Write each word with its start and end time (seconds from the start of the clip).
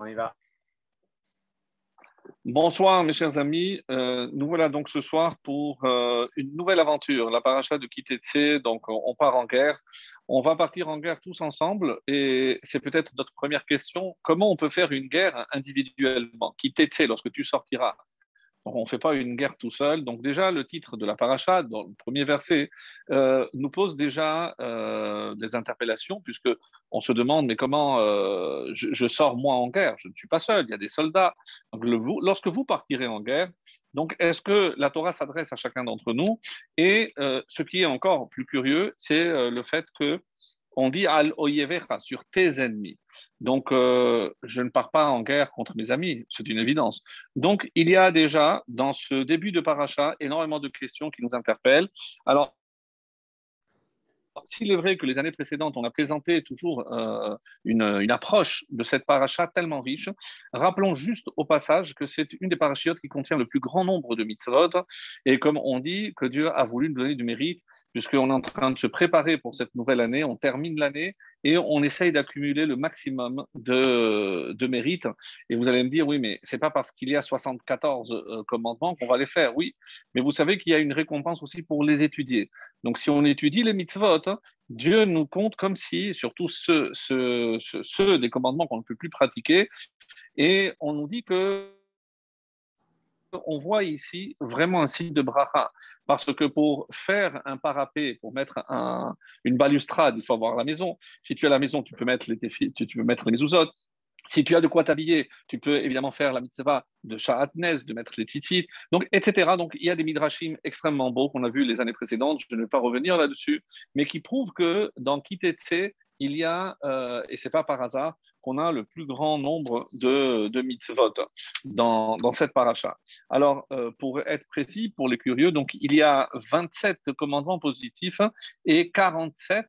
On 0.00 0.06
y 0.06 0.14
va. 0.14 0.34
Bonsoir 2.46 3.04
mes 3.04 3.12
chers 3.12 3.36
amis, 3.36 3.82
Euh, 3.90 4.30
nous 4.32 4.46
voilà 4.46 4.70
donc 4.70 4.88
ce 4.88 5.02
soir 5.02 5.28
pour 5.42 5.84
euh, 5.84 6.26
une 6.36 6.56
nouvelle 6.56 6.80
aventure, 6.80 7.28
la 7.30 7.42
paracha 7.42 7.76
de 7.76 7.86
Kitetse, 7.86 8.62
donc 8.62 8.88
on 8.88 9.14
part 9.14 9.36
en 9.36 9.44
guerre, 9.44 9.78
on 10.26 10.40
va 10.40 10.56
partir 10.56 10.88
en 10.88 10.96
guerre 10.96 11.20
tous 11.20 11.42
ensemble. 11.42 12.00
Et 12.06 12.60
c'est 12.62 12.80
peut-être 12.80 13.12
notre 13.18 13.34
première 13.34 13.66
question, 13.66 14.16
comment 14.22 14.50
on 14.50 14.56
peut 14.56 14.70
faire 14.70 14.90
une 14.90 15.08
guerre 15.08 15.46
individuellement? 15.52 16.54
Kitetse, 16.56 17.00
lorsque 17.00 17.30
tu 17.30 17.44
sortiras, 17.44 17.94
on 18.64 18.82
ne 18.82 18.88
fait 18.88 18.98
pas 18.98 19.14
une 19.14 19.36
guerre 19.36 19.56
tout 19.56 19.70
seul. 19.70 20.04
Donc 20.04 20.22
déjà, 20.22 20.50
le 20.50 20.66
titre 20.66 20.96
de 20.96 21.06
la 21.06 21.16
paracha, 21.16 21.62
dans 21.62 21.82
le 21.82 21.94
premier 21.98 22.24
verset, 22.24 22.70
euh, 23.10 23.46
nous 23.54 23.70
pose 23.70 23.96
déjà 23.96 24.54
euh, 24.60 25.34
des 25.34 25.54
interpellations, 25.54 26.20
puisque 26.20 26.48
on 26.90 27.00
se 27.00 27.12
demande, 27.12 27.46
mais 27.46 27.56
comment 27.56 28.00
euh, 28.00 28.70
je, 28.74 29.08
sors 29.08 29.36
moi 29.36 29.54
en 29.54 29.68
guerre? 29.68 29.96
Je 29.98 30.08
ne 30.08 30.14
suis 30.14 30.28
pas 30.28 30.38
seul, 30.38 30.66
il 30.66 30.70
y 30.70 30.74
a 30.74 30.78
des 30.78 30.88
soldats. 30.88 31.34
Donc, 31.72 31.84
lorsque 31.84 32.48
vous 32.48 32.64
partirez 32.64 33.06
en 33.06 33.20
guerre, 33.20 33.50
donc 33.94 34.14
est-ce 34.18 34.42
que 34.42 34.74
la 34.76 34.90
Torah 34.90 35.12
s'adresse 35.12 35.52
à 35.52 35.56
chacun 35.56 35.84
d'entre 35.84 36.12
nous? 36.12 36.40
Et 36.76 37.14
ce 37.16 37.62
qui 37.62 37.82
est 37.82 37.86
encore 37.86 38.28
plus 38.28 38.46
curieux, 38.46 38.94
c'est 38.96 39.50
le 39.50 39.62
fait 39.62 39.86
que 39.98 40.20
on 40.76 40.90
dit 40.90 41.06
al 41.06 41.32
oyevecha 41.36 41.98
sur 41.98 42.24
tes 42.26 42.60
ennemis. 42.60 42.98
Donc, 43.40 43.72
euh, 43.72 44.32
je 44.42 44.62
ne 44.62 44.70
pars 44.70 44.90
pas 44.90 45.08
en 45.08 45.22
guerre 45.22 45.50
contre 45.50 45.76
mes 45.76 45.90
amis, 45.90 46.24
c'est 46.30 46.48
une 46.48 46.58
évidence. 46.58 47.02
Donc, 47.36 47.70
il 47.74 47.88
y 47.88 47.96
a 47.96 48.10
déjà, 48.10 48.62
dans 48.68 48.92
ce 48.92 49.22
début 49.22 49.52
de 49.52 49.60
paracha, 49.60 50.14
énormément 50.20 50.60
de 50.60 50.68
questions 50.68 51.10
qui 51.10 51.22
nous 51.22 51.34
interpellent. 51.34 51.88
Alors, 52.26 52.54
s'il 54.44 54.70
est 54.70 54.76
vrai 54.76 54.96
que 54.96 55.06
les 55.06 55.18
années 55.18 55.32
précédentes, 55.32 55.76
on 55.76 55.84
a 55.84 55.90
présenté 55.90 56.42
toujours 56.42 56.90
euh, 56.92 57.36
une, 57.64 58.10
approche 58.10 58.64
de 58.70 58.84
cette 58.84 59.04
paracha 59.04 59.46
tellement 59.48 59.80
riche, 59.80 60.08
rappelons 60.52 60.94
juste 60.94 61.26
au 61.36 61.44
passage 61.44 61.94
que 61.94 62.06
c'est 62.06 62.28
une 62.40 62.48
des 62.48 62.56
parachiotes 62.56 63.00
qui 63.00 63.08
contient 63.08 63.36
le 63.36 63.46
plus 63.46 63.60
grand 63.60 63.84
nombre 63.84 64.16
de 64.16 64.24
mitzvot. 64.24 64.70
Et 65.26 65.38
comme 65.38 65.58
on 65.58 65.80
dit 65.80 66.12
que 66.16 66.26
Dieu 66.26 66.50
a 66.50 66.64
voulu 66.64 66.88
nous 66.88 66.96
donner 66.96 67.14
du 67.14 67.24
mérite, 67.24 67.62
puisqu'on 67.92 68.30
est 68.30 68.32
en 68.32 68.40
train 68.40 68.70
de 68.70 68.78
se 68.78 68.86
préparer 68.86 69.38
pour 69.38 69.54
cette 69.54 69.74
nouvelle 69.74 70.00
année, 70.00 70.24
on 70.24 70.36
termine 70.36 70.78
l'année 70.78 71.16
et 71.42 71.58
on 71.58 71.82
essaye 71.82 72.12
d'accumuler 72.12 72.66
le 72.66 72.76
maximum 72.76 73.44
de, 73.54 74.52
de 74.52 74.66
mérite. 74.66 75.06
Et 75.48 75.56
vous 75.56 75.68
allez 75.68 75.82
me 75.82 75.88
dire, 75.88 76.06
oui, 76.06 76.18
mais 76.18 76.38
c'est 76.42 76.58
pas 76.58 76.70
parce 76.70 76.92
qu'il 76.92 77.08
y 77.08 77.16
a 77.16 77.22
74 77.22 78.12
euh, 78.12 78.42
commandements 78.44 78.94
qu'on 78.94 79.06
va 79.06 79.16
les 79.16 79.26
faire. 79.26 79.56
Oui, 79.56 79.74
mais 80.14 80.20
vous 80.20 80.32
savez 80.32 80.58
qu'il 80.58 80.72
y 80.72 80.74
a 80.74 80.78
une 80.78 80.92
récompense 80.92 81.42
aussi 81.42 81.62
pour 81.62 81.82
les 81.82 82.02
étudier. 82.02 82.50
Donc, 82.84 82.98
si 82.98 83.10
on 83.10 83.24
étudie 83.24 83.62
les 83.62 83.72
mitzvot, 83.72 84.22
Dieu 84.68 85.04
nous 85.04 85.26
compte 85.26 85.56
comme 85.56 85.76
si, 85.76 86.14
surtout 86.14 86.48
ceux 86.48 86.92
des 88.18 88.30
commandements 88.30 88.66
qu'on 88.66 88.78
ne 88.78 88.82
peut 88.82 88.94
plus 88.94 89.10
pratiquer, 89.10 89.68
et 90.36 90.72
on 90.80 90.92
nous 90.92 91.08
dit 91.08 91.24
que 91.24 91.79
on 93.46 93.58
voit 93.58 93.84
ici 93.84 94.36
vraiment 94.40 94.82
un 94.82 94.86
signe 94.86 95.12
de 95.12 95.22
bracha. 95.22 95.70
Parce 96.06 96.24
que 96.24 96.44
pour 96.44 96.86
faire 96.92 97.40
un 97.44 97.56
parapet, 97.56 98.18
pour 98.20 98.32
mettre 98.32 98.64
un- 98.68 99.14
une 99.44 99.56
balustrade, 99.56 100.16
il 100.18 100.24
faut 100.24 100.34
avoir 100.34 100.56
la 100.56 100.64
maison. 100.64 100.98
Si 101.22 101.34
tu 101.34 101.46
as 101.46 101.50
la 101.50 101.58
maison, 101.58 101.82
tu 101.82 101.94
peux 101.94 102.04
mettre 102.04 102.28
les, 102.28 102.36
défis- 102.36 102.72
tu, 102.72 102.86
tu 102.86 102.98
peux 102.98 103.04
mettre 103.04 103.30
les. 103.30 103.36
Si 104.28 104.44
tu 104.44 104.54
as 104.54 104.60
de 104.60 104.68
quoi 104.68 104.84
t'habiller, 104.84 105.28
tu 105.48 105.58
peux 105.58 105.76
évidemment 105.78 106.12
faire 106.12 106.32
la 106.32 106.40
mitzvah 106.40 106.84
de 107.04 107.18
Sha'atnez, 107.18 107.78
de 107.84 107.92
mettre 107.94 108.12
les 108.16 108.24
tzitzit, 108.24 108.66
donc, 108.92 109.08
etc. 109.12 109.56
Donc, 109.56 109.72
il 109.74 109.86
y 109.86 109.90
a 109.90 109.96
des 109.96 110.04
midrashim 110.04 110.56
extrêmement 110.62 111.10
beaux 111.10 111.30
qu'on 111.30 111.42
a 111.42 111.48
vus 111.48 111.64
les 111.64 111.80
années 111.80 111.92
précédentes. 111.92 112.40
Je 112.48 112.54
ne 112.54 112.62
vais 112.62 112.68
pas 112.68 112.78
revenir 112.78 113.16
là-dessus, 113.16 113.64
mais 113.94 114.04
qui 114.06 114.20
prouvent 114.20 114.52
que 114.52 114.92
dans 114.98 115.20
Kitetse, 115.20 115.92
il 116.20 116.36
y 116.36 116.44
a, 116.44 116.76
euh, 116.84 117.22
et 117.28 117.36
c'est 117.36 117.50
pas 117.50 117.64
par 117.64 117.82
hasard, 117.82 118.14
qu'on 118.40 118.58
a 118.58 118.72
le 118.72 118.84
plus 118.84 119.06
grand 119.06 119.38
nombre 119.38 119.86
de, 119.92 120.48
de 120.48 120.62
mitzvot 120.62 121.14
dans, 121.64 122.16
dans 122.16 122.32
cette 122.32 122.52
paracha. 122.52 122.96
Alors, 123.28 123.66
euh, 123.72 123.90
pour 123.98 124.20
être 124.20 124.46
précis, 124.48 124.92
pour 124.96 125.08
les 125.08 125.18
curieux, 125.18 125.52
donc 125.52 125.76
il 125.80 125.94
y 125.94 126.02
a 126.02 126.28
27 126.50 126.98
commandements 127.16 127.58
positifs 127.58 128.20
et 128.64 128.90
47 128.90 129.66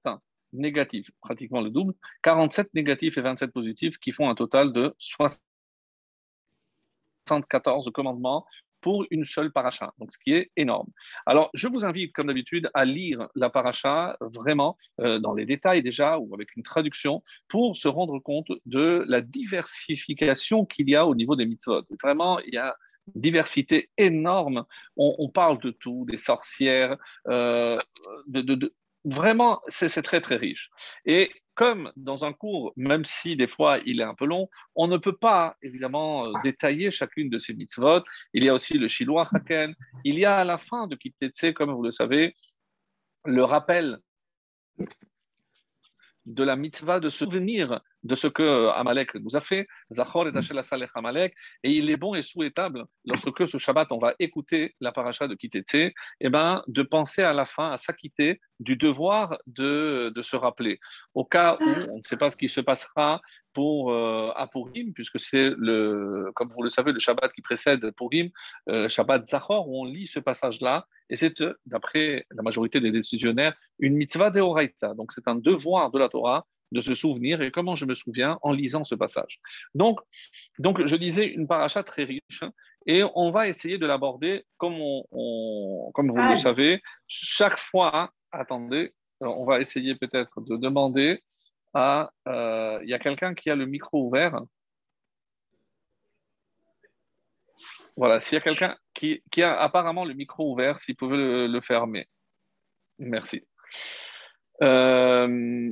négatifs, 0.54 1.10
pratiquement 1.22 1.62
le 1.62 1.70
double, 1.70 1.94
47 2.24 2.74
négatifs 2.74 3.18
et 3.18 3.22
27 3.22 3.52
positifs 3.52 3.98
qui 3.98 4.12
font 4.12 4.30
un 4.30 4.36
total 4.36 4.74
de 4.74 4.94
74 5.00 7.90
commandements 7.94 8.46
pour 8.82 9.06
une 9.12 9.26
seule 9.26 9.52
paracha, 9.52 9.94
donc 10.00 10.12
ce 10.12 10.18
qui 10.18 10.34
est 10.34 10.52
énorme. 10.58 10.90
Alors, 11.26 11.50
je 11.54 11.68
vous 11.68 11.86
invite, 11.86 12.14
comme 12.14 12.28
d'habitude, 12.28 12.70
à 12.74 12.86
lire 12.86 13.28
la 13.36 13.50
paracha 13.50 14.18
vraiment 14.20 14.78
euh, 15.00 15.20
dans 15.20 15.34
les 15.34 15.46
détails 15.46 15.84
déjà 15.84 16.18
ou 16.18 16.34
avec 16.34 16.56
une 16.56 16.64
traduction 16.64 17.24
pour 17.48 17.78
se 17.78 17.88
rendre 17.88 18.20
compte 18.20 18.52
de 18.66 19.06
la 19.08 19.22
diversification 19.22 20.66
qu'il 20.66 20.90
y 20.90 20.96
a 20.96 21.06
au 21.06 21.16
niveau 21.16 21.36
des 21.36 21.46
mitzvot. 21.46 21.84
Vraiment, 22.02 22.40
il 22.40 22.54
y 22.54 22.58
a 22.58 22.76
diversité 23.16 23.90
énorme. 23.98 24.66
On, 24.96 25.30
parle 25.30 25.60
de 25.60 25.72
tout, 25.72 26.06
des 26.08 26.18
sorcières, 26.18 26.98
euh, 27.28 27.76
de, 28.28 28.74
vraiment, 29.06 29.62
c'est 29.68 30.02
très, 30.02 30.22
très 30.22 30.36
riche. 30.36 30.70
Et 31.06 31.32
comme 31.62 31.92
dans 31.96 32.26
un 32.26 32.34
cours, 32.34 32.74
même 32.76 33.06
si 33.06 33.36
des 33.36 33.48
fois 33.48 33.78
il 33.86 34.02
est 34.02 34.04
un 34.04 34.16
peu 34.16 34.26
long, 34.26 34.50
on 34.74 34.88
ne 34.88 34.98
peut 34.98 35.16
pas 35.16 35.58
évidemment 35.62 36.26
euh, 36.26 36.32
détailler 36.44 36.90
chacune 36.90 37.30
de 37.30 37.38
ces 37.38 37.54
mitzvot. 37.54 38.02
Il 38.34 38.44
y 38.44 38.50
a 38.50 38.56
aussi 38.56 38.80
le 38.80 38.88
Shiloh 38.88 39.20
Haken. 39.20 39.76
Il 40.04 40.18
y 40.18 40.26
a 40.26 40.38
à 40.38 40.44
la 40.44 40.58
fin 40.58 40.88
de 40.88 40.96
Kitetse, 40.96 41.54
comme 41.54 41.72
vous 41.72 41.84
le 41.84 41.92
savez, 41.92 42.36
le 43.26 43.44
rappel 43.44 44.00
de 46.26 46.44
la 46.44 46.56
mitzvah 46.56 47.00
de 47.00 47.12
se 47.12 47.26
souvenir 47.26 47.80
de 48.04 48.16
ce 48.16 48.28
que 48.28 48.70
Amalek 48.70 49.16
nous 49.16 49.36
a 49.36 49.42
fait, 49.42 49.68
Zachor 49.92 50.28
et 50.28 50.34
Tachel 50.34 50.58
Asalech 50.58 50.90
Amalek, 50.96 51.34
et 51.64 51.72
il 51.72 51.90
est 51.90 51.98
bon 51.98 52.16
et 52.16 52.22
souhaitable, 52.22 52.86
lorsque 53.06 53.50
ce 53.50 53.58
Shabbat 53.58 53.92
on 53.92 54.00
va 54.00 54.14
écouter 54.20 54.76
la 54.80 54.92
paracha 54.92 55.28
de 55.28 55.36
Kitetse, 55.36 55.94
eh 56.20 56.30
ben, 56.30 56.64
de 56.68 56.84
penser 56.84 57.24
à 57.24 57.34
la 57.34 57.46
fin, 57.46 57.72
à 57.72 57.78
s'acquitter 57.78 58.40
du 58.60 58.76
devoir 58.76 59.38
de, 59.48 60.12
de 60.16 60.22
se 60.22 60.36
rappeler. 60.36 60.80
Au 61.14 61.26
cas 61.26 61.58
où 61.62 61.92
on 61.92 61.98
ne 61.98 62.04
sait 62.04 62.18
pas 62.18 62.30
ce 62.30 62.38
qui 62.38 62.48
se 62.48 62.62
passera 62.62 63.22
pour 63.54 63.92
euh, 63.92 64.32
à 64.36 64.48
Purim, 64.48 64.94
puisque 64.94 65.20
c'est 65.20 65.52
le, 65.58 66.32
comme 66.36 66.52
vous 66.56 66.64
le 66.64 66.70
savez, 66.70 66.92
le 66.92 67.00
Shabbat 67.00 67.32
qui 67.34 67.42
précède 67.42 67.92
Purim, 67.98 68.30
euh, 68.70 68.88
Shabbat 68.90 69.28
Zachor, 69.28 69.68
où 69.68 69.82
on 69.82 69.86
lit 69.86 70.08
ce 70.08 70.20
passage-là, 70.20 70.86
et 71.10 71.16
c'est, 71.16 71.42
euh, 71.42 71.54
d'après 71.66 72.26
la 72.32 72.44
majorité 72.44 72.80
des 72.80 72.92
décisionnaires, 72.92 73.56
une 73.80 73.96
mitzvah 73.96 74.30
deoraita. 74.30 74.94
Donc 74.94 75.12
c'est 75.12 75.28
un 75.28 75.36
devoir 75.36 75.92
de 75.92 76.00
la 76.00 76.10
Torah 76.10 76.46
de 76.72 76.82
se 76.82 76.94
souvenir, 76.94 77.42
et 77.42 77.52
comment 77.52 77.76
je 77.76 77.86
me 77.86 77.94
souviens 77.94 78.40
en 78.42 78.52
lisant 78.52 78.84
ce 78.84 78.96
passage. 78.96 79.40
Donc, 79.76 80.00
donc 80.60 80.86
je 80.86 80.96
disais 80.96 81.28
une 81.28 81.48
paracha 81.48 81.84
très 81.84 82.04
riche, 82.04 82.44
et 82.86 83.04
on 83.16 83.32
va 83.32 83.48
essayer 83.48 83.78
de 83.78 83.86
l'aborder 83.86 84.46
comme, 84.58 84.80
on, 84.80 85.06
on, 85.12 85.92
comme 85.94 86.10
vous 86.10 86.18
ah. 86.20 86.32
le 86.32 86.38
savez, 86.38 86.82
chaque 87.08 87.60
fois, 87.60 88.12
attendez, 88.32 88.94
on 89.20 89.46
va 89.46 89.60
essayer 89.60 89.96
peut-être 89.96 90.42
de 90.42 90.58
demander 90.58 91.24
à... 91.74 92.12
Il 92.26 92.32
euh, 92.32 92.80
y 92.86 92.94
a 92.94 93.00
quelqu'un 93.00 93.34
qui 93.34 93.50
a 93.50 93.56
le 93.56 93.66
micro 93.66 94.08
ouvert. 94.08 94.42
Voilà, 97.96 98.20
s'il 98.20 98.36
y 98.36 98.38
a 98.38 98.42
quelqu'un 98.42 98.76
qui, 98.94 99.22
qui, 99.32 99.44
a 99.44 99.60
apparemment 99.60 100.06
le 100.06 100.14
micro 100.14 100.52
ouvert, 100.52 100.80
s'il 100.80 100.96
pouvait 100.96 101.18
le, 101.18 101.48
le, 101.48 101.62
fermer. 101.62 102.08
Merci. 102.98 103.46
Euh, 104.64 105.72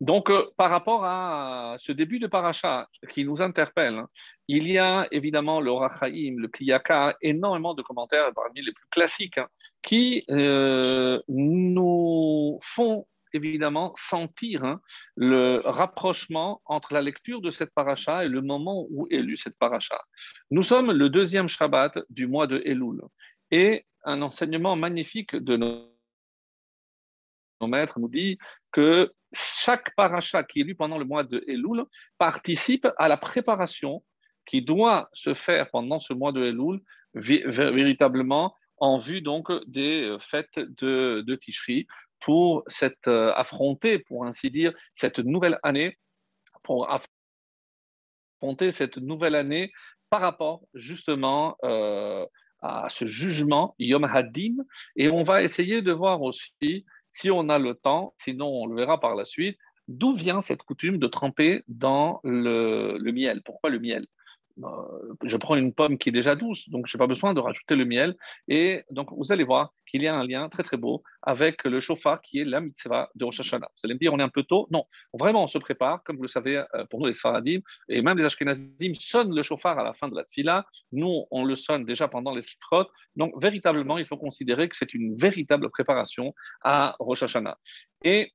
donc, 0.00 0.28
euh, 0.30 0.44
par 0.56 0.70
rapport 0.70 1.04
à 1.04 1.76
ce 1.78 1.92
début 1.92 2.18
de 2.18 2.26
paracha 2.26 2.88
qui 3.10 3.24
nous 3.24 3.40
interpelle, 3.40 3.94
hein, 3.94 4.08
il 4.46 4.68
y 4.68 4.78
a 4.78 5.08
évidemment 5.10 5.60
le 5.60 5.72
Rachaim, 5.72 6.36
le 6.38 6.48
Kliyaka, 6.48 7.16
énormément 7.22 7.74
de 7.74 7.82
commentaires 7.82 8.30
parmi 8.34 8.60
les 8.60 8.72
plus 8.72 8.88
classiques 8.90 9.38
hein, 9.38 9.48
qui 9.82 10.24
euh, 10.30 11.20
nous 11.28 12.58
font 12.62 13.06
évidemment 13.32 13.94
sentir 13.96 14.64
hein, 14.64 14.80
le 15.16 15.62
rapprochement 15.64 16.60
entre 16.66 16.92
la 16.92 17.02
lecture 17.02 17.40
de 17.40 17.50
cette 17.50 17.72
paracha 17.74 18.24
et 18.24 18.28
le 18.28 18.42
moment 18.42 18.86
où 18.90 19.06
est 19.10 19.22
lue 19.22 19.36
cette 19.36 19.58
paracha. 19.58 20.00
Nous 20.50 20.62
sommes 20.62 20.92
le 20.92 21.08
deuxième 21.08 21.48
Shabbat 21.48 21.98
du 22.10 22.26
mois 22.26 22.46
de 22.46 22.60
Elul 22.64 23.00
et 23.50 23.86
un 24.04 24.22
enseignement 24.22 24.76
magnifique 24.76 25.34
de 25.34 25.56
nos, 25.56 25.95
nos 27.60 27.66
maîtres 27.66 27.98
nous 27.98 28.08
dit 28.08 28.38
que 28.72 29.12
chaque 29.32 29.94
paracha 29.96 30.42
qui 30.42 30.60
est 30.60 30.64
lu 30.64 30.74
pendant 30.74 30.98
le 30.98 31.04
mois 31.04 31.24
de 31.24 31.42
Elul 31.46 31.84
participe 32.18 32.86
à 32.98 33.08
la 33.08 33.16
préparation 33.16 34.02
qui 34.46 34.62
doit 34.62 35.08
se 35.12 35.34
faire 35.34 35.70
pendant 35.70 36.00
ce 36.00 36.12
mois 36.12 36.32
de 36.32 36.44
Elul 36.44 36.80
véritablement 37.14 38.54
en 38.78 38.98
vue 38.98 39.22
donc 39.22 39.50
des 39.66 40.16
fêtes 40.20 40.58
de, 40.58 41.22
de 41.26 41.34
Tishri 41.34 41.86
pour 42.20 42.64
cette, 42.66 43.08
euh, 43.08 43.32
affronter, 43.34 43.98
pour 43.98 44.24
ainsi 44.24 44.50
dire, 44.50 44.72
cette 44.94 45.18
nouvelle 45.18 45.58
année, 45.62 45.98
pour 46.62 46.88
affronter 46.90 48.70
cette 48.70 48.96
nouvelle 48.96 49.34
année 49.34 49.72
par 50.10 50.20
rapport 50.20 50.62
justement 50.74 51.56
euh, 51.64 52.26
à 52.60 52.88
ce 52.88 53.04
jugement, 53.04 53.74
Yom 53.78 54.04
Hadim, 54.04 54.56
et 54.96 55.08
on 55.10 55.24
va 55.24 55.42
essayer 55.42 55.82
de 55.82 55.92
voir 55.92 56.22
aussi, 56.22 56.84
si 57.16 57.30
on 57.30 57.48
a 57.48 57.58
le 57.58 57.74
temps, 57.74 58.14
sinon 58.18 58.48
on 58.48 58.66
le 58.66 58.76
verra 58.76 59.00
par 59.00 59.14
la 59.14 59.24
suite, 59.24 59.58
d'où 59.88 60.14
vient 60.14 60.42
cette 60.42 60.62
coutume 60.62 60.98
de 60.98 61.06
tremper 61.06 61.64
dans 61.66 62.20
le, 62.24 62.98
miel? 63.10 63.42
Pourquoi 63.42 63.70
le 63.70 63.78
miel? 63.78 64.06
Je 65.22 65.36
prends 65.36 65.56
une 65.56 65.72
pomme 65.72 65.98
qui 65.98 66.08
est 66.08 66.12
déjà 66.12 66.34
douce, 66.34 66.68
donc 66.70 66.86
je 66.86 66.96
n'ai 66.96 66.98
pas 66.98 67.06
besoin 67.06 67.34
de 67.34 67.40
rajouter 67.40 67.76
le 67.76 67.84
miel. 67.84 68.16
Et 68.48 68.84
donc, 68.90 69.08
vous 69.12 69.32
allez 69.32 69.44
voir 69.44 69.72
qu'il 69.86 70.02
y 70.02 70.08
a 70.08 70.14
un 70.14 70.26
lien 70.26 70.48
très 70.48 70.62
très 70.62 70.76
beau 70.76 71.02
avec 71.22 71.64
le 71.64 71.80
chauffard 71.80 72.20
qui 72.22 72.40
est 72.40 72.44
la 72.44 72.60
mitzvah 72.60 73.10
de 73.14 73.24
Rosh 73.24 73.40
Hashanah. 73.40 73.68
Vous 73.68 73.86
allez 73.86 73.94
me 73.94 73.98
dire, 73.98 74.12
on 74.12 74.18
est 74.18 74.22
un 74.22 74.28
peu 74.28 74.42
tôt? 74.42 74.66
Non, 74.70 74.84
vraiment, 75.12 75.44
on 75.44 75.48
se 75.48 75.58
prépare. 75.58 76.02
Comme 76.04 76.16
vous 76.16 76.22
le 76.22 76.28
savez, 76.28 76.56
euh, 76.74 76.84
pour 76.90 77.00
nous, 77.00 77.06
les 77.06 77.14
Sfaradim 77.14 77.60
et 77.88 78.02
même 78.02 78.18
les 78.18 78.24
Ashkenazim 78.24 78.94
sonnent 78.94 79.34
le 79.34 79.42
chauffard 79.42 79.78
à 79.78 79.84
la 79.84 79.92
fin 79.92 80.08
de 80.08 80.16
la 80.16 80.24
tfila. 80.24 80.64
Nous, 80.92 81.26
on 81.30 81.44
le 81.44 81.56
sonne 81.56 81.84
déjà 81.84 82.08
pendant 82.08 82.34
les 82.34 82.42
slichot. 82.42 82.88
Donc, 83.16 83.32
véritablement, 83.40 83.98
il 83.98 84.06
faut 84.06 84.16
considérer 84.16 84.68
que 84.68 84.76
c'est 84.76 84.94
une 84.94 85.16
véritable 85.16 85.70
préparation 85.70 86.34
à 86.62 86.96
Rosh 86.98 87.22
Hashanah. 87.22 87.58
Et 88.04 88.32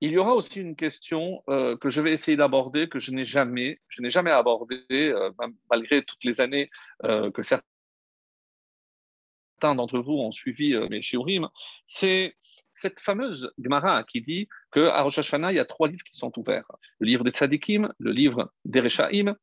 il 0.00 0.12
y 0.12 0.18
aura 0.18 0.34
aussi 0.34 0.60
une 0.60 0.76
question 0.76 1.42
euh, 1.48 1.76
que 1.76 1.88
je 1.88 2.00
vais 2.00 2.12
essayer 2.12 2.36
d'aborder, 2.36 2.88
que 2.88 2.98
je 2.98 3.12
n'ai 3.12 3.24
jamais, 3.24 3.80
je 3.88 4.02
n'ai 4.02 4.10
jamais 4.10 4.30
abordée, 4.30 4.84
euh, 4.90 5.30
malgré 5.70 6.04
toutes 6.04 6.24
les 6.24 6.40
années 6.40 6.70
euh, 7.04 7.30
que 7.30 7.42
certains 7.42 7.64
d'entre 9.60 9.98
vous 9.98 10.12
ont 10.12 10.32
suivi 10.32 10.76
mes 10.90 11.00
shiurim, 11.00 11.48
c'est 11.86 12.36
cette 12.74 13.00
fameuse 13.00 13.50
Gemara 13.58 14.04
qui 14.04 14.20
dit 14.20 14.48
qu'à 14.70 15.00
Rosh 15.00 15.18
Hashanah, 15.18 15.52
il 15.52 15.56
y 15.56 15.58
a 15.58 15.64
trois 15.64 15.88
livres 15.88 16.04
qui 16.04 16.16
sont 16.16 16.38
ouverts. 16.38 16.70
Le 16.98 17.06
livre 17.06 17.24
des 17.24 17.30
Tzadikim, 17.30 17.90
le 17.98 18.12
livre 18.12 18.52
des 18.66 18.80
Rechaim 18.80 19.34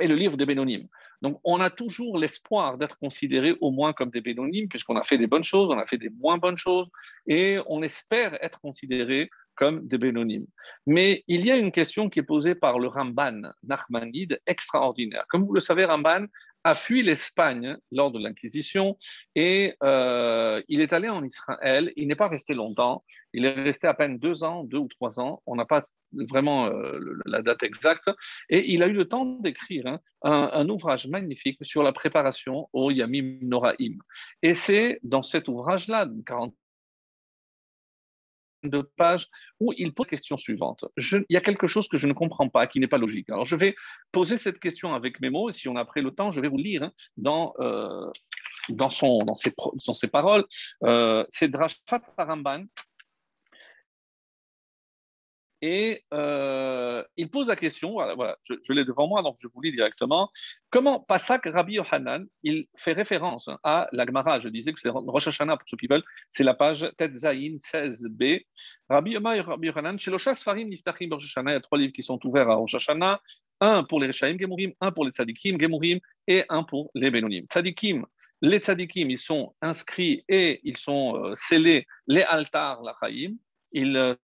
et 0.00 0.08
le 0.08 0.16
livre 0.16 0.36
des 0.36 0.46
Benonim. 0.46 0.88
Donc, 1.22 1.40
on 1.44 1.60
a 1.60 1.70
toujours 1.70 2.18
l'espoir 2.18 2.78
d'être 2.78 2.98
considéré 2.98 3.54
au 3.60 3.70
moins 3.70 3.92
comme 3.92 4.10
des 4.10 4.20
Bénonymes, 4.20 4.68
puisqu'on 4.68 4.96
a 4.96 5.04
fait 5.04 5.18
des 5.18 5.28
bonnes 5.28 5.44
choses, 5.44 5.70
on 5.70 5.78
a 5.78 5.86
fait 5.86 5.98
des 5.98 6.10
moins 6.10 6.36
bonnes 6.36 6.58
choses, 6.58 6.88
et 7.28 7.60
on 7.68 7.82
espère 7.82 8.36
être 8.42 8.60
considéré 8.60 9.30
comme 9.54 9.86
des 9.86 9.98
bénonymes. 9.98 10.46
Mais 10.86 11.24
il 11.28 11.46
y 11.46 11.50
a 11.50 11.56
une 11.56 11.72
question 11.72 12.08
qui 12.08 12.18
est 12.18 12.24
posée 12.24 12.54
par 12.54 12.78
le 12.78 12.88
Ramban 12.88 13.42
Nachmanide 13.62 14.40
extraordinaire. 14.46 15.24
Comme 15.28 15.44
vous 15.44 15.54
le 15.54 15.60
savez, 15.60 15.84
Ramban 15.84 16.26
a 16.64 16.74
fui 16.74 17.02
l'Espagne 17.02 17.76
lors 17.90 18.10
de 18.10 18.18
l'Inquisition 18.18 18.96
et 19.34 19.74
euh, 19.82 20.62
il 20.68 20.80
est 20.80 20.92
allé 20.92 21.08
en 21.08 21.24
Israël. 21.24 21.92
Il 21.96 22.08
n'est 22.08 22.16
pas 22.16 22.28
resté 22.28 22.54
longtemps. 22.54 23.04
Il 23.32 23.44
est 23.44 23.54
resté 23.54 23.86
à 23.86 23.94
peine 23.94 24.18
deux 24.18 24.44
ans, 24.44 24.64
deux 24.64 24.78
ou 24.78 24.88
trois 24.88 25.18
ans. 25.18 25.42
On 25.46 25.56
n'a 25.56 25.64
pas 25.64 25.86
vraiment 26.12 26.66
euh, 26.66 27.00
la 27.26 27.42
date 27.42 27.62
exacte. 27.62 28.10
Et 28.48 28.72
il 28.72 28.82
a 28.82 28.86
eu 28.86 28.92
le 28.92 29.08
temps 29.08 29.24
d'écrire 29.24 29.86
hein, 29.86 30.00
un, 30.22 30.50
un, 30.52 30.68
ouvrage 30.68 31.06
magnifique 31.08 31.58
sur 31.62 31.82
la 31.82 31.92
préparation 31.92 32.68
au 32.72 32.90
Yamim 32.90 33.38
Noraim. 33.42 33.96
Et 34.42 34.54
c'est 34.54 35.00
dans 35.02 35.22
cet 35.22 35.48
ouvrage-là, 35.48 36.08
40 36.26 36.54
de 38.62 38.82
pages 38.96 39.28
où 39.60 39.72
il 39.76 39.92
pose 39.92 40.06
la 40.06 40.10
question 40.10 40.36
suivante. 40.36 40.84
il 40.96 41.24
y 41.30 41.36
a 41.36 41.40
quelque 41.40 41.66
chose 41.66 41.88
que 41.88 41.96
je 41.96 42.06
ne 42.06 42.12
comprends 42.12 42.48
pas, 42.48 42.66
qui 42.66 42.80
n'est 42.80 42.88
pas 42.88 42.98
logique. 42.98 43.30
Alors, 43.30 43.46
je 43.46 43.56
vais 43.56 43.74
poser 44.10 44.36
cette 44.36 44.58
question 44.58 44.94
avec 44.94 45.20
mes 45.20 45.30
mots, 45.30 45.48
et 45.48 45.52
si 45.52 45.68
on 45.68 45.76
a 45.76 45.84
pris 45.84 46.02
le 46.02 46.10
temps, 46.10 46.30
je 46.30 46.40
vais 46.40 46.48
vous 46.48 46.58
lire 46.58 46.82
hein, 46.82 46.92
dans, 47.16 47.54
euh, 47.60 48.10
dans 48.70 48.90
ses 48.90 50.08
paroles. 50.08 50.44
Euh, 50.84 51.24
c'est 51.30 51.48
Drashat 51.48 52.00
Paramban, 52.16 52.64
et 55.62 56.02
euh, 56.12 57.04
il 57.16 57.30
pose 57.30 57.46
la 57.46 57.54
question, 57.54 57.92
voilà, 57.92 58.36
je, 58.42 58.72
l'ai 58.72 58.84
devant 58.84 59.06
moi, 59.06 59.22
donc 59.22 59.36
je 59.40 59.46
vous 59.46 59.60
lis 59.60 59.70
directement. 59.70 60.28
Comment 60.70 60.98
Pasak 60.98 61.46
Rabbi 61.46 61.74
Yohanan, 61.74 62.26
il 62.42 62.66
fait 62.76 62.92
référence 62.92 63.48
à 63.62 63.88
la 63.92 64.04
Gemara, 64.04 64.40
je 64.40 64.48
disais 64.48 64.72
que 64.72 64.80
c'est 64.80 64.90
Rosh 64.90 65.28
Hashanah 65.28 65.56
pour 65.56 65.68
ceux 65.68 65.76
qui 65.76 65.86
veulent, 65.86 66.02
c'est 66.30 66.42
la 66.42 66.54
page 66.54 66.90
Tetzaïn 66.98 67.58
16b. 67.58 68.44
Rabbi 68.90 69.12
Yohanan, 69.12 69.98
chez 70.00 70.10
Loshas 70.10 70.42
Niftachim 70.56 71.12
Rosh 71.12 71.24
Hashanah, 71.26 71.52
il 71.52 71.54
y 71.54 71.56
a 71.56 71.60
trois 71.60 71.78
livres 71.78 71.92
qui 71.92 72.02
sont 72.02 72.18
ouverts 72.26 72.50
à 72.50 72.56
Rosh 72.56 72.74
Hashanah, 72.74 73.20
un 73.60 73.84
pour 73.84 74.00
les 74.00 74.08
Reshaim 74.08 74.36
Gemurim, 74.38 74.72
un 74.80 74.90
pour 74.90 75.04
les 75.04 75.12
Tzadikim 75.12 75.60
Gemurim 75.60 76.00
et 76.26 76.44
un 76.48 76.64
pour 76.64 76.90
les 76.96 77.12
Benonim. 77.12 77.44
Tzadikim, 77.46 78.04
les 78.40 78.58
Tzadikim, 78.58 79.08
ils 79.10 79.18
sont 79.18 79.54
inscrits 79.62 80.24
et 80.28 80.60
ils 80.64 80.76
sont 80.76 81.16
euh, 81.16 81.34
scellés, 81.36 81.86
les 82.08 82.22
altars, 82.22 82.82
la 82.82 82.96
Chaim, 83.00 83.36
ils 83.70 83.96
euh, 83.96 84.16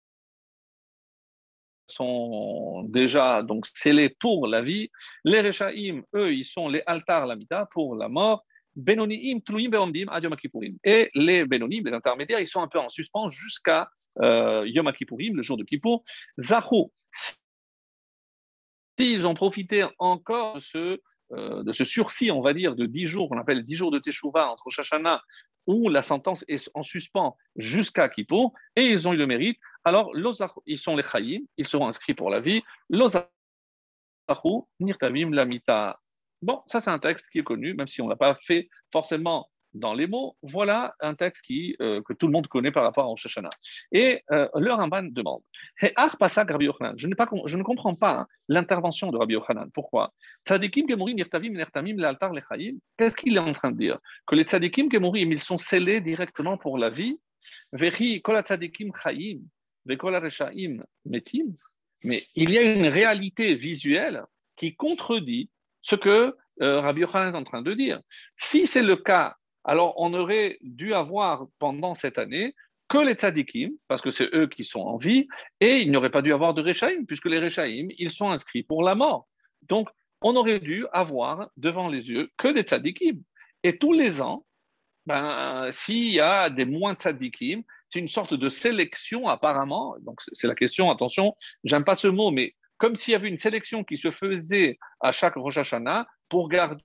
sont 1.88 2.84
déjà 2.84 3.44
donc 3.44 3.66
scellés 3.68 4.10
pour 4.19 4.48
la 4.48 4.62
vie. 4.62 4.89
Les 5.24 5.42
Rechaim, 5.42 6.01
eux, 6.16 6.34
ils 6.34 6.45
sont 6.45 6.68
les 6.68 6.84
altars 6.86 7.28
lamita 7.28 7.68
pour 7.72 7.95
la 7.95 8.10
mort. 8.10 8.44
Benoniim, 8.75 9.39
Tluim, 9.42 9.69
Beomdim, 9.69 10.06
Et 10.84 11.10
les 11.16 11.45
Benonim, 11.45 11.84
les 11.86 11.94
intermédiaires, 11.94 12.39
ils 12.39 12.48
sont 12.48 12.62
un 12.62 12.68
peu 12.68 12.80
en 12.80 12.89
suspens 12.89 13.28
jusqu'à 13.28 13.89
euh, 14.22 14.63
Yom 14.68 14.92
le 15.10 15.42
jour 15.42 15.57
de 15.57 15.63
Kippour. 15.63 16.04
Zahou, 16.39 16.92
s'ils 19.00 19.28
ont 19.28 19.34
profité 19.34 19.86
encore 19.98 20.56
de 20.56 20.60
ce, 20.60 21.01
euh, 21.33 21.63
de 21.63 21.74
ce 21.74 21.83
sursis, 21.83 22.31
on 22.31 22.41
va 22.41 22.53
dire, 22.53 22.75
de 22.75 22.85
10 22.85 23.06
jours, 23.06 23.29
qu'on 23.29 23.38
appelle 23.38 23.63
10 23.63 23.75
jours 23.75 23.91
de 23.91 24.00
Teshuvah 24.00 24.50
entre 24.50 24.69
Shashana 24.69 25.21
où 25.68 25.89
la 25.89 26.01
sentence 26.01 26.45
est 26.47 26.71
en 26.74 26.83
suspens 26.83 27.35
jusqu'à 27.57 28.09
Kippour, 28.09 28.53
et 28.75 28.85
ils 28.85 29.07
ont 29.07 29.13
eu 29.13 29.18
le 29.18 29.27
mérite. 29.27 29.59
Alors, 29.83 30.12
ils 30.65 30.79
sont 30.79 30.95
les 30.95 31.03
Chayim, 31.03 31.41
ils 31.57 31.68
seront 31.68 31.88
inscrits 31.88 32.13
pour 32.13 32.29
la 32.29 32.39
vie. 32.39 32.62
Bon, 36.41 36.62
ça 36.68 36.79
c'est 36.79 36.89
un 36.89 37.00
texte 37.00 37.29
qui 37.29 37.39
est 37.39 37.44
connu, 37.44 37.74
même 37.74 37.88
si 37.88 38.01
on 38.01 38.06
ne 38.06 38.12
l'a 38.12 38.15
pas 38.15 38.35
fait 38.45 38.69
forcément 38.91 39.50
dans 39.77 39.94
les 39.94 40.07
mots, 40.07 40.35
voilà 40.41 40.95
un 41.00 41.15
texte 41.15 41.44
qui, 41.44 41.75
euh, 41.81 42.01
que 42.01 42.13
tout 42.13 42.27
le 42.27 42.33
monde 42.33 42.47
connaît 42.47 42.71
par 42.71 42.83
rapport 42.83 43.06
à 43.06 43.07
Rosh 43.07 43.39
Et 43.91 44.24
euh, 44.31 44.47
le 44.56 44.74
Ramban 44.74 45.03
demande 45.03 45.41
je, 45.81 45.88
je 47.45 47.57
ne 47.57 47.63
comprends 47.63 47.95
pas 47.95 48.12
hein, 48.12 48.27
l'intervention 48.47 49.12
de 49.12 49.18
Rabbi 49.18 49.33
Yochanan. 49.33 49.69
Pourquoi? 49.74 50.13
Qu'est-ce 50.45 50.65
qu'il 53.15 53.35
est 53.35 53.39
en 53.39 53.51
train 53.53 53.71
de 53.71 53.77
dire? 53.77 54.00
Que 54.25 54.35
les 54.35 54.44
tzadikim 54.44 54.89
gemurim, 54.91 55.31
ils 55.31 55.39
sont 55.39 55.57
scellés 55.57 56.01
directement 56.01 56.57
pour 56.57 56.77
la 56.77 56.89
vie. 56.89 57.19
Mais 57.71 57.91
il 62.35 62.51
y 62.51 62.57
a 62.57 62.62
une 62.63 62.88
réalité 62.88 63.56
visuelle 63.56 64.24
qui 64.56 64.75
contredit 64.75 65.50
ce 65.81 65.95
que 65.95 66.35
euh, 66.62 66.81
Rabbi 66.81 67.01
Yochanan 67.01 67.33
est 67.33 67.38
en 67.38 67.44
train 67.44 67.62
de 67.62 67.74
dire. 67.74 68.01
Si 68.35 68.68
c'est 68.68 68.83
le 68.83 68.97
cas 68.97 69.37
alors 69.67 69.93
on 69.97 70.13
aurait 70.13 70.57
dû 70.61 70.93
avoir 70.93 71.45
pendant 71.59 71.93
cette 71.93 72.17
année 72.17 72.55
que 72.87 72.97
les 72.97 73.13
tzadikim, 73.13 73.71
parce 73.87 74.01
que 74.01 74.11
c'est 74.11 74.33
eux 74.33 74.47
qui 74.47 74.63
sont 74.63 74.79
en 74.79 74.97
vie, 74.97 75.27
et 75.59 75.81
il 75.81 75.91
n'y 75.91 75.97
aurait 75.97 76.09
pas 76.09 76.21
dû 76.21 76.33
avoir 76.33 76.53
de 76.53 76.61
Rechaim, 76.61 77.03
puisque 77.05 77.25
les 77.25 77.39
Rechaim, 77.39 77.89
ils 77.97 78.11
sont 78.11 78.29
inscrits 78.29 78.63
pour 78.63 78.81
la 78.81 78.95
mort. 78.95 79.27
Donc, 79.63 79.89
on 80.21 80.36
aurait 80.36 80.62
dû 80.62 80.86
avoir 80.93 81.50
devant 81.57 81.89
les 81.89 82.09
yeux 82.09 82.31
que 82.38 82.47
des 82.47 82.62
tzadikim. 82.62 83.21
Et 83.63 83.77
tous 83.77 83.91
les 83.91 84.21
ans, 84.21 84.45
ben, 85.05 85.69
s'il 85.71 86.12
y 86.12 86.21
a 86.21 86.50
des 86.50 86.65
moins 86.65 86.95
tzadikim, 86.95 87.63
c'est 87.89 88.00
une 88.00 88.09
sorte 88.09 88.33
de 88.33 88.50
sélection 88.50 89.27
apparemment. 89.27 89.95
Donc, 90.01 90.21
c'est 90.21 90.47
la 90.47 90.55
question, 90.55 90.89
attention, 90.89 91.36
j'aime 91.63 91.83
pas 91.83 91.95
ce 91.95 92.07
mot, 92.07 92.31
mais 92.31 92.55
comme 92.77 92.95
s'il 92.95 93.12
y 93.12 93.15
avait 93.15 93.29
une 93.29 93.38
sélection 93.38 93.83
qui 93.83 93.97
se 93.97 94.12
faisait 94.12 94.77
à 95.01 95.12
chaque 95.12 95.36
Rosh 95.36 95.57
Hashanah 95.57 96.07
pour 96.29 96.47
garder 96.50 96.83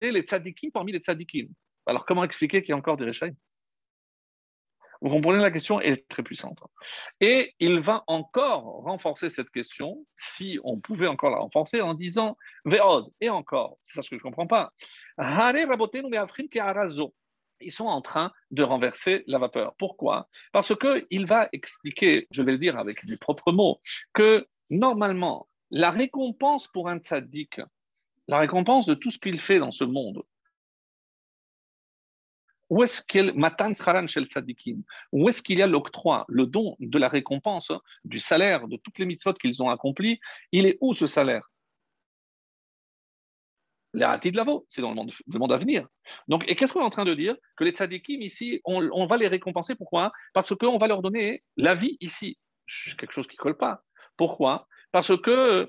les 0.00 0.22
tzadikim 0.22 0.70
parmi 0.70 0.92
les 0.92 0.98
tzadikim. 0.98 1.48
Alors, 1.86 2.06
comment 2.06 2.24
expliquer 2.24 2.62
qu'il 2.62 2.70
y 2.70 2.72
a 2.72 2.76
encore 2.76 2.96
des 2.96 3.04
réchaïs 3.04 3.34
Vous 5.00 5.10
comprenez 5.10 5.40
la 5.40 5.50
question 5.50 5.80
est 5.80 6.06
très 6.08 6.22
puissante. 6.22 6.58
Et 7.20 7.54
il 7.58 7.80
va 7.80 8.04
encore 8.06 8.82
renforcer 8.84 9.28
cette 9.30 9.50
question, 9.50 10.06
si 10.14 10.58
on 10.64 10.78
pouvait 10.80 11.06
encore 11.06 11.30
la 11.30 11.38
renforcer, 11.38 11.80
en 11.80 11.94
disant 11.94 12.36
Ve'od, 12.64 13.10
et 13.20 13.28
encore, 13.28 13.78
c'est 13.82 13.94
ça 13.94 14.02
ce 14.02 14.10
que 14.10 14.16
je 14.16 14.20
ne 14.20 14.22
comprends 14.22 14.46
pas. 14.46 14.72
Ils 17.62 17.72
sont 17.72 17.86
en 17.86 18.00
train 18.00 18.32
de 18.50 18.62
renverser 18.62 19.22
la 19.26 19.38
vapeur. 19.38 19.74
Pourquoi? 19.76 20.28
Parce 20.52 20.74
qu'il 20.74 21.26
va 21.26 21.48
expliquer, 21.52 22.26
je 22.30 22.42
vais 22.42 22.52
le 22.52 22.58
dire 22.58 22.78
avec 22.78 23.04
mes 23.06 23.18
propres 23.18 23.52
mots, 23.52 23.80
que 24.14 24.46
normalement, 24.70 25.48
la 25.70 25.90
récompense 25.90 26.68
pour 26.68 26.88
un 26.88 26.98
tzaddik, 26.98 27.60
la 28.30 28.38
récompense 28.38 28.86
de 28.86 28.94
tout 28.94 29.10
ce 29.10 29.18
qu'il 29.18 29.40
fait 29.40 29.58
dans 29.58 29.72
ce 29.72 29.82
monde. 29.82 30.22
Où 32.68 32.84
est-ce 32.84 33.02
qu'il 33.02 33.26
y 35.58 35.62
a 35.62 35.66
l'octroi, 35.66 36.24
le 36.28 36.46
don 36.46 36.76
de 36.78 36.98
la 36.98 37.08
récompense, 37.08 37.72
hein, 37.72 37.80
du 38.04 38.20
salaire 38.20 38.68
de 38.68 38.76
toutes 38.76 39.00
les 39.00 39.06
mitzvot 39.06 39.34
qu'ils 39.34 39.60
ont 39.64 39.68
accomplies? 39.68 40.20
Il 40.52 40.64
est 40.66 40.78
où 40.80 40.94
ce 40.94 41.08
salaire? 41.08 41.50
De 43.92 44.36
lavo, 44.36 44.64
c'est 44.68 44.80
dans 44.80 44.90
le 44.90 45.38
monde, 45.38 45.52
à 45.52 45.56
venir. 45.56 45.88
Donc, 46.28 46.44
et 46.46 46.54
qu'est-ce 46.54 46.72
qu'on 46.72 46.82
est 46.82 46.84
en 46.84 46.90
train 46.90 47.04
de 47.04 47.14
dire? 47.14 47.34
Que 47.56 47.64
les 47.64 47.72
tzadikim 47.72 48.22
ici, 48.22 48.60
on, 48.64 48.88
on 48.92 49.06
va 49.06 49.16
les 49.16 49.26
récompenser. 49.26 49.74
Pourquoi? 49.74 50.12
Parce 50.32 50.54
qu'on 50.54 50.78
va 50.78 50.86
leur 50.86 51.02
donner 51.02 51.42
la 51.56 51.74
vie 51.74 51.98
ici. 52.00 52.38
Quelque 52.96 53.12
chose 53.12 53.26
qui 53.26 53.34
ne 53.34 53.42
colle 53.42 53.56
pas. 53.56 53.82
Pourquoi? 54.16 54.68
Parce 54.92 55.20
que 55.20 55.68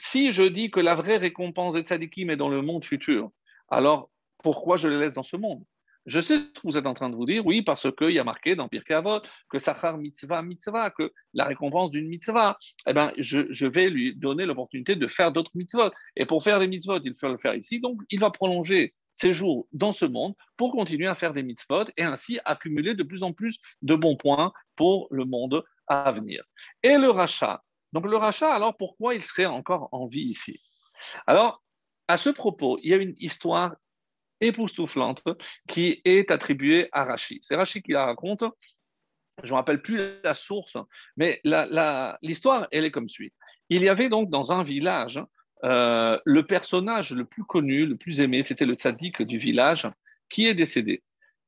si 0.00 0.32
je 0.32 0.42
dis 0.42 0.70
que 0.70 0.80
la 0.80 0.94
vraie 0.94 1.18
récompense 1.18 1.74
des 1.74 1.82
tzadikim 1.82 2.30
est 2.30 2.36
dans 2.36 2.48
le 2.48 2.62
monde 2.62 2.84
futur, 2.84 3.30
alors 3.68 4.10
pourquoi 4.42 4.76
je 4.76 4.88
les 4.88 4.98
laisse 4.98 5.14
dans 5.14 5.22
ce 5.22 5.36
monde? 5.36 5.62
Je 6.06 6.20
sais 6.20 6.38
ce 6.38 6.60
que 6.60 6.60
vous 6.64 6.78
êtes 6.78 6.86
en 6.86 6.94
train 6.94 7.10
de 7.10 7.14
vous 7.14 7.26
dire, 7.26 7.44
oui, 7.44 7.60
parce 7.60 7.86
qu'il 7.96 8.10
y 8.10 8.18
a 8.18 8.24
marqué 8.24 8.56
dans 8.56 8.68
Pirkei 8.68 8.94
Avot 8.94 9.20
que 9.50 9.58
Sachar 9.58 9.98
mitzvah 9.98 10.40
mitzvah, 10.40 10.90
que 10.90 11.12
la 11.34 11.44
récompense 11.44 11.90
d'une 11.90 12.08
mitzvah, 12.08 12.58
eh 12.86 12.94
ben, 12.94 13.12
je, 13.18 13.66
vais 13.66 13.90
lui 13.90 14.16
donner 14.16 14.46
l'opportunité 14.46 14.96
de 14.96 15.06
faire 15.06 15.30
d'autres 15.30 15.50
mitzvot. 15.54 15.90
Et 16.16 16.24
pour 16.24 16.42
faire 16.42 16.58
des 16.58 16.68
mitzvot, 16.68 17.00
il 17.04 17.14
faut 17.14 17.28
le 17.28 17.36
faire 17.36 17.54
ici. 17.54 17.80
Donc, 17.80 18.00
il 18.10 18.18
va 18.18 18.30
prolonger 18.30 18.94
ses 19.12 19.34
jours 19.34 19.68
dans 19.72 19.92
ce 19.92 20.06
monde 20.06 20.34
pour 20.56 20.72
continuer 20.72 21.06
à 21.06 21.14
faire 21.14 21.34
des 21.34 21.42
mitzvot 21.42 21.84
et 21.98 22.02
ainsi 22.02 22.40
accumuler 22.46 22.94
de 22.94 23.02
plus 23.02 23.22
en 23.22 23.34
plus 23.34 23.58
de 23.82 23.94
bons 23.94 24.16
points 24.16 24.52
pour 24.76 25.06
le 25.10 25.26
monde 25.26 25.62
à 25.86 26.10
venir. 26.12 26.42
Et 26.82 26.96
le 26.96 27.10
rachat. 27.10 27.62
Donc, 27.92 28.06
le 28.06 28.16
rachat, 28.16 28.52
alors 28.52 28.76
pourquoi 28.76 29.14
il 29.14 29.24
serait 29.24 29.46
encore 29.46 29.88
en 29.92 30.06
vie 30.06 30.28
ici? 30.28 30.60
Alors, 31.26 31.62
à 32.08 32.16
ce 32.16 32.30
propos, 32.30 32.78
il 32.82 32.90
y 32.90 32.94
a 32.94 32.98
une 32.98 33.14
histoire 33.18 33.74
époustouflante 34.40 35.22
qui 35.68 36.00
est 36.04 36.30
attribuée 36.30 36.88
à 36.92 37.04
Rachid. 37.04 37.40
C'est 37.44 37.56
Rachid 37.56 37.82
qui 37.82 37.92
la 37.92 38.06
raconte. 38.06 38.44
Je 39.42 39.48
ne 39.48 39.52
me 39.52 39.56
rappelle 39.56 39.80
plus 39.80 40.20
la 40.22 40.34
source, 40.34 40.76
mais 41.16 41.40
l'histoire, 42.22 42.68
elle 42.72 42.84
est 42.84 42.90
comme 42.90 43.08
suit. 43.08 43.32
Il 43.68 43.82
y 43.82 43.88
avait 43.88 44.08
donc 44.08 44.28
dans 44.28 44.52
un 44.52 44.64
village 44.64 45.22
euh, 45.64 46.18
le 46.24 46.46
personnage 46.46 47.12
le 47.12 47.24
plus 47.24 47.44
connu, 47.44 47.86
le 47.86 47.96
plus 47.96 48.20
aimé, 48.20 48.42
c'était 48.42 48.64
le 48.64 48.74
tzaddik 48.74 49.22
du 49.22 49.38
village 49.38 49.86
qui 50.28 50.46
est 50.46 50.54
décédé. 50.54 51.02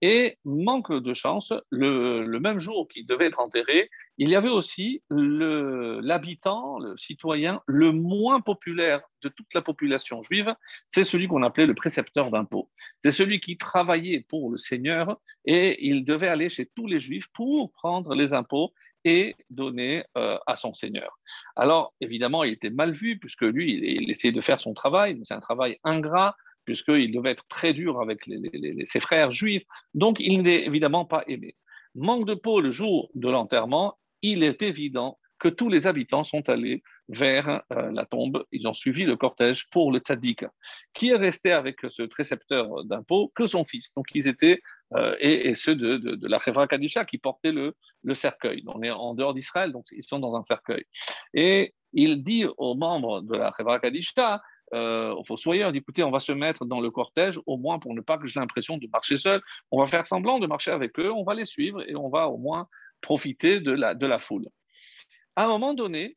Et 0.05 0.37
manque 0.45 0.93
de 0.93 1.15
chance, 1.15 1.53
le, 1.71 2.27
même 2.41 2.59
jour 2.59 2.89
qu'il 2.89 3.07
devait 3.07 3.27
être 3.27 3.39
enterré, 3.39 3.89
il 4.19 4.29
y 4.29 4.35
avait 4.35 4.49
aussi 4.49 5.01
l'habitant, 5.11 6.81
le, 6.81 6.97
citoyen 6.97 7.63
le 7.67 7.93
moins 7.93 8.41
populaire 8.41 9.01
de 9.23 9.29
toute 9.29 9.55
la 9.55 9.63
population 9.63 10.25
juive, 10.25 10.53
c'est 10.89 11.05
celui 11.05 11.29
qu'on 11.29 11.45
appelait 11.45 11.67
le 11.67 11.75
précepteur 11.75 12.33
d'impôts. 12.33 12.69
C'est 13.01 13.13
celui 13.13 13.41
qui 13.41 13.57
travaillait 13.57 14.27
pour 14.29 14.51
le 14.51 14.59
Seigneur 14.59 15.21
et 15.45 15.87
il 15.87 16.05
devait 16.05 16.29
aller 16.29 16.49
chez 16.49 16.67
tous 16.75 16.89
les 16.89 16.99
juifs 16.99 17.29
pour 17.33 17.71
prendre 17.71 18.17
les 18.17 18.33
impôts 18.33 18.73
et 19.05 19.37
donner 19.51 20.05
euh, 20.17 20.37
à 20.49 20.57
son 20.57 20.75
Seigneur. 20.75 21.17
Alors, 21.55 21.95
évidemment, 22.01 22.43
il 22.43 22.55
était 22.55 22.71
mal 22.71 22.93
vu 22.93 23.19
puisque 23.19 23.43
lui, 23.43 23.73
il 23.73 24.11
essayait 24.11 24.33
de 24.33 24.41
faire 24.41 24.61
son 24.61 24.75
travail, 24.75 25.15
mais 25.15 25.25
c'est 25.25 25.35
un 25.35 25.41
travail 25.41 25.79
ingrat 25.85 26.37
puisqu'il 26.65 27.13
devait 27.13 27.31
être 27.31 27.47
très 27.49 27.73
dur 27.73 28.01
avec 28.01 28.21
ses 28.87 29.01
frères 29.01 29.33
juifs, 29.33 29.65
donc 29.95 30.17
il 30.21 30.43
n'est 30.43 30.65
évidemment 30.65 31.05
pas 31.05 31.25
aimé. 31.27 31.57
Manque 31.95 32.27
de 32.27 32.35
peau 32.35 32.61
le 32.61 32.71
jour 32.71 33.11
de 33.15 33.29
l'enterrement, 33.29 33.99
il 34.23 34.43
est 34.45 34.63
évident 34.63 35.19
que 35.43 35.49
tous 35.49 35.69
les 35.69 35.89
habitants 35.89 36.23
sont 36.23 36.49
allés 36.49 36.85
vers 37.09 37.63
euh, 37.73 37.91
la 37.91 38.07
tombe, 38.07 38.45
ils 38.53 38.69
ont 38.69 38.75
suivi 38.75 39.05
le 39.05 39.17
cortège 39.17 39.69
pour 39.71 39.91
le 39.91 39.99
tzaddik, 39.99 40.45
qui 40.95 41.09
est 41.09 41.17
resté 41.17 41.51
avec 41.51 41.81
ce 41.91 42.05
précepteur 42.05 42.85
d'impôts 42.85 43.33
que 43.35 43.49
son 43.49 43.65
fils. 43.65 43.93
Donc 43.97 44.07
ils 44.15 44.29
étaient, 44.29 44.61
euh, 44.95 45.17
et, 45.19 45.57
ceux 45.57 45.75
de, 45.75 46.29
la 46.29 46.39
Chevra 46.39 46.69
Kadisha 46.69 47.05
qui 47.05 47.19
portaient 47.19 47.51
le, 47.51 47.75
cercueil. 48.15 48.63
On 48.69 48.85
est 48.85 48.91
en 48.93 49.15
dehors 49.15 49.35
d'Israël, 49.35 49.73
donc 49.73 49.87
ils 49.91 50.05
sont 50.05 50.21
dans 50.21 50.37
un 50.37 50.45
cercueil. 50.45 50.85
Et 51.35 51.75
il 51.93 52.23
dit 52.23 52.45
aux 52.57 52.77
membres 52.77 53.21
de 53.23 53.35
la 53.35 53.53
Chevra 53.57 53.81
Kadisha, 53.81 54.41
euh, 54.75 55.15
au 55.15 55.25
fossoyeur, 55.25 55.73
dit 55.73 55.79
écoutez, 55.79 56.03
on 56.03 56.11
va 56.11 56.21
se 56.21 56.33
mettre 56.33 56.65
dans 56.65 56.81
le 56.81 56.91
cortège, 56.91 57.39
au 57.47 57.57
moins 57.57 57.79
pour 57.79 57.95
ne 57.95 58.01
pas 58.01 58.19
que 58.19 58.27
j'ai 58.27 58.41
l'impression 58.41 58.79
de 58.79 58.87
marcher 58.93 59.19
seul. 59.19 59.43
On 59.71 59.81
va 59.81 59.87
faire 59.87 60.07
semblant 60.07 60.39
de 60.39 60.47
marcher 60.47 60.71
avec 60.71 60.99
eux, 60.99 61.13
on 61.13 61.25
va 61.25 61.35
les 61.35 61.45
suivre 61.45 61.83
et 61.89 61.95
on 61.95 62.09
va 62.09 62.29
au 62.29 62.39
moins 62.39 62.69
profiter 63.01 63.61
de 63.61 63.73
la, 63.73 63.95
de 63.95 64.07
la 64.07 64.19
foule. 64.19 64.49
À 65.37 65.45
un 65.45 65.49
moment 65.49 65.75
donné, 65.75 66.17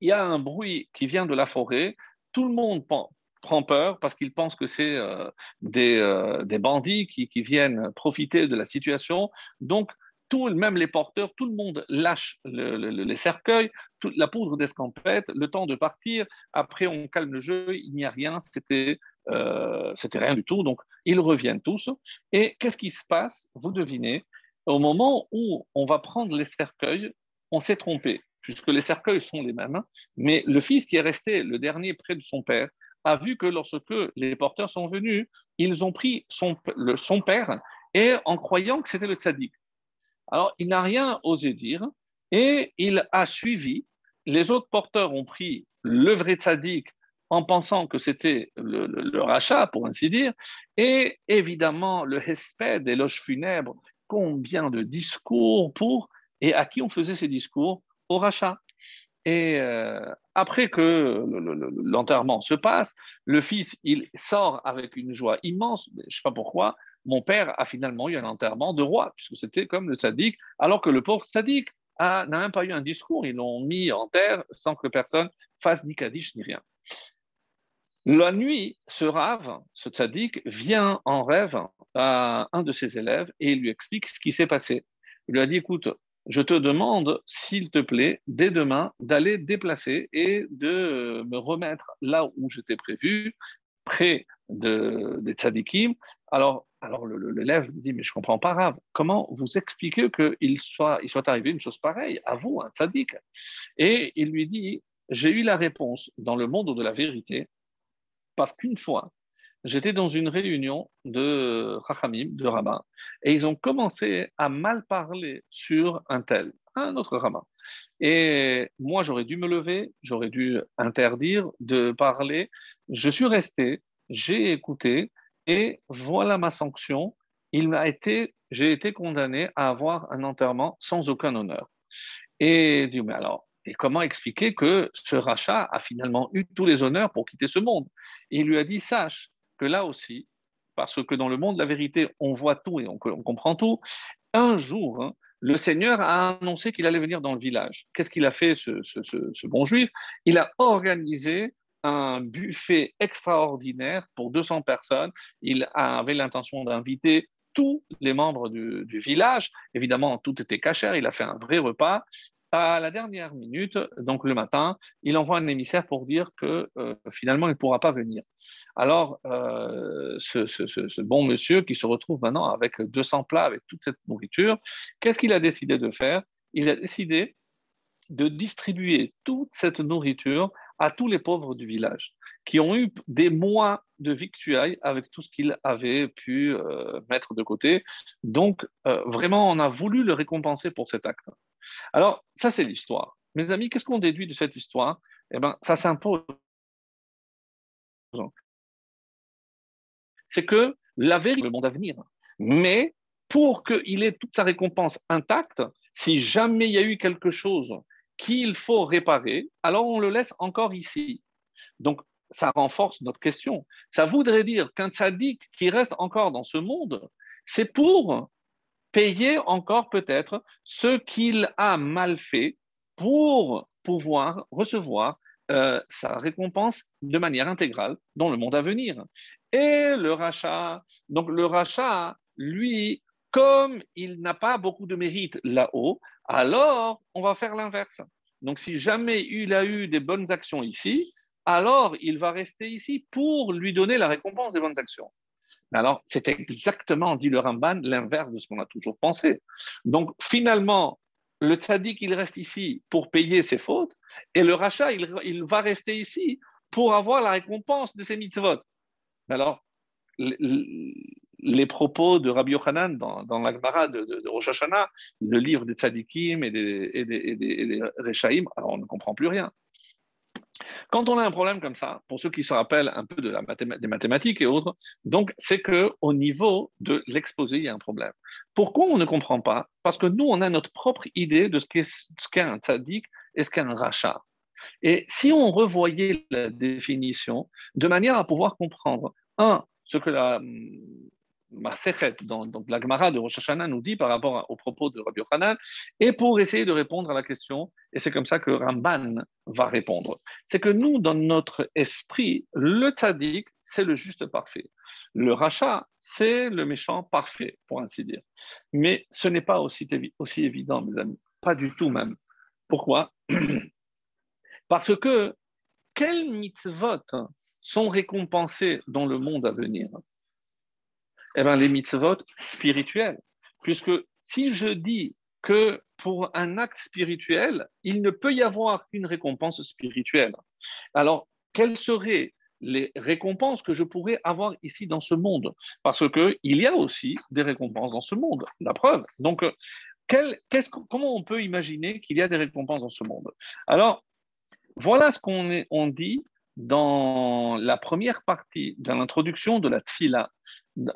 il 0.00 0.08
y 0.08 0.12
a 0.12 0.24
un 0.24 0.38
bruit 0.38 0.88
qui 0.94 1.06
vient 1.06 1.26
de 1.26 1.34
la 1.34 1.46
forêt. 1.46 1.96
Tout 2.32 2.48
le 2.48 2.54
monde 2.54 2.84
prend 3.42 3.62
peur 3.62 3.98
parce 3.98 4.14
qu'il 4.14 4.32
pense 4.32 4.56
que 4.56 4.66
c'est 4.66 4.96
euh, 4.96 5.30
des, 5.62 5.96
euh, 5.96 6.44
des, 6.44 6.58
bandits 6.58 7.06
qui, 7.06 7.28
qui, 7.28 7.42
viennent 7.42 7.92
profiter 7.92 8.48
de 8.48 8.56
la 8.56 8.64
situation. 8.64 9.30
Donc, 9.60 9.90
tout, 10.30 10.48
même 10.48 10.76
les 10.76 10.86
porteurs, 10.86 11.30
tout 11.36 11.44
le 11.44 11.54
monde 11.54 11.84
lâche 11.88 12.38
les 12.44 13.16
cercueils, 13.16 13.70
toute 13.98 14.16
la 14.16 14.28
poudre 14.28 14.56
d'escampette, 14.56 15.26
le 15.28 15.48
temps 15.48 15.66
de 15.66 15.74
partir. 15.74 16.26
Après, 16.54 16.86
on 16.86 17.08
calme 17.08 17.32
le 17.32 17.40
jeu, 17.40 17.76
il 17.76 17.92
n'y 17.92 18.04
a 18.06 18.10
rien, 18.10 18.40
c'était 18.40 18.98
euh, 19.28 19.94
rien 20.14 20.34
du 20.34 20.44
tout. 20.44 20.62
Donc, 20.62 20.80
ils 21.04 21.20
reviennent 21.20 21.60
tous. 21.60 21.90
Et 22.32 22.56
qu'est-ce 22.58 22.78
qui 22.78 22.90
se 22.90 23.04
passe? 23.06 23.48
Vous 23.54 23.72
devinez, 23.72 24.24
au 24.64 24.78
moment 24.78 25.28
où 25.32 25.66
on 25.74 25.84
va 25.84 25.98
prendre 25.98 26.34
les 26.34 26.46
cercueils, 26.46 27.12
on 27.50 27.60
s'est 27.60 27.76
trompé, 27.76 28.22
puisque 28.40 28.68
les 28.68 28.80
cercueils 28.80 29.20
sont 29.20 29.42
les 29.42 29.52
mêmes. 29.52 29.82
Mais 30.16 30.44
le 30.46 30.60
fils 30.60 30.86
qui 30.86 30.96
est 30.96 31.02
resté 31.02 31.42
le 31.42 31.58
dernier 31.58 31.92
près 31.94 32.14
de 32.14 32.22
son 32.22 32.42
père 32.42 32.68
a 33.04 33.16
vu 33.16 33.36
que 33.36 33.46
lorsque 33.46 33.94
les 34.16 34.36
porteurs 34.36 34.70
sont 34.70 34.88
venus, 34.88 35.26
ils 35.58 35.84
ont 35.84 35.92
pris 35.92 36.24
son, 36.28 36.56
son 36.96 37.20
père 37.20 37.60
et 37.94 38.14
en 38.24 38.36
croyant 38.36 38.82
que 38.82 38.88
c'était 38.88 39.06
le 39.06 39.14
tzaddik. 39.14 39.52
Alors, 40.30 40.54
il 40.58 40.68
n'a 40.68 40.82
rien 40.82 41.20
osé 41.22 41.52
dire 41.52 41.86
et 42.30 42.72
il 42.78 43.06
a 43.12 43.26
suivi. 43.26 43.84
Les 44.26 44.50
autres 44.50 44.68
porteurs 44.70 45.12
ont 45.14 45.24
pris 45.24 45.66
le 45.82 46.14
vrai 46.14 46.34
tzaddik 46.34 46.88
en 47.30 47.44
pensant 47.44 47.86
que 47.86 47.98
c'était 47.98 48.52
le, 48.56 49.20
rachat, 49.20 49.68
pour 49.68 49.86
ainsi 49.86 50.10
dire, 50.10 50.32
et 50.76 51.18
évidemment 51.28 52.04
le 52.04 52.20
hesped, 52.28 52.86
l'éloge 52.86 53.22
funèbre, 53.22 53.76
combien 54.08 54.68
de 54.68 54.82
discours 54.82 55.72
pour, 55.72 56.08
et 56.40 56.54
à 56.54 56.66
qui 56.66 56.82
on 56.82 56.88
faisait 56.88 57.14
ces 57.14 57.28
discours 57.28 57.82
Au 58.08 58.18
rachat. 58.18 58.58
Et 59.24 59.60
euh, 59.60 60.12
après 60.34 60.70
que 60.70 61.24
l'enterrement 61.84 62.40
se 62.40 62.54
passe, 62.54 62.94
le 63.26 63.42
fils, 63.42 63.76
il 63.84 64.06
sort 64.16 64.60
avec 64.64 64.96
une 64.96 65.14
joie 65.14 65.38
immense, 65.44 65.88
je 65.94 66.06
ne 66.06 66.10
sais 66.10 66.22
pas 66.24 66.32
pourquoi, 66.32 66.74
mon 67.04 67.22
père 67.22 67.58
a 67.58 67.64
finalement 67.64 68.08
eu 68.08 68.16
un 68.16 68.24
enterrement 68.24 68.74
de 68.74 68.82
roi, 68.82 69.12
puisque 69.16 69.36
c'était 69.36 69.66
comme 69.66 69.88
le 69.88 69.96
sadique, 69.98 70.38
alors 70.58 70.80
que 70.80 70.90
le 70.90 71.02
pauvre 71.02 71.24
sadique 71.24 71.68
n'a 71.98 72.26
même 72.26 72.52
pas 72.52 72.64
eu 72.64 72.72
un 72.72 72.80
discours, 72.80 73.26
ils 73.26 73.34
l'ont 73.34 73.60
mis 73.60 73.92
en 73.92 74.08
terre 74.08 74.44
sans 74.52 74.74
que 74.74 74.88
personne 74.88 75.28
fasse 75.60 75.84
ni 75.84 75.94
kaddish 75.94 76.34
ni 76.34 76.42
rien. 76.42 76.60
La 78.06 78.32
nuit, 78.32 78.78
ce 78.88 79.04
rave, 79.04 79.60
ce 79.74 79.90
tzaddik, 79.90 80.40
vient 80.46 81.02
en 81.04 81.22
rêve 81.22 81.58
à 81.94 82.48
un 82.52 82.62
de 82.62 82.72
ses 82.72 82.96
élèves 82.96 83.30
et 83.40 83.52
il 83.52 83.60
lui 83.60 83.68
explique 83.68 84.08
ce 84.08 84.18
qui 84.18 84.32
s'est 84.32 84.46
passé. 84.46 84.86
Il 85.28 85.34
lui 85.34 85.40
a 85.40 85.46
dit, 85.46 85.56
écoute, 85.56 85.88
je 86.26 86.40
te 86.40 86.54
demande, 86.54 87.20
s'il 87.26 87.70
te 87.70 87.78
plaît, 87.78 88.22
dès 88.26 88.50
demain, 88.50 88.92
d'aller 89.00 89.36
déplacer 89.36 90.08
et 90.12 90.46
de 90.50 91.22
me 91.28 91.36
remettre 91.36 91.90
là 92.00 92.30
où 92.36 92.48
j'étais 92.50 92.76
prévu, 92.76 93.36
près 93.84 94.26
de, 94.48 95.18
des 95.20 95.32
tzadikim. 95.32 95.94
Alors, 96.32 96.66
alors 96.80 97.06
l'élève 97.06 97.70
dit, 97.72 97.92
mais 97.92 98.02
je 98.02 98.12
comprends 98.12 98.38
pas, 98.38 98.54
Rav, 98.54 98.78
comment 98.92 99.28
vous 99.32 99.58
expliquez 99.58 100.10
qu'il 100.10 100.60
soit, 100.60 100.98
il 101.02 101.10
soit 101.10 101.28
arrivé 101.28 101.50
une 101.50 101.60
chose 101.60 101.78
pareille 101.78 102.20
à 102.24 102.36
vous, 102.36 102.60
un 102.62 102.70
tzaddik? 102.70 103.16
Et 103.76 104.12
il 104.16 104.30
lui 104.30 104.46
dit, 104.46 104.82
j'ai 105.10 105.30
eu 105.30 105.42
la 105.42 105.56
réponse 105.56 106.10
dans 106.16 106.36
le 106.36 106.46
monde 106.46 106.76
de 106.76 106.82
la 106.82 106.92
vérité, 106.92 107.48
parce 108.36 108.54
qu'une 108.54 108.78
fois, 108.78 109.12
j'étais 109.64 109.92
dans 109.92 110.08
une 110.08 110.28
réunion 110.28 110.90
de 111.04 111.76
Rachamim, 111.84 112.28
de 112.30 112.46
rabbins, 112.46 112.82
et 113.22 113.34
ils 113.34 113.46
ont 113.46 113.56
commencé 113.56 114.28
à 114.38 114.48
mal 114.48 114.84
parler 114.86 115.44
sur 115.50 116.02
un 116.08 116.22
tel, 116.22 116.52
un 116.76 116.96
autre 116.96 117.18
rabbin. 117.18 117.42
Et 118.00 118.70
moi, 118.78 119.02
j'aurais 119.02 119.24
dû 119.24 119.36
me 119.36 119.46
lever, 119.46 119.92
j'aurais 120.02 120.30
dû 120.30 120.60
interdire 120.78 121.50
de 121.60 121.92
parler. 121.92 122.50
Je 122.88 123.10
suis 123.10 123.26
resté, 123.26 123.82
j'ai 124.08 124.52
écouté, 124.52 125.12
et 125.50 125.80
voilà 125.88 126.38
ma 126.38 126.52
sanction. 126.52 127.16
Il 127.50 127.74
a 127.74 127.88
été, 127.88 128.36
j'ai 128.52 128.70
été 128.70 128.92
condamné 128.92 129.48
à 129.56 129.68
avoir 129.68 130.10
un 130.12 130.22
enterrement 130.22 130.76
sans 130.78 131.10
aucun 131.10 131.34
honneur. 131.34 131.68
Et 132.38 132.86
dit, 132.86 133.02
mais 133.02 133.14
alors, 133.14 133.48
et 133.64 133.74
comment 133.74 134.00
expliquer 134.00 134.54
que 134.54 134.92
ce 134.94 135.16
rachat 135.16 135.68
a 135.72 135.80
finalement 135.80 136.30
eu 136.34 136.46
tous 136.54 136.66
les 136.66 136.84
honneurs 136.84 137.10
pour 137.10 137.26
quitter 137.26 137.48
ce 137.48 137.58
monde? 137.58 137.88
Il 138.30 138.46
lui 138.46 138.58
a 138.58 138.64
dit, 138.64 138.78
sache 138.78 139.32
que 139.58 139.64
là 139.64 139.84
aussi, 139.84 140.28
parce 140.76 141.04
que 141.04 141.16
dans 141.16 141.28
le 141.28 141.36
monde, 141.36 141.58
la 141.58 141.66
vérité, 141.66 142.08
on 142.20 142.32
voit 142.32 142.54
tout 142.54 142.78
et 142.78 142.86
on, 142.86 142.96
comprend 142.96 143.56
tout, 143.56 143.80
un 144.32 144.56
jour, 144.56 145.02
hein, 145.02 145.14
le 145.40 145.56
Seigneur 145.56 146.00
a 146.00 146.38
annoncé 146.38 146.70
qu'il 146.70 146.86
allait 146.86 147.00
venir 147.00 147.20
dans 147.20 147.34
le 147.34 147.40
village. 147.40 147.86
Qu'est-ce 147.92 148.10
qu'il 148.10 148.24
a 148.24 148.30
fait, 148.30 148.54
ce 148.54 149.46
bon 149.48 149.64
juif? 149.64 149.90
Il 150.26 150.38
a 150.38 150.52
organisé 150.58 151.54
un 151.82 152.20
buffet 152.20 152.94
extraordinaire 153.00 154.06
pour 154.14 154.30
200 154.30 154.62
personnes. 154.62 155.12
Il 155.42 155.68
avait 155.74 156.14
l'intention 156.14 156.64
d'inviter 156.64 157.28
tous 157.54 157.82
les 158.00 158.12
membres 158.12 158.48
du, 158.48 159.00
village. 159.00 159.50
Évidemment, 159.74 160.18
tout 160.18 160.40
était 160.40 160.60
cachère. 160.60 160.94
Il 160.96 161.06
a 161.06 161.12
fait 161.12 161.24
un 161.24 161.38
vrai 161.40 161.58
repas. 161.58 162.04
À 162.52 162.80
la 162.80 162.90
dernière 162.90 163.32
minute, 163.32 163.78
donc 163.98 164.24
le 164.24 164.34
matin, 164.34 164.76
il 165.04 165.16
envoie 165.16 165.38
un 165.38 165.46
émissaire 165.46 165.86
pour 165.86 166.04
dire 166.04 166.30
que 166.36 166.68
euh, 166.78 166.96
finalement, 167.12 167.46
il 167.46 167.52
ne 167.52 167.54
pourra 167.54 167.78
pas 167.78 167.92
venir. 167.92 168.24
Alors, 168.74 169.20
euh, 169.24 170.16
ce, 170.18 170.46
ce, 170.46 171.00
bon 171.00 171.22
monsieur 171.22 171.62
qui 171.62 171.76
se 171.76 171.86
retrouve 171.86 172.18
maintenant 172.22 172.50
avec 172.50 172.80
200 172.80 173.22
plats, 173.22 173.44
avec 173.44 173.60
toute 173.68 173.84
cette 173.84 173.98
nourriture, 174.08 174.58
qu'est-ce 174.98 175.20
qu'il 175.20 175.32
a 175.32 175.38
décidé 175.38 175.78
de 175.78 175.92
faire? 175.92 176.22
Il 176.52 176.68
a 176.68 176.74
décidé 176.74 177.36
de 178.08 178.26
distribuer 178.26 179.14
toute 179.22 179.50
cette 179.52 179.78
nourriture 179.78 180.50
à 180.80 180.90
tous 180.90 181.06
les 181.06 181.18
pauvres 181.18 181.54
du 181.54 181.66
village 181.66 182.14
qui 182.44 182.58
ont 182.58 182.74
eu 182.74 182.92
des 183.06 183.30
mois 183.30 183.84
de 183.98 184.12
victuailles 184.12 184.78
avec 184.82 185.10
tout 185.10 185.22
ce 185.22 185.30
qu'ils 185.30 185.56
avaient 185.62 186.08
pu 186.08 186.54
euh, 186.54 187.00
mettre 187.10 187.34
de 187.34 187.42
côté. 187.42 187.84
Donc, 188.24 188.66
euh, 188.86 189.02
vraiment, 189.06 189.50
on 189.50 189.58
a 189.58 189.68
voulu 189.68 190.02
le 190.02 190.14
récompenser 190.14 190.70
pour 190.70 190.88
cet 190.88 191.06
acte. 191.06 191.28
Alors, 191.92 192.24
ça, 192.34 192.50
c'est 192.50 192.64
l'histoire. 192.64 193.18
Mes 193.34 193.52
amis, 193.52 193.68
qu'est-ce 193.68 193.84
qu'on 193.84 193.98
déduit 193.98 194.26
de 194.26 194.32
cette 194.32 194.56
histoire? 194.56 194.98
Eh 195.32 195.38
bien, 195.38 195.56
ça 195.62 195.76
s'impose. 195.76 196.22
C'est 200.28 200.46
que 200.46 200.76
la 200.96 201.18
vérité, 201.18 201.42
le 201.42 201.50
monde 201.50 201.66
à 201.66 201.70
venir. 201.70 201.96
Mais 202.38 202.94
pour 203.28 203.62
qu'il 203.62 204.02
ait 204.02 204.12
toute 204.12 204.34
sa 204.34 204.44
récompense 204.44 204.98
intacte, 205.08 205.62
si 205.92 206.18
jamais 206.18 206.66
il 206.66 206.72
y 206.72 206.78
a 206.78 206.82
eu 206.82 206.96
quelque 206.96 207.30
chose 207.30 207.72
qu'il 208.20 208.54
faut 208.54 208.84
réparer, 208.84 209.48
alors 209.62 209.86
on 209.86 209.98
le 209.98 210.10
laisse 210.10 210.34
encore 210.38 210.74
ici. 210.74 211.22
Donc, 211.80 212.02
ça 212.30 212.52
renforce 212.54 213.00
notre 213.00 213.18
question. 213.18 213.66
Ça 213.90 214.04
voudrait 214.04 214.44
dire 214.44 214.72
qu'un 214.74 214.90
tzaddik 214.90 215.40
qui 215.58 215.70
reste 215.70 215.94
encore 215.98 216.30
dans 216.30 216.44
ce 216.44 216.58
monde, 216.58 217.08
c'est 217.46 217.72
pour 217.72 218.30
payer 218.92 219.38
encore 219.38 219.88
peut-être 219.88 220.44
ce 220.64 220.98
qu'il 220.98 221.52
a 221.56 221.76
mal 221.76 222.18
fait 222.18 222.56
pour 222.96 223.68
pouvoir 223.82 224.46
recevoir 224.50 225.18
euh, 225.50 225.80
sa 225.88 226.18
récompense 226.18 226.84
de 227.02 227.18
manière 227.18 227.48
intégrale 227.48 227.96
dans 228.14 228.30
le 228.30 228.36
monde 228.36 228.54
à 228.54 228.62
venir. 228.62 229.02
Et 229.52 229.96
le 229.96 230.12
rachat, 230.12 230.84
donc 231.08 231.28
le 231.30 231.46
rachat, 231.46 232.16
lui, 232.36 233.02
comme 233.30 233.82
il 233.96 234.20
n'a 234.20 234.34
pas 234.34 234.58
beaucoup 234.58 234.86
de 234.86 234.96
mérite 234.96 235.40
là-haut, 235.42 236.00
alors 236.30 237.02
on 237.14 237.22
va 237.22 237.34
faire 237.34 237.54
l'inverse. 237.54 238.00
Donc 238.42 238.58
si 238.58 238.78
jamais 238.78 239.20
il 239.20 239.52
a 239.52 239.64
eu 239.64 239.88
des 239.88 240.00
bonnes 240.00 240.30
actions 240.30 240.62
ici, 240.62 241.12
alors 241.44 241.96
il 242.00 242.18
va 242.18 242.30
rester 242.30 242.68
ici 242.68 243.06
pour 243.10 243.52
lui 243.52 243.72
donner 243.72 243.98
la 243.98 244.08
récompense 244.08 244.54
des 244.54 244.60
bonnes 244.60 244.78
actions. 244.78 245.10
Alors, 245.72 246.02
c'est 246.08 246.26
exactement, 246.28 247.14
dit 247.14 247.28
le 247.28 247.38
Ramban, 247.38 247.80
l'inverse 247.82 248.32
de 248.32 248.38
ce 248.38 248.48
qu'on 248.48 248.58
a 248.58 248.66
toujours 248.66 248.98
pensé. 248.98 249.40
Donc, 249.84 250.10
finalement, 250.20 250.98
le 251.40 251.54
tzaddik, 251.54 252.02
il 252.02 252.14
reste 252.14 252.36
ici 252.36 252.82
pour 252.90 253.10
payer 253.10 253.42
ses 253.42 253.58
fautes, 253.58 253.92
et 254.34 254.42
le 254.42 254.54
rachat, 254.54 254.92
il, 254.92 255.44
va 255.44 255.60
rester 255.60 255.96
ici 255.98 256.40
pour 256.70 256.94
avoir 256.94 257.22
la 257.22 257.30
récompense 257.30 257.96
de 257.96 258.02
ses 258.02 258.16
mitzvot. 258.16 258.58
Alors, 259.28 259.64
les, 261.42 261.66
propos 261.66 262.18
de 262.18 262.30
Rabbi 262.30 262.52
Yochanan 262.52 262.96
dans, 262.96 263.22
dans 263.24 263.38
l'Agmara 263.40 263.88
de, 263.88 264.00
de, 264.00 264.28
Rosh 264.28 264.48
Hashanah, 264.48 264.88
le 265.20 265.38
livre 265.38 265.64
des 265.64 265.74
tzaddikim 265.74 266.44
et 266.44 266.50
des, 266.50 266.90
et 266.92 267.80
Rechaim, 267.98 268.44
alors 268.56 268.72
on 268.72 268.78
ne 268.78 268.84
comprend 268.84 269.14
plus 269.14 269.28
rien. 269.28 269.50
Quand 270.90 271.08
on 271.08 271.18
a 271.18 271.24
un 271.24 271.30
problème 271.30 271.60
comme 271.60 271.74
ça, 271.74 272.02
pour 272.08 272.20
ceux 272.20 272.30
qui 272.30 272.42
se 272.42 272.52
rappellent 272.52 272.92
un 272.94 273.04
peu 273.04 273.22
de 273.22 273.34
des 273.78 273.86
mathématiques 273.86 274.40
et 274.40 274.46
autres, 274.46 274.76
donc 275.04 275.32
c'est 275.38 275.60
que 275.60 275.92
au 276.00 276.12
niveau 276.12 276.70
de 276.80 277.02
l'exposé, 277.06 277.58
il 277.58 277.64
y 277.64 277.68
a 277.68 277.74
un 277.74 277.78
problème. 277.78 278.12
Pourquoi 278.54 278.86
on 278.86 278.98
ne 278.98 279.04
comprend 279.04 279.40
pas? 279.40 279.68
Parce 279.82 279.98
que 279.98 280.06
nous, 280.06 280.26
on 280.26 280.40
a 280.40 280.50
notre 280.50 280.70
propre 280.72 281.04
idée 281.14 281.48
de 281.48 281.58
ce 281.58 281.66
qu'est 281.66 282.40
un 282.40 282.58
tzaddik 282.58 283.06
et 283.34 283.44
ce 283.44 283.50
qu'est 283.50 283.60
un 283.60 283.74
rachat. 283.74 284.20
Et 284.82 285.06
si 285.08 285.32
on 285.32 285.50
revoyait 285.50 286.26
la 286.30 286.50
définition 286.50 287.48
de 287.74 287.88
manière 287.88 288.16
à 288.16 288.26
pouvoir 288.26 288.56
comprendre, 288.56 289.14
un, 289.38 289.64
ce 289.84 289.98
que 289.98 290.10
la, 290.10 290.40
Masechet, 291.52 292.16
donc 292.22 292.68
la 292.68 292.80
Gemara 292.80 293.10
de 293.10 293.18
Rosh 293.18 293.38
Hashanah 293.38 293.66
nous 293.66 293.82
dit 293.82 293.96
par 293.96 294.08
rapport 294.08 294.46
aux 294.48 294.56
propos 294.56 294.90
de 294.90 295.00
Rabbi 295.00 295.20
Yochanan, 295.20 295.56
et 295.98 296.12
pour 296.12 296.40
essayer 296.40 296.64
de 296.64 296.72
répondre 296.72 297.10
à 297.10 297.14
la 297.14 297.22
question, 297.22 297.72
et 297.92 297.98
c'est 297.98 298.10
comme 298.10 298.26
ça 298.26 298.38
que 298.38 298.50
Ramban 298.50 299.16
va 299.46 299.66
répondre. 299.66 300.20
C'est 300.48 300.60
que 300.60 300.68
nous, 300.68 300.98
dans 300.98 301.14
notre 301.14 301.70
esprit, 301.74 302.46
le 302.54 302.90
tzaddik, 302.90 303.48
c'est 303.62 303.84
le 303.84 303.96
juste 303.96 304.26
parfait. 304.26 304.70
Le 305.14 305.32
rachat, 305.32 305.86
c'est 305.98 306.50
le 306.50 306.64
méchant 306.64 307.02
parfait, 307.02 307.58
pour 307.66 307.80
ainsi 307.80 308.04
dire. 308.04 308.20
Mais 308.72 309.06
ce 309.10 309.28
n'est 309.28 309.40
pas 309.42 309.60
aussi 309.60 309.88
évident, 310.36 310.82
mes 310.82 310.98
amis. 310.98 311.18
Pas 311.40 311.54
du 311.54 311.74
tout 311.76 311.88
même. 311.88 312.16
Pourquoi? 312.68 313.12
Parce 314.68 314.94
que 314.96 315.34
quels 315.94 316.30
mitzvot 316.30 317.02
sont 317.60 317.88
récompensés 317.88 318.80
dans 318.86 319.06
le 319.06 319.18
monde 319.18 319.46
à 319.46 319.50
venir? 319.50 319.88
Eh 321.36 321.42
bien, 321.42 321.56
les 321.56 321.68
mitzvot 321.68 322.18
spirituels. 322.38 323.18
Puisque 323.62 323.92
si 324.24 324.52
je 324.52 324.68
dis 324.68 325.14
que 325.42 325.80
pour 325.96 326.30
un 326.34 326.58
acte 326.58 326.78
spirituel, 326.78 327.66
il 327.82 328.02
ne 328.02 328.10
peut 328.10 328.32
y 328.32 328.42
avoir 328.42 328.88
qu'une 328.88 329.06
récompense 329.06 329.62
spirituelle, 329.62 330.34
alors 330.94 331.28
quelles 331.52 331.76
seraient 331.76 332.34
les 332.60 332.92
récompenses 332.96 333.62
que 333.62 333.72
je 333.72 333.84
pourrais 333.84 334.20
avoir 334.22 334.54
ici 334.62 334.86
dans 334.86 335.00
ce 335.00 335.14
monde? 335.14 335.54
Parce 335.82 336.04
qu'il 336.10 336.36
y 336.42 336.66
a 336.66 336.74
aussi 336.74 337.16
des 337.30 337.42
récompenses 337.42 337.92
dans 337.92 338.00
ce 338.00 338.14
monde, 338.14 338.44
la 338.60 338.74
preuve. 338.74 339.04
Donc, 339.18 339.44
comment 340.88 341.16
on 341.16 341.22
peut 341.22 341.42
imaginer 341.42 342.00
qu'il 342.00 342.18
y 342.18 342.22
a 342.22 342.28
des 342.28 342.36
récompenses 342.36 342.82
dans 342.82 342.90
ce 342.90 343.04
monde? 343.04 343.30
Alors, 343.66 344.04
voilà 344.76 345.12
ce 345.12 345.18
qu'on 345.18 345.64
on 345.70 345.86
dit 345.86 346.22
dans 346.56 347.56
la 347.56 347.76
première 347.76 348.22
partie 348.22 348.74
de 348.78 348.92
l'introduction 348.92 349.58
de 349.60 349.68
la 349.68 349.80
Tfila 349.80 350.30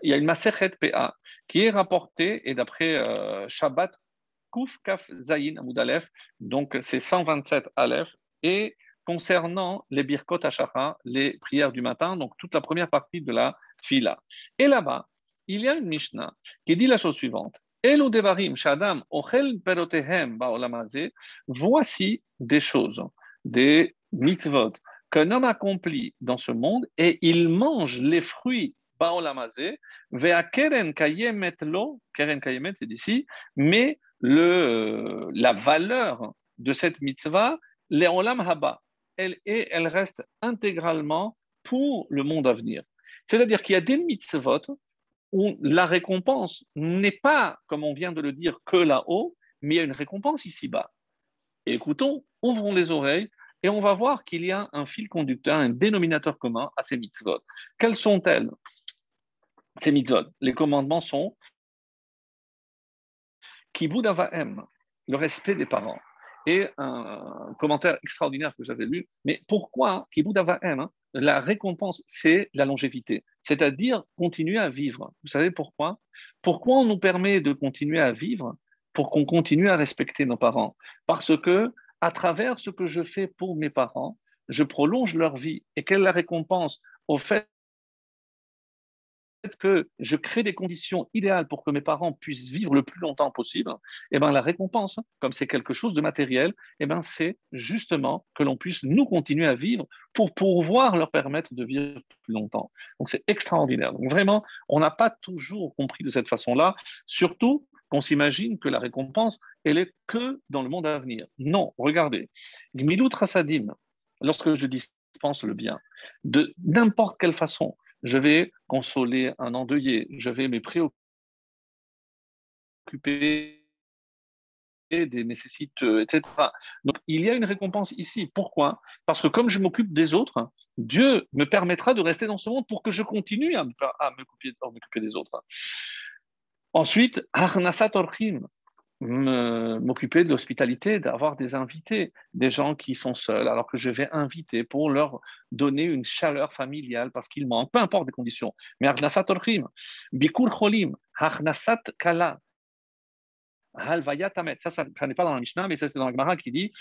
il 0.03 0.11
y 0.11 0.13
a 0.13 0.17
une 0.17 0.25
Masechet 0.25 0.71
PA 0.81 1.15
qui 1.49 1.65
est 1.65 1.71
rapportée, 1.71 2.49
et 2.49 2.55
d'après 2.55 2.97
euh, 2.97 3.49
Shabbat, 3.49 3.93
Kuf 4.53 4.79
Kaf 4.83 5.11
Zayin 5.21 5.57
Amoudalef, 5.59 6.09
donc 6.41 6.77
c'est 6.81 7.01
127 7.01 7.69
Aleph, 7.77 8.09
et 8.43 8.77
concernant 9.05 9.85
les 9.91 10.03
Birkot 10.03 10.39
Hashara, 10.43 10.99
les 11.05 11.39
prières 11.39 11.73
du 11.73 11.83
matin, 11.83 12.17
donc 12.17 12.33
toute 12.39 12.55
la 12.55 12.61
première 12.61 12.89
partie 12.89 13.21
de 13.21 13.33
la 13.33 13.57
Fila. 13.83 14.19
Et 14.59 14.67
là-bas, 14.67 15.09
il 15.47 15.61
y 15.63 15.69
a 15.69 15.75
une 15.75 15.87
Mishnah 15.87 16.33
qui 16.67 16.77
dit 16.77 16.87
la 16.87 16.97
chose 16.97 17.17
suivante. 17.17 17.57
Devarim 17.83 18.57
Shadam 18.57 19.05
Ochel 19.11 19.61
Perotehem 19.61 20.39
Voici 21.49 22.23
des 22.41 22.61
choses, 22.61 23.05
des 23.45 23.95
mitzvot 24.13 24.73
qu'un 25.15 25.31
homme 25.31 25.45
accomplit 25.45 26.13
dans 26.21 26.39
ce 26.39 26.51
monde 26.51 26.89
et 26.99 27.21
il 27.23 27.49
mange 27.49 28.01
les 28.01 28.21
fruits 28.21 28.75
keren 30.43 30.93
kayemet 30.93 31.57
lo, 31.61 32.01
keren 32.17 32.41
kayemet 32.41 32.75
c'est 32.77 32.87
d'ici, 32.87 33.27
mais 33.55 34.01
le, 34.21 35.31
la 35.33 35.53
valeur 35.53 36.33
de 36.59 36.73
cette 36.73 37.01
mitzvah, 37.01 37.59
haba, 37.93 38.81
elle, 39.17 39.37
est, 39.47 39.69
elle 39.71 39.87
reste 39.87 40.27
intégralement 40.43 41.37
pour 41.63 42.07
le 42.11 42.25
monde 42.25 42.49
à 42.49 42.53
venir. 42.53 42.83
C'est-à-dire 43.29 43.63
qu'il 43.63 43.75
y 43.75 43.77
a 43.77 43.81
des 43.81 43.97
mitzvot 43.97 44.63
où 45.31 45.57
la 45.63 45.87
récompense 45.87 46.65
n'est 46.75 47.21
pas, 47.23 47.59
comme 47.67 47.85
on 47.85 47.95
vient 47.95 48.13
de 48.13 48.21
le 48.21 48.33
dire, 48.33 48.59
que 48.65 48.79
là-haut, 48.79 49.37
mais 49.63 49.77
il 49.77 49.79
y 49.79 49.81
a 49.81 49.85
une 49.85 49.93
récompense 49.93 50.45
ici-bas. 50.45 50.91
Écoutons, 51.67 52.25
ouvrons 52.43 52.75
les 52.75 52.91
oreilles 52.91 53.29
et 53.65 53.71
on 53.71 53.81
va 53.81 53.95
voir 53.95 54.25
qu'il 54.25 54.45
y 54.45 54.53
a 54.53 54.69
un 54.75 54.85
fil 54.85 55.09
conducteur, 55.09 55.57
un 55.57 55.71
dénominateur 55.71 56.39
commun 56.39 56.71
à 56.77 56.83
ces 56.83 56.99
mitzvot. 56.99 57.41
Quelles 57.79 57.95
sont-elles 57.95 58.51
ces 59.81 59.91
mitzvot? 59.91 60.27
Les 60.43 60.53
commandements 60.53 61.01
sont 61.01 61.35
Kibud 63.73 64.07
Avahem, 64.07 64.63
le 65.09 65.17
respect 65.17 65.55
des 65.55 65.65
parents. 65.65 65.99
Et 66.47 66.69
un 66.77 67.57
commentaire 67.59 67.97
extraordinaire 68.03 68.55
que 68.55 68.65
j'avais 68.65 68.85
lu, 68.85 69.09
mais 69.25 69.41
pourquoi 69.49 70.07
Kibud 70.13 70.37
Avahem 70.37 70.81
hein, 70.81 70.91
La 71.15 71.41
récompense, 71.41 72.03
c'est 72.07 72.51
la 72.53 72.67
longévité, 72.67 73.25
c'est-à-dire 73.43 74.05
continuer 74.19 74.59
à 74.59 74.69
vivre. 74.69 75.11
Vous 75.23 75.31
savez 75.31 75.51
pourquoi? 75.51 75.99
Pourquoi 76.43 76.81
on 76.81 76.85
nous 76.85 76.99
permet 76.99 77.41
de 77.41 77.55
continuer 77.55 77.99
à 77.99 78.13
vivre 78.13 78.57
Pour 78.93 79.09
qu'on 79.09 79.25
continue 79.25 79.71
à 79.71 79.79
respecter 79.79 80.27
nos 80.27 80.37
parents? 80.37 80.77
Parce 81.07 81.35
que, 81.41 81.73
à 82.01 82.11
travers 82.11 82.59
ce 82.59 82.71
que 82.71 82.87
je 82.87 83.03
fais 83.03 83.27
pour 83.27 83.57
mes 83.57 83.71
parents, 83.71 84.19
je 84.49 84.63
prolonge 84.63 85.15
leur 85.15 85.37
vie. 85.37 85.65
Et 85.77 85.85
quelle 85.85 86.01
est 86.01 86.05
la 86.05 86.13
récompense 86.13 86.81
au 87.09 87.19
fait 87.19 87.49
que 89.59 89.89
je 89.99 90.17
crée 90.17 90.43
des 90.43 90.55
conditions 90.55 91.09
idéales 91.15 91.49
pour 91.49 91.65
que 91.65 91.71
mes 91.71 91.81
parents 91.81 92.13
puissent 92.13 92.49
vivre 92.49 92.75
le 92.75 92.83
plus 92.83 93.01
longtemps 93.01 93.31
possible, 93.31 93.71
et 94.11 94.17
eh 94.17 94.19
ben, 94.19 94.33
la 94.33 94.41
récompense, 94.41 94.99
comme 95.21 95.33
c'est 95.33 95.47
quelque 95.47 95.75
chose 95.75 95.95
de 95.95 96.01
matériel, 96.01 96.51
et 96.51 96.85
eh 96.85 96.87
ben, 96.87 97.03
c'est 97.03 97.39
justement 97.53 98.25
que 98.35 98.43
l'on 98.43 98.57
puisse 98.57 98.83
nous 98.85 99.05
continuer 99.05 99.47
à 99.47 99.55
vivre 99.55 99.87
pour 100.13 100.35
pouvoir 100.35 100.97
leur 100.97 101.11
permettre 101.11 101.55
de 101.55 101.65
vivre 101.65 102.01
plus 102.23 102.33
longtemps. 102.33 102.71
Donc 102.99 103.11
c'est 103.11 103.23
extraordinaire. 103.27 103.93
Donc 103.93 104.11
vraiment, 104.11 104.45
on 104.69 104.81
n'a 104.81 104.91
pas 104.91 105.11
toujours 105.11 105.75
compris 105.77 106.05
de 106.05 106.11
cette 106.11 106.29
façon-là, 106.29 106.75
surtout 107.07 107.67
qu'on 107.95 108.01
s'imagine 108.01 108.59
que 108.59 108.69
la 108.69 108.81
récompense, 108.81 109.39
elle 109.63 109.79
est 109.79 109.95
que 110.09 110.41
dans 110.51 110.65
le 110.65 110.69
monde 110.69 110.85
à 110.85 110.99
venir. 110.99 111.29
Non, 111.39 111.73
regardez, 111.79 112.29
Gmilut 112.75 113.09
Rasadim, 113.13 113.69
lorsque 114.21 114.57
je 114.57 114.67
dispense 114.67 115.45
le 115.45 115.55
bien, 115.55 115.79
de 116.25 116.53
n'importe 116.65 117.21
quelle 117.21 117.35
façon, 117.35 117.77
je 118.03 118.19
vais 118.19 118.51
consoler 118.67 119.33
un 119.39 119.55
endeuillé, 119.55 120.09
je 120.11 120.29
vais 120.29 120.49
me 120.49 120.61
préoccuper 120.61 120.91
des 124.91 125.23
nécessites, 125.23 125.81
etc. 125.83 126.23
Donc, 126.83 126.97
il 127.07 127.21
y 127.21 127.31
a 127.31 127.35
une 127.35 127.45
récompense 127.45 127.93
ici. 127.93 128.27
Pourquoi? 128.35 128.81
Parce 129.07 129.23
que 129.23 129.29
comme 129.29 129.51
je 129.51 129.61
m'occupe 129.61 129.93
des 129.93 130.15
autres, 130.15 130.51
Dieu 130.79 131.29
me 131.33 131.45
permettra 131.45 131.95
de 131.95 132.01
rester 132.01 132.27
dans 132.27 132.39
ce 132.39 132.51
monde 132.51 132.67
pour 132.67 132.83
que 132.83 132.91
je 132.91 133.05
continue 133.05 133.55
à 133.55 133.63
m'occuper 133.65 135.01
des 135.01 135.15
autres. 135.15 135.45
Ensuite, 136.75 137.25
Arnasat 137.33 137.93
Orchim, 137.95 138.41
m'occuper 139.01 140.25
de 140.25 140.31
l'hospitalité, 140.31 140.99
d'avoir 140.99 141.37
des 141.37 141.55
invités, 141.55 142.13
des 142.33 142.51
gens 142.51 142.75
qui 142.75 142.97
sont 142.97 143.15
seuls, 143.15 143.47
alors 143.49 143.67
que 143.67 143.77
je 143.77 143.91
vais 143.91 144.09
inviter 144.11 144.65
pour 144.65 144.91
leur 144.91 145.21
donner 145.53 145.85
une 145.85 146.05
chaleur 146.05 146.53
familiale 146.53 147.13
parce 147.13 147.29
qu'ils 147.29 147.47
manquent, 147.47 147.71
peu 147.73 147.79
importe 147.79 148.07
les 148.07 148.13
conditions. 148.13 148.55
Mais 148.81 148.89
Arnasat 148.89 149.25
Orchim, 149.29 149.69
Cholim, 150.51 150.97
Arnasat 151.17 151.83
Kala, 151.99 152.41
Halvayatamet, 153.75 154.59
ça, 154.61 154.71
ça, 154.71 154.85
n'est 154.85 155.15
pas 155.15 155.25
dans 155.25 155.35
la 155.35 155.41
Mishnah, 155.41 155.69
mais 155.69 155.77
ça 155.77 155.89
c'est 155.89 155.99
dans 155.99 156.07
la 156.07 156.13
Gemara 156.13 156.37
qui 156.37 156.51
dit 156.51 156.73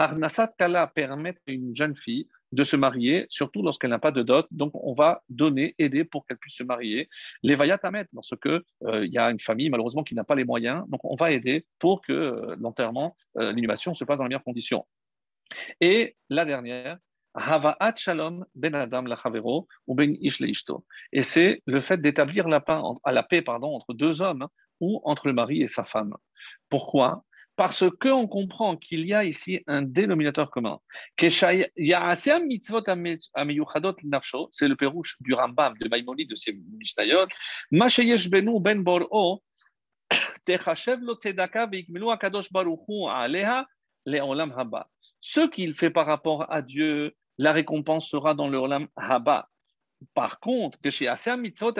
Arnasat 0.00 0.54
Kala 0.56 0.86
permet 0.86 1.36
à 1.46 1.52
une 1.52 1.76
jeune 1.76 1.94
fille 1.94 2.26
de 2.52 2.64
se 2.64 2.74
marier, 2.74 3.26
surtout 3.28 3.62
lorsqu'elle 3.62 3.90
n'a 3.90 3.98
pas 3.98 4.12
de 4.12 4.22
dot. 4.22 4.46
Donc, 4.50 4.72
on 4.74 4.94
va 4.94 5.22
donner, 5.28 5.74
aider 5.78 6.04
pour 6.04 6.26
qu'elle 6.26 6.38
puisse 6.38 6.56
se 6.56 6.62
marier. 6.62 7.10
Les 7.42 7.54
vayatamet, 7.54 8.06
lorsque 8.14 8.46
euh, 8.46 8.62
il 8.82 9.12
y 9.12 9.18
a 9.18 9.30
une 9.30 9.38
famille 9.38 9.68
malheureusement 9.68 10.02
qui 10.02 10.14
n'a 10.14 10.24
pas 10.24 10.34
les 10.34 10.44
moyens, 10.44 10.84
donc 10.88 11.04
on 11.04 11.16
va 11.16 11.32
aider 11.32 11.66
pour 11.78 12.00
que 12.00 12.14
euh, 12.14 12.56
l'enterrement, 12.58 13.14
euh, 13.36 13.52
l'inhumation 13.52 13.94
se 13.94 14.04
passe 14.04 14.16
dans 14.16 14.24
les 14.24 14.30
meilleures 14.30 14.42
conditions. 14.42 14.86
Et 15.82 16.16
la 16.30 16.46
dernière, 16.46 16.96
Hava'at 17.34 17.94
Shalom 17.96 18.46
ben 18.54 18.74
Adam 18.74 19.02
lachavero 19.02 19.68
ou 19.86 19.94
ben 19.94 20.16
ish 20.22 20.42
Et 21.12 21.22
c'est 21.22 21.62
le 21.66 21.82
fait 21.82 21.98
d'établir 21.98 22.48
la, 22.48 22.64
la 23.06 23.22
paix 23.22 23.42
pardon, 23.42 23.74
entre 23.76 23.92
deux 23.92 24.22
hommes 24.22 24.48
ou 24.80 25.02
entre 25.04 25.26
le 25.26 25.34
mari 25.34 25.60
et 25.62 25.68
sa 25.68 25.84
femme. 25.84 26.14
Pourquoi? 26.70 27.22
Parce 27.60 27.84
qu'on 28.00 28.26
comprend 28.26 28.74
qu'il 28.78 29.04
y 29.04 29.12
a 29.12 29.22
ici 29.22 29.62
un 29.66 29.82
dénominateur 29.82 30.50
commun. 30.50 30.80
C'est 31.18 31.58
le 34.62 34.74
pérouche 34.76 35.20
du 35.20 35.34
Rambam, 35.34 35.76
de 35.76 35.86
Maïmonide, 35.86 36.30
de 36.30 36.36
ses 36.36 36.54
Mishnayot. 36.54 37.26
ben 37.70 38.82
bor'o. 38.82 39.42
Ce 45.20 45.46
qu'il 45.50 45.74
fait 45.74 45.90
par 45.90 46.06
rapport 46.06 46.50
à 46.50 46.62
Dieu, 46.62 47.14
la 47.36 47.52
récompense 47.52 48.08
sera 48.08 48.32
dans 48.32 48.48
le 48.48 48.56
olam 48.56 48.88
haba. 48.96 49.50
Par 50.14 50.40
contre, 50.40 50.80
que 50.80 50.88
chez 50.88 51.12
mitzvot 51.36 51.74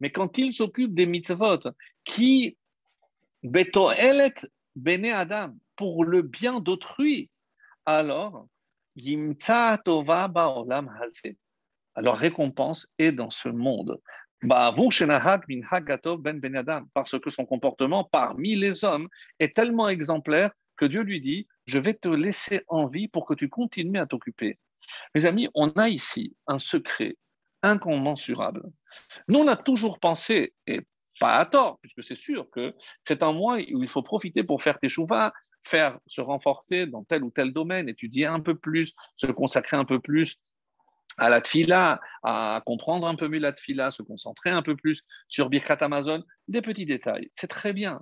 mais 0.00 0.10
quand 0.10 0.38
il 0.38 0.54
s'occupe 0.54 0.94
des 0.94 1.04
mitzvot 1.04 1.58
qui 2.02 2.56
Bene 4.76 5.06
Adam, 5.06 5.54
pour 5.76 6.04
le 6.04 6.22
bien 6.22 6.60
d'autrui, 6.60 7.30
alors, 7.86 8.46
alors 11.94 12.16
récompense 12.16 12.86
est 12.98 13.12
dans 13.12 13.30
ce 13.30 13.48
monde. 13.48 14.00
Ben 14.42 14.74
parce 16.94 17.18
que 17.18 17.30
son 17.30 17.44
comportement 17.44 18.04
parmi 18.04 18.56
les 18.56 18.84
hommes 18.84 19.08
est 19.38 19.54
tellement 19.54 19.88
exemplaire 19.88 20.52
que 20.76 20.86
Dieu 20.86 21.02
lui 21.02 21.20
dit, 21.20 21.46
je 21.66 21.78
vais 21.78 21.94
te 21.94 22.08
laisser 22.08 22.62
en 22.68 22.86
vie 22.86 23.08
pour 23.08 23.26
que 23.26 23.34
tu 23.34 23.50
continues 23.50 23.98
à 23.98 24.06
t'occuper. 24.06 24.58
Mes 25.14 25.26
amis, 25.26 25.48
on 25.54 25.68
a 25.72 25.88
ici 25.90 26.34
un 26.46 26.58
secret 26.58 27.16
incommensurable. 27.62 28.62
Nous, 29.28 29.38
on 29.38 29.46
a 29.46 29.56
toujours 29.56 30.00
pensé, 30.00 30.54
et 30.66 30.80
pas 31.20 31.36
à 31.36 31.46
tort, 31.46 31.78
puisque 31.80 32.02
c'est 32.02 32.16
sûr 32.16 32.50
que 32.50 32.74
c'est 33.04 33.22
un 33.22 33.32
mois 33.32 33.58
où 33.58 33.82
il 33.82 33.88
faut 33.88 34.02
profiter 34.02 34.42
pour 34.42 34.62
faire 34.62 34.80
tes 34.80 34.88
chouvas, 34.88 35.32
faire 35.62 35.98
se 36.06 36.20
renforcer 36.20 36.86
dans 36.86 37.04
tel 37.04 37.22
ou 37.22 37.30
tel 37.30 37.52
domaine, 37.52 37.88
étudier 37.88 38.26
un 38.26 38.40
peu 38.40 38.56
plus, 38.56 38.94
se 39.16 39.26
consacrer 39.26 39.76
un 39.76 39.84
peu 39.84 40.00
plus 40.00 40.38
à 41.18 41.28
la 41.28 41.40
tfila, 41.40 42.00
à 42.22 42.62
comprendre 42.64 43.06
un 43.06 43.14
peu 43.14 43.28
mieux 43.28 43.38
la 43.38 43.52
tfila, 43.52 43.90
se 43.90 44.02
concentrer 44.02 44.50
un 44.50 44.62
peu 44.62 44.74
plus 44.74 45.02
sur 45.28 45.50
Birkat 45.50 45.78
Amazon, 45.80 46.24
des 46.48 46.62
petits 46.62 46.86
détails. 46.86 47.30
C'est 47.34 47.48
très 47.48 47.74
bien. 47.74 48.00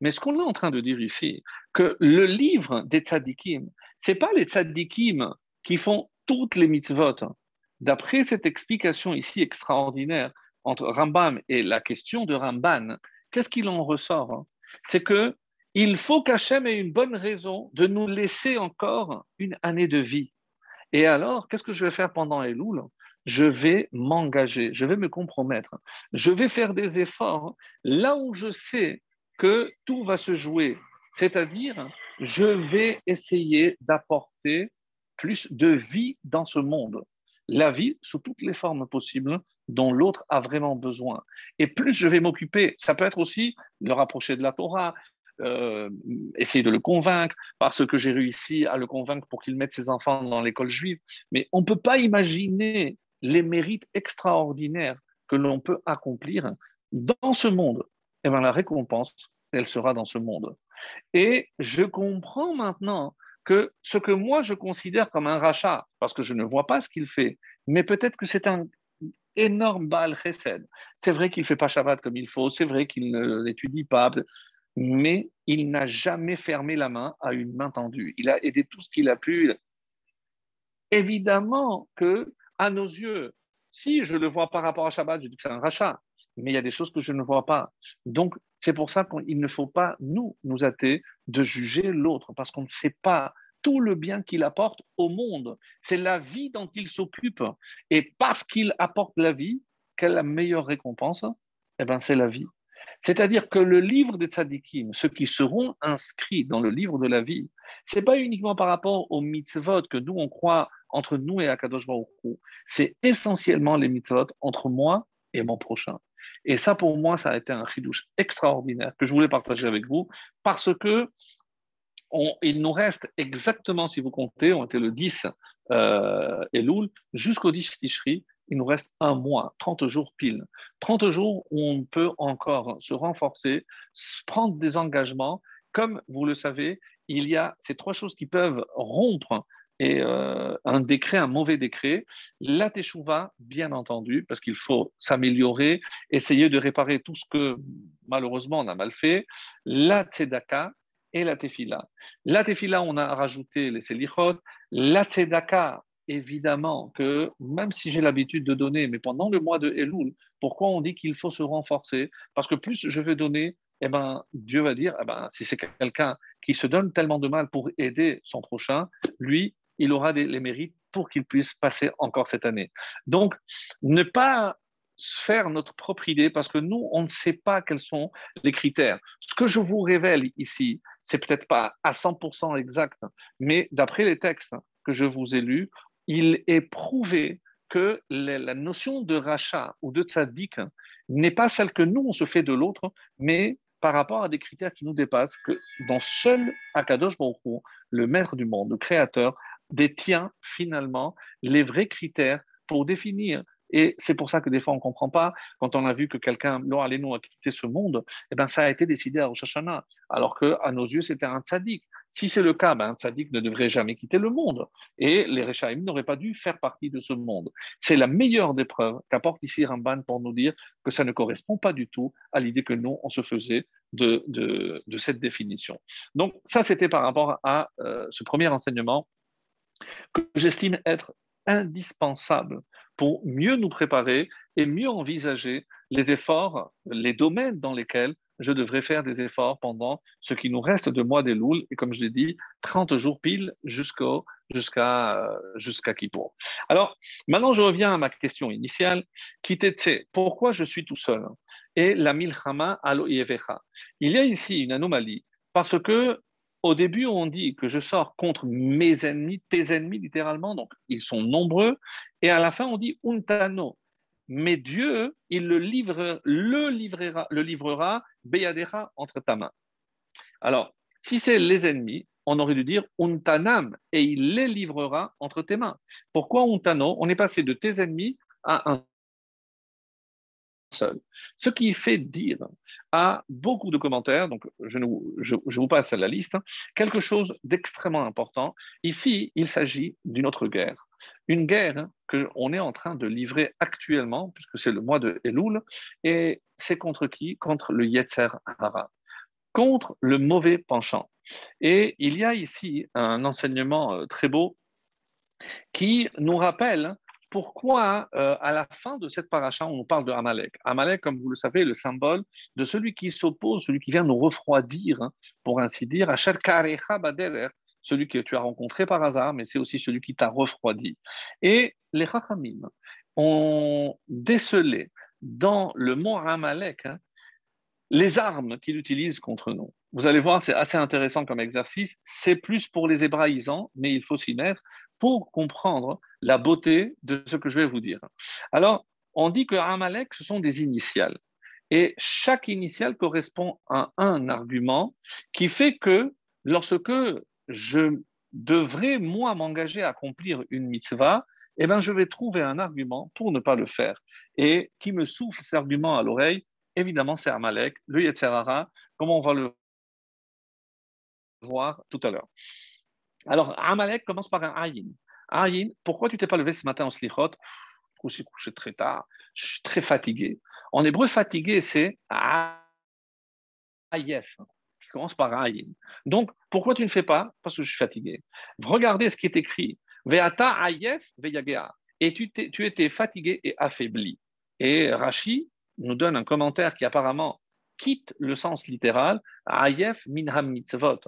Mais 0.00 0.12
ce 0.12 0.20
qu'on 0.20 0.38
est 0.38 0.42
en 0.42 0.52
train 0.52 0.70
de 0.70 0.80
dire 0.80 1.00
ici, 1.00 1.42
que 1.74 1.96
le 1.98 2.24
livre 2.24 2.82
des 2.82 3.00
tzadikim, 3.00 3.68
c'est 3.98 4.14
pas 4.14 4.30
les 4.36 4.44
tzadikim 4.44 5.34
qui 5.64 5.76
font 5.76 6.08
toutes 6.26 6.54
les 6.54 6.68
mitzvot. 6.68 7.16
D'après 7.80 8.22
cette 8.24 8.46
explication 8.46 9.14
ici 9.14 9.42
extraordinaire, 9.42 10.32
entre 10.64 10.86
Rambam 10.86 11.40
et 11.48 11.62
la 11.62 11.80
question 11.80 12.24
de 12.24 12.34
Ramban, 12.34 12.96
qu'est-ce 13.30 13.48
qu'il 13.48 13.68
en 13.68 13.84
ressort 13.84 14.32
hein? 14.32 14.46
C'est 14.86 15.02
que 15.02 15.36
il 15.74 15.96
faut 15.96 16.22
qu'Hachem 16.22 16.66
ait 16.66 16.78
une 16.78 16.92
bonne 16.92 17.14
raison 17.14 17.70
de 17.74 17.86
nous 17.86 18.08
laisser 18.08 18.58
encore 18.58 19.24
une 19.38 19.56
année 19.62 19.86
de 19.86 19.98
vie. 19.98 20.32
Et 20.92 21.06
alors, 21.06 21.46
qu'est-ce 21.46 21.62
que 21.62 21.72
je 21.72 21.84
vais 21.84 21.92
faire 21.92 22.12
pendant 22.12 22.42
Elul? 22.42 22.82
Je 23.24 23.44
vais 23.44 23.88
m'engager, 23.92 24.70
je 24.72 24.86
vais 24.86 24.96
me 24.96 25.08
compromettre, 25.08 25.78
je 26.12 26.32
vais 26.32 26.48
faire 26.48 26.74
des 26.74 27.00
efforts 27.00 27.54
là 27.84 28.16
où 28.16 28.34
je 28.34 28.50
sais 28.50 29.02
que 29.38 29.70
tout 29.84 30.04
va 30.04 30.16
se 30.16 30.34
jouer. 30.34 30.76
C'est-à-dire, 31.14 31.88
je 32.18 32.44
vais 32.44 33.00
essayer 33.06 33.76
d'apporter 33.82 34.72
plus 35.16 35.52
de 35.52 35.68
vie 35.68 36.18
dans 36.24 36.46
ce 36.46 36.58
monde 36.58 37.04
la 37.50 37.70
vie 37.72 37.98
sous 38.00 38.20
toutes 38.20 38.42
les 38.42 38.54
formes 38.54 38.86
possibles 38.86 39.40
dont 39.68 39.92
l'autre 39.92 40.24
a 40.28 40.40
vraiment 40.40 40.76
besoin. 40.76 41.22
Et 41.58 41.66
plus 41.66 41.92
je 41.92 42.06
vais 42.06 42.20
m'occuper, 42.20 42.76
ça 42.78 42.94
peut 42.94 43.04
être 43.04 43.18
aussi 43.18 43.56
le 43.80 43.92
rapprocher 43.92 44.36
de 44.36 44.42
la 44.42 44.52
Torah, 44.52 44.94
euh, 45.40 45.90
essayer 46.36 46.62
de 46.62 46.70
le 46.70 46.78
convaincre, 46.78 47.34
parce 47.58 47.84
que 47.84 47.98
j'ai 47.98 48.12
réussi 48.12 48.66
à 48.66 48.76
le 48.76 48.86
convaincre 48.86 49.26
pour 49.28 49.42
qu'il 49.42 49.56
mette 49.56 49.72
ses 49.72 49.90
enfants 49.90 50.22
dans 50.22 50.42
l'école 50.42 50.70
juive. 50.70 50.98
Mais 51.32 51.48
on 51.52 51.60
ne 51.60 51.64
peut 51.64 51.76
pas 51.76 51.98
imaginer 51.98 52.96
les 53.22 53.42
mérites 53.42 53.86
extraordinaires 53.94 54.98
que 55.28 55.36
l'on 55.36 55.60
peut 55.60 55.80
accomplir 55.86 56.52
dans 56.92 57.32
ce 57.32 57.48
monde. 57.48 57.82
Et 58.22 58.28
eh 58.28 58.30
bien 58.30 58.40
la 58.40 58.52
récompense, 58.52 59.16
elle 59.52 59.66
sera 59.66 59.92
dans 59.94 60.04
ce 60.04 60.18
monde. 60.18 60.56
Et 61.14 61.48
je 61.58 61.82
comprends 61.82 62.54
maintenant 62.54 63.16
que 63.50 63.72
ce 63.82 63.98
que 63.98 64.12
moi 64.12 64.42
je 64.42 64.54
considère 64.54 65.10
comme 65.10 65.26
un 65.26 65.40
rachat, 65.40 65.88
parce 65.98 66.14
que 66.14 66.22
je 66.22 66.34
ne 66.34 66.44
vois 66.44 66.68
pas 66.68 66.80
ce 66.80 66.88
qu'il 66.88 67.08
fait, 67.08 67.36
mais 67.66 67.82
peut-être 67.82 68.16
que 68.16 68.24
c'est 68.24 68.46
un 68.46 68.68
énorme 69.34 69.88
Baal 69.88 70.14
Chesed. 70.22 70.68
C'est 71.00 71.10
vrai 71.10 71.30
qu'il 71.30 71.40
ne 71.40 71.46
fait 71.46 71.56
pas 71.56 71.66
Shabbat 71.66 72.00
comme 72.00 72.16
il 72.16 72.28
faut, 72.28 72.48
c'est 72.48 72.64
vrai 72.64 72.86
qu'il 72.86 73.10
ne 73.10 73.42
l'étudie 73.42 73.82
pas, 73.82 74.12
mais 74.76 75.30
il 75.48 75.68
n'a 75.68 75.84
jamais 75.86 76.36
fermé 76.36 76.76
la 76.76 76.88
main 76.88 77.16
à 77.20 77.32
une 77.32 77.52
main 77.56 77.72
tendue. 77.72 78.14
Il 78.18 78.30
a 78.30 78.38
aidé 78.44 78.62
tout 78.70 78.80
ce 78.82 78.88
qu'il 78.88 79.08
a 79.08 79.16
pu. 79.16 79.52
Évidemment 80.92 81.88
que, 81.96 82.32
à 82.56 82.70
nos 82.70 82.86
yeux, 82.86 83.32
si 83.72 84.04
je 84.04 84.16
le 84.16 84.28
vois 84.28 84.48
par 84.50 84.62
rapport 84.62 84.86
à 84.86 84.90
Shabbat, 84.90 85.20
je 85.24 85.26
dis 85.26 85.34
que 85.34 85.42
c'est 85.42 85.50
un 85.50 85.58
rachat, 85.58 85.98
mais 86.36 86.52
il 86.52 86.54
y 86.54 86.58
a 86.58 86.62
des 86.62 86.70
choses 86.70 86.92
que 86.92 87.00
je 87.00 87.12
ne 87.12 87.22
vois 87.24 87.46
pas. 87.46 87.72
Donc, 88.06 88.36
c'est 88.60 88.74
pour 88.74 88.90
ça 88.90 89.04
qu'il 89.04 89.40
ne 89.40 89.48
faut 89.48 89.66
pas, 89.66 89.96
nous, 89.98 90.36
nous 90.44 90.64
hâter 90.64 91.02
de 91.26 91.42
juger 91.42 91.90
l'autre, 91.90 92.32
parce 92.36 92.52
qu'on 92.52 92.62
ne 92.62 92.68
sait 92.68 92.94
pas 93.02 93.34
tout 93.62 93.80
le 93.80 93.94
bien 93.94 94.22
qu'il 94.22 94.42
apporte 94.42 94.82
au 94.96 95.08
monde. 95.08 95.56
C'est 95.82 95.96
la 95.96 96.18
vie 96.18 96.50
dont 96.50 96.70
il 96.74 96.88
s'occupe. 96.88 97.42
Et 97.90 98.14
parce 98.18 98.44
qu'il 98.44 98.74
apporte 98.78 99.12
la 99.16 99.32
vie, 99.32 99.62
quelle 99.96 100.12
est 100.12 100.16
la 100.16 100.22
meilleure 100.22 100.66
récompense? 100.66 101.24
Eh 101.78 101.84
bien, 101.84 101.98
c'est 101.98 102.16
la 102.16 102.28
vie. 102.28 102.46
C'est-à-dire 103.04 103.48
que 103.48 103.58
le 103.58 103.80
livre 103.80 104.18
des 104.18 104.26
tzadikim, 104.26 104.92
ceux 104.92 105.08
qui 105.08 105.26
seront 105.26 105.74
inscrits 105.80 106.44
dans 106.44 106.60
le 106.60 106.70
livre 106.70 106.98
de 106.98 107.06
la 107.06 107.22
vie, 107.22 107.48
c'est 107.86 108.02
pas 108.02 108.18
uniquement 108.18 108.54
par 108.54 108.66
rapport 108.66 109.10
aux 109.10 109.22
mitzvot 109.22 109.82
que 109.82 109.96
nous 109.96 110.14
on 110.16 110.28
croit 110.28 110.68
entre 110.90 111.16
nous 111.16 111.40
et 111.40 111.48
Akadosh 111.48 111.86
Baruch 111.86 112.08
c'est 112.66 112.96
essentiellement 113.02 113.76
les 113.76 113.88
mitzvot 113.88 114.26
entre 114.40 114.68
moi 114.68 115.06
et 115.32 115.42
mon 115.42 115.56
prochain. 115.56 115.98
Et 116.44 116.58
ça, 116.58 116.74
pour 116.74 116.96
moi, 116.96 117.16
ça 117.16 117.30
a 117.30 117.36
été 117.36 117.52
un 117.52 117.66
chidouche 117.66 118.06
extraordinaire 118.18 118.92
que 118.98 119.06
je 119.06 119.12
voulais 119.12 119.28
partager 119.28 119.66
avec 119.66 119.86
vous 119.86 120.08
parce 120.42 120.70
que 120.78 121.10
il 122.42 122.60
nous 122.60 122.72
reste 122.72 123.10
exactement, 123.16 123.88
si 123.88 124.00
vous 124.00 124.10
comptez, 124.10 124.52
on 124.52 124.64
était 124.64 124.78
le 124.78 124.90
10 124.90 125.26
euh, 125.70 126.44
Elul, 126.52 126.88
jusqu'au 127.12 127.52
10 127.52 127.78
Tishri, 127.78 128.24
il 128.48 128.58
nous 128.58 128.64
reste 128.64 128.90
un 128.98 129.14
mois, 129.14 129.54
30 129.58 129.86
jours 129.86 130.12
pile. 130.16 130.44
30 130.80 131.08
jours 131.08 131.46
où 131.50 131.62
on 131.62 131.84
peut 131.84 132.10
encore 132.18 132.78
se 132.80 132.94
renforcer, 132.94 133.64
prendre 134.26 134.56
des 134.56 134.76
engagements. 134.76 135.40
Comme 135.72 136.02
vous 136.08 136.24
le 136.24 136.34
savez, 136.34 136.80
il 137.06 137.28
y 137.28 137.36
a 137.36 137.54
ces 137.60 137.76
trois 137.76 137.92
choses 137.92 138.16
qui 138.16 138.26
peuvent 138.26 138.64
rompre 138.74 139.46
euh, 139.82 140.58
un 140.64 140.80
décret, 140.80 141.16
un 141.16 141.26
mauvais 141.26 141.56
décret. 141.56 142.04
La 142.40 142.70
teshuva, 142.70 143.32
bien 143.38 143.72
entendu, 143.72 144.24
parce 144.28 144.40
qu'il 144.40 144.56
faut 144.56 144.92
s'améliorer, 144.98 145.80
essayer 146.10 146.48
de 146.48 146.58
réparer 146.58 147.00
tout 147.00 147.14
ce 147.14 147.24
que 147.30 147.56
malheureusement 148.08 148.60
on 148.60 148.68
a 148.68 148.74
mal 148.74 148.92
fait. 148.92 149.26
La 149.64 150.04
tzedaka 150.04 150.72
et 151.12 151.24
la 151.24 151.36
tefila. 151.36 151.88
La 152.24 152.44
tefila, 152.44 152.82
on 152.82 152.96
a 152.96 153.14
rajouté 153.14 153.70
les 153.70 153.82
selichot. 153.82 154.38
La 154.70 155.04
tzedaka, 155.04 155.82
évidemment 156.08 156.92
que 156.96 157.30
même 157.40 157.72
si 157.72 157.90
j'ai 157.90 158.00
l'habitude 158.00 158.44
de 158.44 158.54
donner, 158.54 158.86
mais 158.88 158.98
pendant 158.98 159.28
le 159.28 159.40
mois 159.40 159.58
de 159.58 159.70
Elul, 159.70 160.14
pourquoi 160.40 160.68
on 160.68 160.80
dit 160.80 160.94
qu'il 160.94 161.14
faut 161.14 161.30
se 161.30 161.42
renforcer? 161.42 162.10
Parce 162.34 162.48
que 162.48 162.54
plus 162.54 162.88
je 162.88 163.00
vais 163.00 163.16
donner, 163.16 163.56
eh 163.80 163.88
ben, 163.88 164.22
Dieu 164.32 164.62
va 164.62 164.74
dire, 164.74 164.94
eh 165.00 165.04
ben, 165.04 165.26
si 165.30 165.44
c'est 165.44 165.56
quelqu'un 165.56 166.16
qui 166.42 166.54
se 166.54 166.66
donne 166.66 166.92
tellement 166.92 167.18
de 167.18 167.28
mal 167.28 167.48
pour 167.48 167.70
aider 167.78 168.20
son 168.24 168.40
prochain, 168.40 168.88
lui, 169.18 169.54
il 169.78 169.92
aura 169.92 170.12
des, 170.12 170.26
les 170.26 170.40
mérites 170.40 170.74
pour 170.92 171.08
qu'il 171.08 171.24
puisse 171.24 171.54
passer 171.54 171.90
encore 171.98 172.26
cette 172.26 172.44
année. 172.44 172.70
Donc, 173.06 173.34
ne 173.82 174.02
pas 174.02 174.56
faire 175.02 175.48
notre 175.48 175.74
propre 175.74 176.08
idée 176.08 176.28
parce 176.30 176.48
que 176.48 176.58
nous, 176.58 176.88
on 176.92 177.02
ne 177.02 177.08
sait 177.08 177.32
pas 177.32 177.62
quels 177.62 177.80
sont 177.80 178.10
les 178.42 178.52
critères. 178.52 178.98
Ce 179.20 179.34
que 179.34 179.46
je 179.46 179.58
vous 179.58 179.80
révèle 179.80 180.30
ici, 180.36 180.80
c'est 181.10 181.26
peut-être 181.26 181.48
pas 181.48 181.74
à 181.82 181.90
100% 181.90 182.56
exact, 182.56 183.02
mais 183.40 183.68
d'après 183.72 184.04
les 184.04 184.20
textes 184.20 184.54
que 184.84 184.92
je 184.92 185.04
vous 185.04 185.34
ai 185.34 185.40
lus, 185.40 185.68
il 186.06 186.44
est 186.46 186.60
prouvé 186.60 187.40
que 187.68 188.00
la 188.10 188.54
notion 188.54 189.00
de 189.02 189.16
rachat 189.16 189.74
ou 189.82 189.90
de 189.90 190.02
tzaddik 190.02 190.60
n'est 191.08 191.32
pas 191.32 191.48
celle 191.48 191.72
que 191.72 191.82
nous, 191.82 192.04
on 192.06 192.12
se 192.12 192.26
fait 192.26 192.44
de 192.44 192.52
l'autre, 192.52 192.92
mais 193.18 193.58
par 193.80 193.92
rapport 193.92 194.22
à 194.22 194.28
des 194.28 194.38
critères 194.38 194.72
qui 194.72 194.84
nous 194.84 194.92
dépassent, 194.92 195.36
que 195.38 195.58
dans 195.88 195.98
seul 196.00 196.52
Akadosh 196.74 197.18
Baruch 197.18 197.62
le 197.90 198.06
maître 198.06 198.36
du 198.36 198.44
monde, 198.44 198.70
le 198.70 198.76
créateur, 198.76 199.36
détient 199.70 200.30
finalement 200.40 201.16
les 201.42 201.64
vrais 201.64 201.88
critères 201.88 202.40
pour 202.68 202.86
définir 202.86 203.42
et 203.72 203.94
c'est 203.98 204.14
pour 204.14 204.30
ça 204.30 204.40
que 204.40 204.50
des 204.50 204.60
fois, 204.60 204.72
on 204.72 204.76
ne 204.76 204.80
comprend 204.80 205.08
pas. 205.08 205.32
Quand 205.58 205.74
on 205.76 205.86
a 205.86 205.92
vu 205.92 206.08
que 206.08 206.18
quelqu'un, 206.18 206.60
Laura 206.66 206.88
Lénon, 206.88 207.14
a 207.14 207.18
quitté 207.18 207.50
ce 207.50 207.66
monde, 207.66 208.04
eh 208.30 208.34
ben, 208.34 208.48
ça 208.48 208.64
a 208.64 208.70
été 208.70 208.86
décidé 208.86 209.20
à 209.20 209.26
Rosh 209.26 209.44
Hashanah, 209.44 209.84
alors 210.08 210.38
qu'à 210.38 210.72
nos 210.72 210.86
yeux, 210.86 211.02
c'était 211.02 211.26
un 211.26 211.40
tzaddik. 211.40 211.84
Si 212.10 212.28
c'est 212.28 212.42
le 212.42 212.54
cas, 212.54 212.74
ben, 212.74 212.90
un 212.90 212.94
tzaddik 212.94 213.30
ne 213.32 213.40
devrait 213.40 213.68
jamais 213.68 213.94
quitter 213.94 214.18
le 214.18 214.30
monde. 214.30 214.66
Et 214.98 215.24
les 215.24 215.44
Rechaim 215.44 215.76
n'auraient 215.76 216.02
pas 216.02 216.16
dû 216.16 216.34
faire 216.34 216.58
partie 216.58 216.90
de 216.90 217.00
ce 217.00 217.12
monde. 217.12 217.50
C'est 217.78 217.96
la 217.96 218.06
meilleure 218.06 218.54
des 218.54 218.64
preuves 218.64 219.00
qu'apporte 219.10 219.42
ici 219.42 219.64
Ramban 219.64 220.02
pour 220.02 220.20
nous 220.20 220.32
dire 220.32 220.52
que 220.84 220.90
ça 220.90 221.04
ne 221.04 221.12
correspond 221.12 221.56
pas 221.56 221.72
du 221.72 221.86
tout 221.88 222.12
à 222.32 222.40
l'idée 222.40 222.64
que 222.64 222.74
nous, 222.74 222.98
on 223.02 223.10
se 223.10 223.22
faisait 223.22 223.66
de, 223.92 224.24
de, 224.26 224.82
de 224.86 224.98
cette 224.98 225.20
définition. 225.20 225.80
Donc, 226.14 226.34
ça, 226.44 226.62
c'était 226.62 226.88
par 226.88 227.02
rapport 227.02 227.38
à 227.44 227.70
euh, 227.80 228.06
ce 228.10 228.24
premier 228.24 228.48
enseignement 228.48 229.06
que 230.12 230.22
j'estime 230.34 230.78
être 230.84 231.14
indispensable 231.46 232.60
pour 233.00 233.22
mieux 233.24 233.56
nous 233.56 233.70
préparer 233.70 234.28
et 234.58 234.66
mieux 234.66 234.90
envisager 234.90 235.66
les 235.90 236.12
efforts, 236.12 236.70
les 236.84 237.14
domaines 237.14 237.58
dans 237.58 237.72
lesquels 237.72 238.14
je 238.40 238.52
devrais 238.52 238.82
faire 238.82 239.02
des 239.02 239.22
efforts 239.22 239.58
pendant 239.58 240.02
ce 240.20 240.34
qui 240.34 240.50
nous 240.50 240.60
reste 240.60 240.90
de 240.90 241.02
mois 241.02 241.22
des 241.22 241.34
Louls, 241.34 241.62
et 241.70 241.76
comme 241.76 241.94
je 241.94 242.02
l'ai 242.02 242.10
dit, 242.10 242.36
30 242.60 242.98
jours 242.98 243.18
pile 243.22 243.54
jusqu'au, 243.64 244.26
jusqu'à, 244.52 245.30
jusqu'à 245.56 245.94
Kippour. 245.94 246.34
Alors, 246.68 246.98
maintenant, 247.26 247.54
je 247.54 247.62
reviens 247.62 247.94
à 247.94 247.96
ma 247.96 248.10
question 248.10 248.50
initiale, 248.50 249.04
qui 249.40 249.58
pourquoi 250.12 250.52
je 250.52 250.64
suis 250.64 250.84
tout 250.84 250.94
seul? 250.94 251.24
Et 251.76 251.94
la 251.94 252.12
milchama 252.12 252.80
alo 252.82 253.06
Il 253.06 253.32
y 254.00 254.18
a 254.18 254.24
ici 254.24 254.60
une 254.60 254.72
anomalie, 254.72 255.24
parce 255.54 255.80
que 255.80 256.20
au 256.62 256.74
début, 256.74 257.06
on 257.06 257.26
dit 257.26 257.54
que 257.54 257.68
je 257.68 257.80
sors 257.80 258.14
contre 258.16 258.44
mes 258.46 259.06
ennemis, 259.06 259.42
tes 259.48 259.72
ennemis 259.72 259.98
littéralement, 259.98 260.54
donc 260.54 260.70
ils 260.88 261.00
sont 261.00 261.22
nombreux, 261.22 261.78
et 262.22 262.30
à 262.30 262.38
la 262.38 262.52
fin, 262.52 262.66
on 262.66 262.78
dit 262.78 262.98
untano. 263.04 263.76
Mais 264.28 264.56
Dieu, 264.56 265.16
il 265.28 265.46
le, 265.46 265.58
livre, 265.58 266.20
le 266.24 266.68
livrera, 266.68 267.26
le 267.30 267.42
livrera, 267.42 268.92
entre 268.96 269.20
ta 269.20 269.36
main. 269.36 269.50
Alors, 270.40 270.74
si 271.02 271.18
c'est 271.18 271.38
les 271.38 271.66
ennemis, 271.66 272.06
on 272.26 272.38
aurait 272.38 272.54
dû 272.54 272.64
dire 272.64 272.84
untanam, 273.00 273.76
et 273.92 274.02
il 274.02 274.34
les 274.34 274.46
livrera 274.46 275.14
entre 275.18 275.42
tes 275.42 275.56
mains. 275.56 275.78
Pourquoi 276.12 276.42
untano? 276.42 276.96
On 277.00 277.08
est 277.08 277.16
passé 277.16 277.42
de 277.42 277.52
tes 277.52 277.80
ennemis 277.80 278.18
à 278.44 278.70
un 278.70 278.84
seul. 280.70 281.00
Ce 281.36 281.50
qui 281.50 281.74
fait 281.74 281.98
dire 281.98 282.38
à 282.92 283.24
beaucoup 283.28 283.70
de 283.70 283.78
commentaires, 283.78 284.28
donc 284.28 284.46
je, 284.60 284.78
vous 284.78 285.68
passe 285.68 285.92
à 285.92 285.96
la 285.96 286.08
liste, 286.08 286.34
hein, 286.34 286.42
quelque 286.74 287.00
chose 287.00 287.36
d'extrêmement 287.44 288.04
important. 288.04 288.54
Ici, 288.82 289.32
il 289.34 289.48
s'agit 289.48 289.96
d'une 290.04 290.26
autre 290.26 290.46
guerre. 290.46 290.86
Une 291.30 291.46
guerre 291.46 291.86
qu'on 292.08 292.52
est 292.52 292.58
en 292.58 292.72
train 292.72 292.96
de 292.96 293.06
livrer 293.06 293.54
actuellement, 293.60 294.30
puisque 294.30 294.58
c'est 294.58 294.72
le 294.72 294.80
mois 294.80 294.98
de 294.98 295.20
Elul, 295.22 295.60
et 296.02 296.42
c'est 296.56 296.76
contre 296.76 297.06
qui? 297.06 297.38
Contre 297.38 297.72
le 297.72 297.86
Yetzer 297.86 298.30
Hara, 298.58 298.90
contre 299.52 299.96
le 300.00 300.18
mauvais 300.18 300.58
penchant. 300.58 301.08
Et 301.60 301.94
il 302.00 302.18
y 302.18 302.24
a 302.24 302.34
ici 302.34 302.88
un 302.94 303.24
enseignement 303.24 303.94
euh, 303.94 304.06
très 304.06 304.26
beau 304.26 304.56
qui 305.72 306.08
nous 306.18 306.36
rappelle 306.36 306.96
pourquoi 307.30 308.08
euh, 308.16 308.36
à 308.40 308.50
la 308.50 308.66
fin 308.72 308.98
de 308.98 309.06
cette 309.06 309.30
paracha, 309.30 309.66
on 309.66 309.84
parle 309.84 310.06
de 310.06 310.10
Amalek. 310.10 310.56
Amalek, 310.64 311.00
comme 311.00 311.20
vous 311.20 311.28
le 311.30 311.36
savez, 311.36 311.60
est 311.60 311.64
le 311.64 311.74
symbole 311.74 312.24
de 312.56 312.64
celui 312.64 312.92
qui 312.92 313.12
s'oppose, 313.12 313.64
celui 313.64 313.78
qui 313.78 313.92
vient 313.92 314.02
nous 314.02 314.18
refroidir, 314.18 315.00
hein, 315.00 315.12
pour 315.44 315.60
ainsi 315.60 315.86
dire, 315.86 316.10
à 316.10 316.16
celui 317.82 318.08
que 318.08 318.18
tu 318.18 318.36
as 318.36 318.40
rencontré 318.40 318.86
par 318.86 319.02
hasard, 319.02 319.34
mais 319.34 319.44
c'est 319.44 319.58
aussi 319.58 319.78
celui 319.78 320.00
qui 320.00 320.14
t'a 320.14 320.28
refroidi. 320.28 320.96
Et 321.42 321.74
les 321.92 322.06
Chachamim 322.06 322.68
ont 323.16 323.98
décelé 324.08 324.90
dans 325.22 325.72
le 325.74 325.96
mot 325.96 326.18
Amalek 326.18 326.86
hein, 326.86 326.98
les 327.90 328.18
armes 328.18 328.58
qu'il 328.58 328.76
utilise 328.76 329.20
contre 329.20 329.52
nous. 329.52 329.74
Vous 329.92 330.06
allez 330.06 330.20
voir, 330.20 330.42
c'est 330.42 330.54
assez 330.54 330.78
intéressant 330.78 331.24
comme 331.24 331.40
exercice. 331.40 331.96
C'est 332.04 332.36
plus 332.36 332.68
pour 332.68 332.86
les 332.86 333.02
hébraïsants, 333.02 333.70
mais 333.74 333.92
il 333.92 334.04
faut 334.04 334.16
s'y 334.16 334.34
mettre 334.34 334.62
pour 335.00 335.32
comprendre 335.32 336.00
la 336.22 336.38
beauté 336.38 336.94
de 337.02 337.22
ce 337.26 337.36
que 337.36 337.48
je 337.48 337.58
vais 337.58 337.66
vous 337.66 337.80
dire. 337.80 337.98
Alors, 338.52 338.86
on 339.14 339.30
dit 339.30 339.46
que 339.46 339.56
Amalek, 339.56 340.14
ce 340.14 340.22
sont 340.22 340.38
des 340.38 340.62
initiales. 340.62 341.18
Et 341.70 341.94
chaque 341.98 342.48
initiale 342.48 342.96
correspond 342.96 343.58
à 343.68 343.92
un 343.96 344.28
argument 344.28 344.94
qui 345.32 345.48
fait 345.48 345.76
que 345.78 346.14
lorsque 346.44 346.92
je 347.50 348.00
devrais, 348.32 348.98
moi, 348.98 349.34
m'engager 349.34 349.82
à 349.82 349.88
accomplir 349.88 350.42
une 350.50 350.66
mitzvah, 350.66 351.26
eh 351.58 351.66
bien, 351.66 351.80
je 351.80 351.92
vais 351.92 352.06
trouver 352.06 352.42
un 352.42 352.58
argument 352.58 353.10
pour 353.14 353.32
ne 353.32 353.40
pas 353.40 353.56
le 353.56 353.66
faire. 353.66 354.00
Et 354.36 354.70
qui 354.78 354.92
me 354.92 355.04
souffle 355.04 355.42
cet 355.42 355.54
argument 355.54 355.98
à 355.98 356.02
l'oreille 356.02 356.46
Évidemment, 356.76 357.16
c'est 357.16 357.30
Amalek, 357.30 357.76
le 357.86 358.02
Yetzerara, 358.02 358.70
comme 358.96 359.10
on 359.10 359.20
va 359.20 359.34
le 359.34 359.52
voir 361.42 361.82
tout 361.90 362.00
à 362.04 362.10
l'heure? 362.10 362.28
Alors, 363.26 363.58
Amalek 363.58 364.04
commence 364.04 364.28
par 364.28 364.42
un 364.44 364.54
Ayin. 364.54 364.86
Ayin, 365.28 365.68
pourquoi 365.84 366.08
tu 366.08 366.16
t'es 366.16 366.26
pas 366.26 366.36
levé 366.36 366.52
ce 366.52 366.64
matin 366.64 366.84
en 366.86 366.90
slichot? 366.90 367.32
Je 368.04 368.08
suis 368.08 368.24
couché 368.24 368.52
très 368.52 368.72
tard, 368.72 369.06
je 369.34 369.46
suis 369.46 369.62
très 369.62 369.82
fatigué. 369.82 370.40
En 370.72 370.84
hébreu, 370.84 371.06
fatigué, 371.06 371.60
c'est 371.60 371.98
Ayef, 373.90 374.36
commence 374.90 375.14
par 375.14 375.32
Ayin. 375.32 375.68
Donc, 376.06 376.30
pourquoi 376.50 376.74
tu 376.74 376.82
ne 376.82 376.88
fais 376.88 377.02
pas? 377.02 377.32
Parce 377.42 377.56
que 377.56 377.62
je 377.62 377.68
suis 377.68 377.76
fatigué. 377.76 378.22
Regardez 378.62 379.08
ce 379.08 379.16
qui 379.16 379.26
est 379.26 379.36
écrit. 379.36 379.78
Veata 380.04 380.52
Ayef 380.62 381.04
Veyagea. 381.18 381.72
Et 382.00 382.14
tu, 382.14 382.30
tu 382.30 382.66
étais 382.66 382.88
fatigué 382.88 383.40
et 383.44 383.54
affaibli. 383.58 384.18
Et 384.58 384.92
Rashi 384.92 385.48
nous 385.78 385.94
donne 385.94 386.16
un 386.16 386.24
commentaire 386.24 386.74
qui 386.74 386.84
apparemment 386.84 387.40
quitte 387.76 388.14
le 388.18 388.34
sens 388.34 388.66
littéral. 388.66 389.20
Ayef 389.46 390.02
minham 390.06 390.50
mitzvot. 390.50 391.00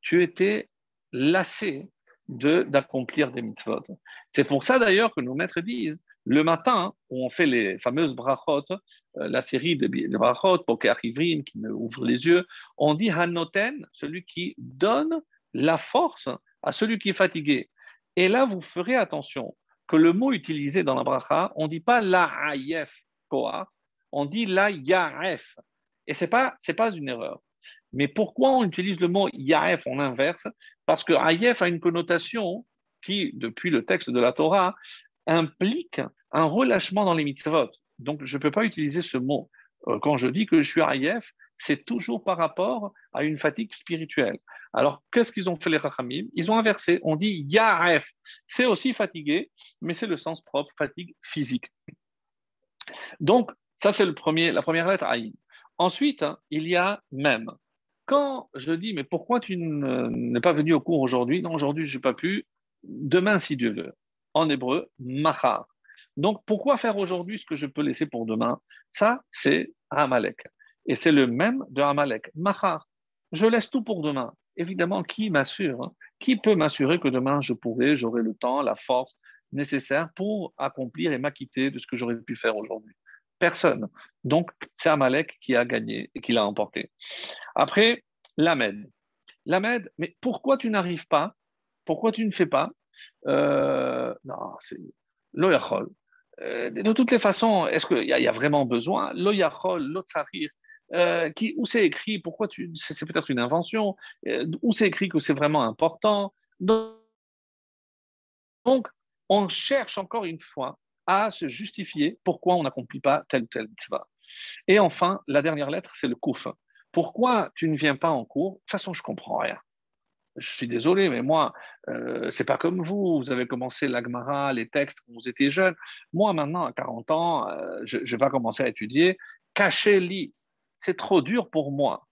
Tu 0.00 0.22
étais 0.22 0.68
lassé 1.12 1.88
d'accomplir 2.28 3.32
des 3.32 3.42
mitzvot. 3.42 3.84
C'est 4.32 4.44
pour 4.44 4.64
ça 4.64 4.78
d'ailleurs 4.78 5.14
que 5.14 5.20
nos 5.20 5.34
maîtres 5.34 5.60
disent, 5.60 6.00
le 6.24 6.42
matin, 6.42 6.94
où 7.10 7.24
on 7.24 7.30
fait 7.30 7.46
les 7.46 7.78
fameuses 7.78 8.14
brachot, 8.14 8.64
euh, 8.70 8.78
la 9.28 9.42
série 9.42 9.76
de, 9.76 9.88
brachot, 10.16 10.58
poker 10.58 10.96
ivrim, 11.02 11.44
qui 11.44 11.58
me 11.58 11.70
ouvre 11.70 12.04
les 12.04 12.26
yeux, 12.26 12.46
on 12.78 12.94
dit 12.94 13.10
hanoten, 13.10 13.86
celui 13.92 14.24
qui 14.24 14.54
donne 14.58 15.20
la 15.52 15.78
force 15.78 16.28
à 16.62 16.72
celui 16.72 16.98
qui 16.98 17.10
est 17.10 17.14
fatigué. 17.14 17.70
Et 18.16 18.28
là, 18.28 18.46
vous 18.46 18.60
ferez 18.60 18.96
attention 18.96 19.54
que 19.86 19.96
le 19.96 20.12
mot 20.12 20.32
utilisé 20.32 20.82
dans 20.82 20.94
la 20.94 21.04
bracha, 21.04 21.52
on 21.56 21.64
ne 21.64 21.68
dit 21.68 21.80
pas 21.80 22.00
la 22.00 22.32
ayef 22.50 22.90
koa, 23.28 23.68
on 24.12 24.24
dit 24.24 24.46
la 24.46 24.70
yaref. 24.70 25.56
Et 26.06 26.14
ce 26.14 26.24
n'est 26.24 26.30
pas, 26.30 26.56
pas 26.76 26.90
une 26.90 27.08
erreur. 27.08 27.40
Mais 27.94 28.08
pourquoi 28.08 28.50
on 28.50 28.64
utilise 28.64 29.00
le 29.00 29.08
mot 29.08 29.28
Yaef 29.32 29.86
en 29.86 30.00
inverse? 30.00 30.48
Parce 30.84 31.04
que 31.04 31.12
Ayef 31.12 31.62
a 31.62 31.68
une 31.68 31.80
connotation 31.80 32.66
qui, 33.02 33.30
depuis 33.34 33.70
le 33.70 33.84
texte 33.84 34.10
de 34.10 34.18
la 34.18 34.32
Torah, 34.32 34.74
implique 35.26 36.00
un 36.32 36.44
relâchement 36.44 37.04
dans 37.04 37.14
les 37.14 37.24
mitzvot. 37.24 37.70
Donc, 37.98 38.24
je 38.24 38.36
ne 38.36 38.42
peux 38.42 38.50
pas 38.50 38.64
utiliser 38.64 39.02
ce 39.02 39.18
mot. 39.18 39.50
Euh, 39.88 39.98
quand 40.00 40.16
je 40.16 40.28
dis 40.28 40.46
que 40.46 40.62
je 40.62 40.70
suis 40.70 40.82
Ayef, 40.82 41.24
c'est 41.56 41.84
toujours 41.84 42.24
par 42.24 42.36
rapport 42.36 42.92
à 43.12 43.24
une 43.24 43.38
fatigue 43.38 43.72
spirituelle. 43.72 44.38
Alors, 44.72 45.02
qu'est-ce 45.12 45.30
qu'ils 45.30 45.48
ont 45.48 45.56
fait 45.56 45.70
les 45.70 45.76
Rachamim? 45.76 46.26
Ils 46.34 46.50
ont 46.50 46.58
inversé. 46.58 46.98
On 47.02 47.16
dit 47.16 47.46
Yaef. 47.48 48.10
C'est 48.46 48.66
aussi 48.66 48.92
fatigué, 48.92 49.50
mais 49.80 49.94
c'est 49.94 50.08
le 50.08 50.16
sens 50.16 50.42
propre, 50.42 50.72
fatigue 50.76 51.14
physique. 51.22 51.70
Donc, 53.20 53.52
ça, 53.78 53.92
c'est 53.92 54.04
le 54.04 54.14
premier, 54.14 54.50
la 54.50 54.62
première 54.62 54.88
lettre, 54.88 55.04
Aïn. 55.04 55.32
Ensuite, 55.78 56.22
hein, 56.22 56.38
il 56.50 56.66
y 56.68 56.76
a 56.76 57.02
même. 57.12 57.50
Quand 58.06 58.50
je 58.54 58.72
dis, 58.72 58.92
mais 58.92 59.04
pourquoi 59.04 59.40
tu 59.40 59.56
n'es 59.56 60.40
pas 60.40 60.52
venu 60.52 60.72
au 60.72 60.80
cours 60.80 61.00
aujourd'hui? 61.00 61.40
Non, 61.40 61.54
aujourd'hui, 61.54 61.86
je 61.86 61.96
n'ai 61.96 62.02
pas 62.02 62.14
pu. 62.14 62.46
Demain, 62.82 63.38
si 63.38 63.56
Dieu 63.56 63.72
veut. 63.72 63.94
En 64.34 64.50
hébreu, 64.50 64.90
machar. 64.98 65.66
Donc, 66.16 66.42
pourquoi 66.46 66.76
faire 66.76 66.96
aujourd'hui 66.98 67.38
ce 67.38 67.46
que 67.46 67.56
je 67.56 67.66
peux 67.66 67.82
laisser 67.82 68.06
pour 68.06 68.26
demain? 68.26 68.60
Ça, 68.92 69.20
c'est 69.30 69.72
Amalek. 69.90 70.44
Et 70.86 70.96
c'est 70.96 71.12
le 71.12 71.26
même 71.26 71.64
de 71.70 71.82
Amalek. 71.82 72.30
Machar, 72.34 72.86
je 73.32 73.46
laisse 73.46 73.70
tout 73.70 73.82
pour 73.82 74.02
demain. 74.02 74.32
Évidemment, 74.56 75.02
qui 75.02 75.30
m'assure 75.30 75.82
hein? 75.82 75.92
Qui 76.20 76.36
peut 76.36 76.54
m'assurer 76.54 77.00
que 77.00 77.08
demain 77.08 77.40
je 77.40 77.52
pourrai, 77.52 77.96
j'aurai 77.96 78.22
le 78.22 78.34
temps, 78.34 78.62
la 78.62 78.76
force 78.76 79.16
nécessaire 79.52 80.08
pour 80.14 80.52
accomplir 80.56 81.12
et 81.12 81.18
m'acquitter 81.18 81.70
de 81.70 81.78
ce 81.78 81.86
que 81.86 81.96
j'aurais 81.96 82.16
pu 82.16 82.36
faire 82.36 82.56
aujourd'hui? 82.56 82.94
Personne. 83.40 83.88
Donc, 84.22 84.50
c'est 84.76 84.88
Amalek 84.90 85.36
qui 85.40 85.56
a 85.56 85.64
gagné 85.64 86.10
et 86.14 86.20
qui 86.20 86.32
l'a 86.32 86.46
emporté. 86.46 86.90
Après, 87.54 88.04
Lamed. 88.36 88.88
Lamed, 89.46 89.90
mais 89.98 90.16
pourquoi 90.20 90.56
tu 90.56 90.70
n'arrives 90.70 91.06
pas? 91.08 91.34
Pourquoi 91.84 92.12
tu 92.12 92.24
ne 92.24 92.30
fais 92.30 92.46
pas? 92.46 92.70
Euh, 93.26 94.14
Non, 94.24 94.56
c'est 94.60 94.78
l'oyachol. 95.32 95.88
Euh, 96.40 96.70
de 96.70 96.92
toutes 96.92 97.10
les 97.12 97.18
façons, 97.18 97.66
est-ce 97.66 97.86
qu'il 97.86 98.04
y, 98.04 98.12
a 98.12 98.32
vraiment 98.32 98.64
besoin? 98.64 99.12
L'oyachol, 99.14 99.82
l'otsarir, 99.82 100.50
euh, 100.92 101.30
où 101.56 101.66
c'est 101.66 101.84
écrit, 101.84 102.18
pourquoi 102.18 102.48
tu, 102.48 102.70
c'est, 102.74 103.06
peut-être 103.06 103.30
une 103.30 103.38
invention, 103.38 103.96
euh, 104.26 104.46
où 104.62 104.72
c'est 104.72 104.86
écrit 104.86 105.08
que 105.08 105.18
c'est 105.18 105.34
vraiment 105.34 105.62
important? 105.62 106.34
Donc, 106.60 106.96
on 109.28 109.48
cherche 109.48 109.98
encore 109.98 110.24
une 110.24 110.40
fois 110.40 110.78
à 111.06 111.30
se 111.30 111.48
justifier 111.48 112.18
pourquoi 112.24 112.56
on 112.56 112.62
n'accomplit 112.62 113.00
pas 113.00 113.24
tel 113.28 113.42
ou 113.42 113.46
tel 113.46 113.68
mitzvah. 113.68 114.08
Et 114.66 114.78
enfin, 114.78 115.20
la 115.28 115.42
dernière 115.42 115.70
lettre, 115.70 115.92
c'est 115.94 116.08
le 116.08 116.16
kouf. 116.16 116.48
Pourquoi 116.92 117.52
tu 117.54 117.68
ne 117.68 117.76
viens 117.76 117.96
pas 117.96 118.10
en 118.10 118.24
cours? 118.24 118.54
De 118.54 118.58
toute 118.60 118.70
façon, 118.70 118.92
je 118.92 119.02
comprends 119.02 119.38
rien. 119.38 119.58
Je 120.36 120.50
suis 120.50 120.66
désolé, 120.66 121.08
mais 121.08 121.22
moi, 121.22 121.52
euh, 121.88 122.30
c'est 122.30 122.44
pas 122.44 122.58
comme 122.58 122.84
vous. 122.84 123.18
Vous 123.18 123.30
avez 123.30 123.46
commencé 123.46 123.86
l'agmara, 123.86 124.52
les 124.52 124.68
textes 124.68 124.98
quand 125.06 125.12
vous 125.14 125.28
étiez 125.28 125.50
jeune. 125.50 125.74
Moi, 126.12 126.32
maintenant, 126.32 126.64
à 126.64 126.72
40 126.72 127.10
ans, 127.12 127.48
euh, 127.48 127.80
je, 127.84 128.16
vais 128.16 128.30
commencer 128.30 128.62
à 128.62 128.68
étudier. 128.68 129.16
Cachez-lit 129.54 130.34
c'est 130.84 130.96
trop 130.96 131.22
dur 131.22 131.48
pour 131.48 131.72
moi. 131.72 132.06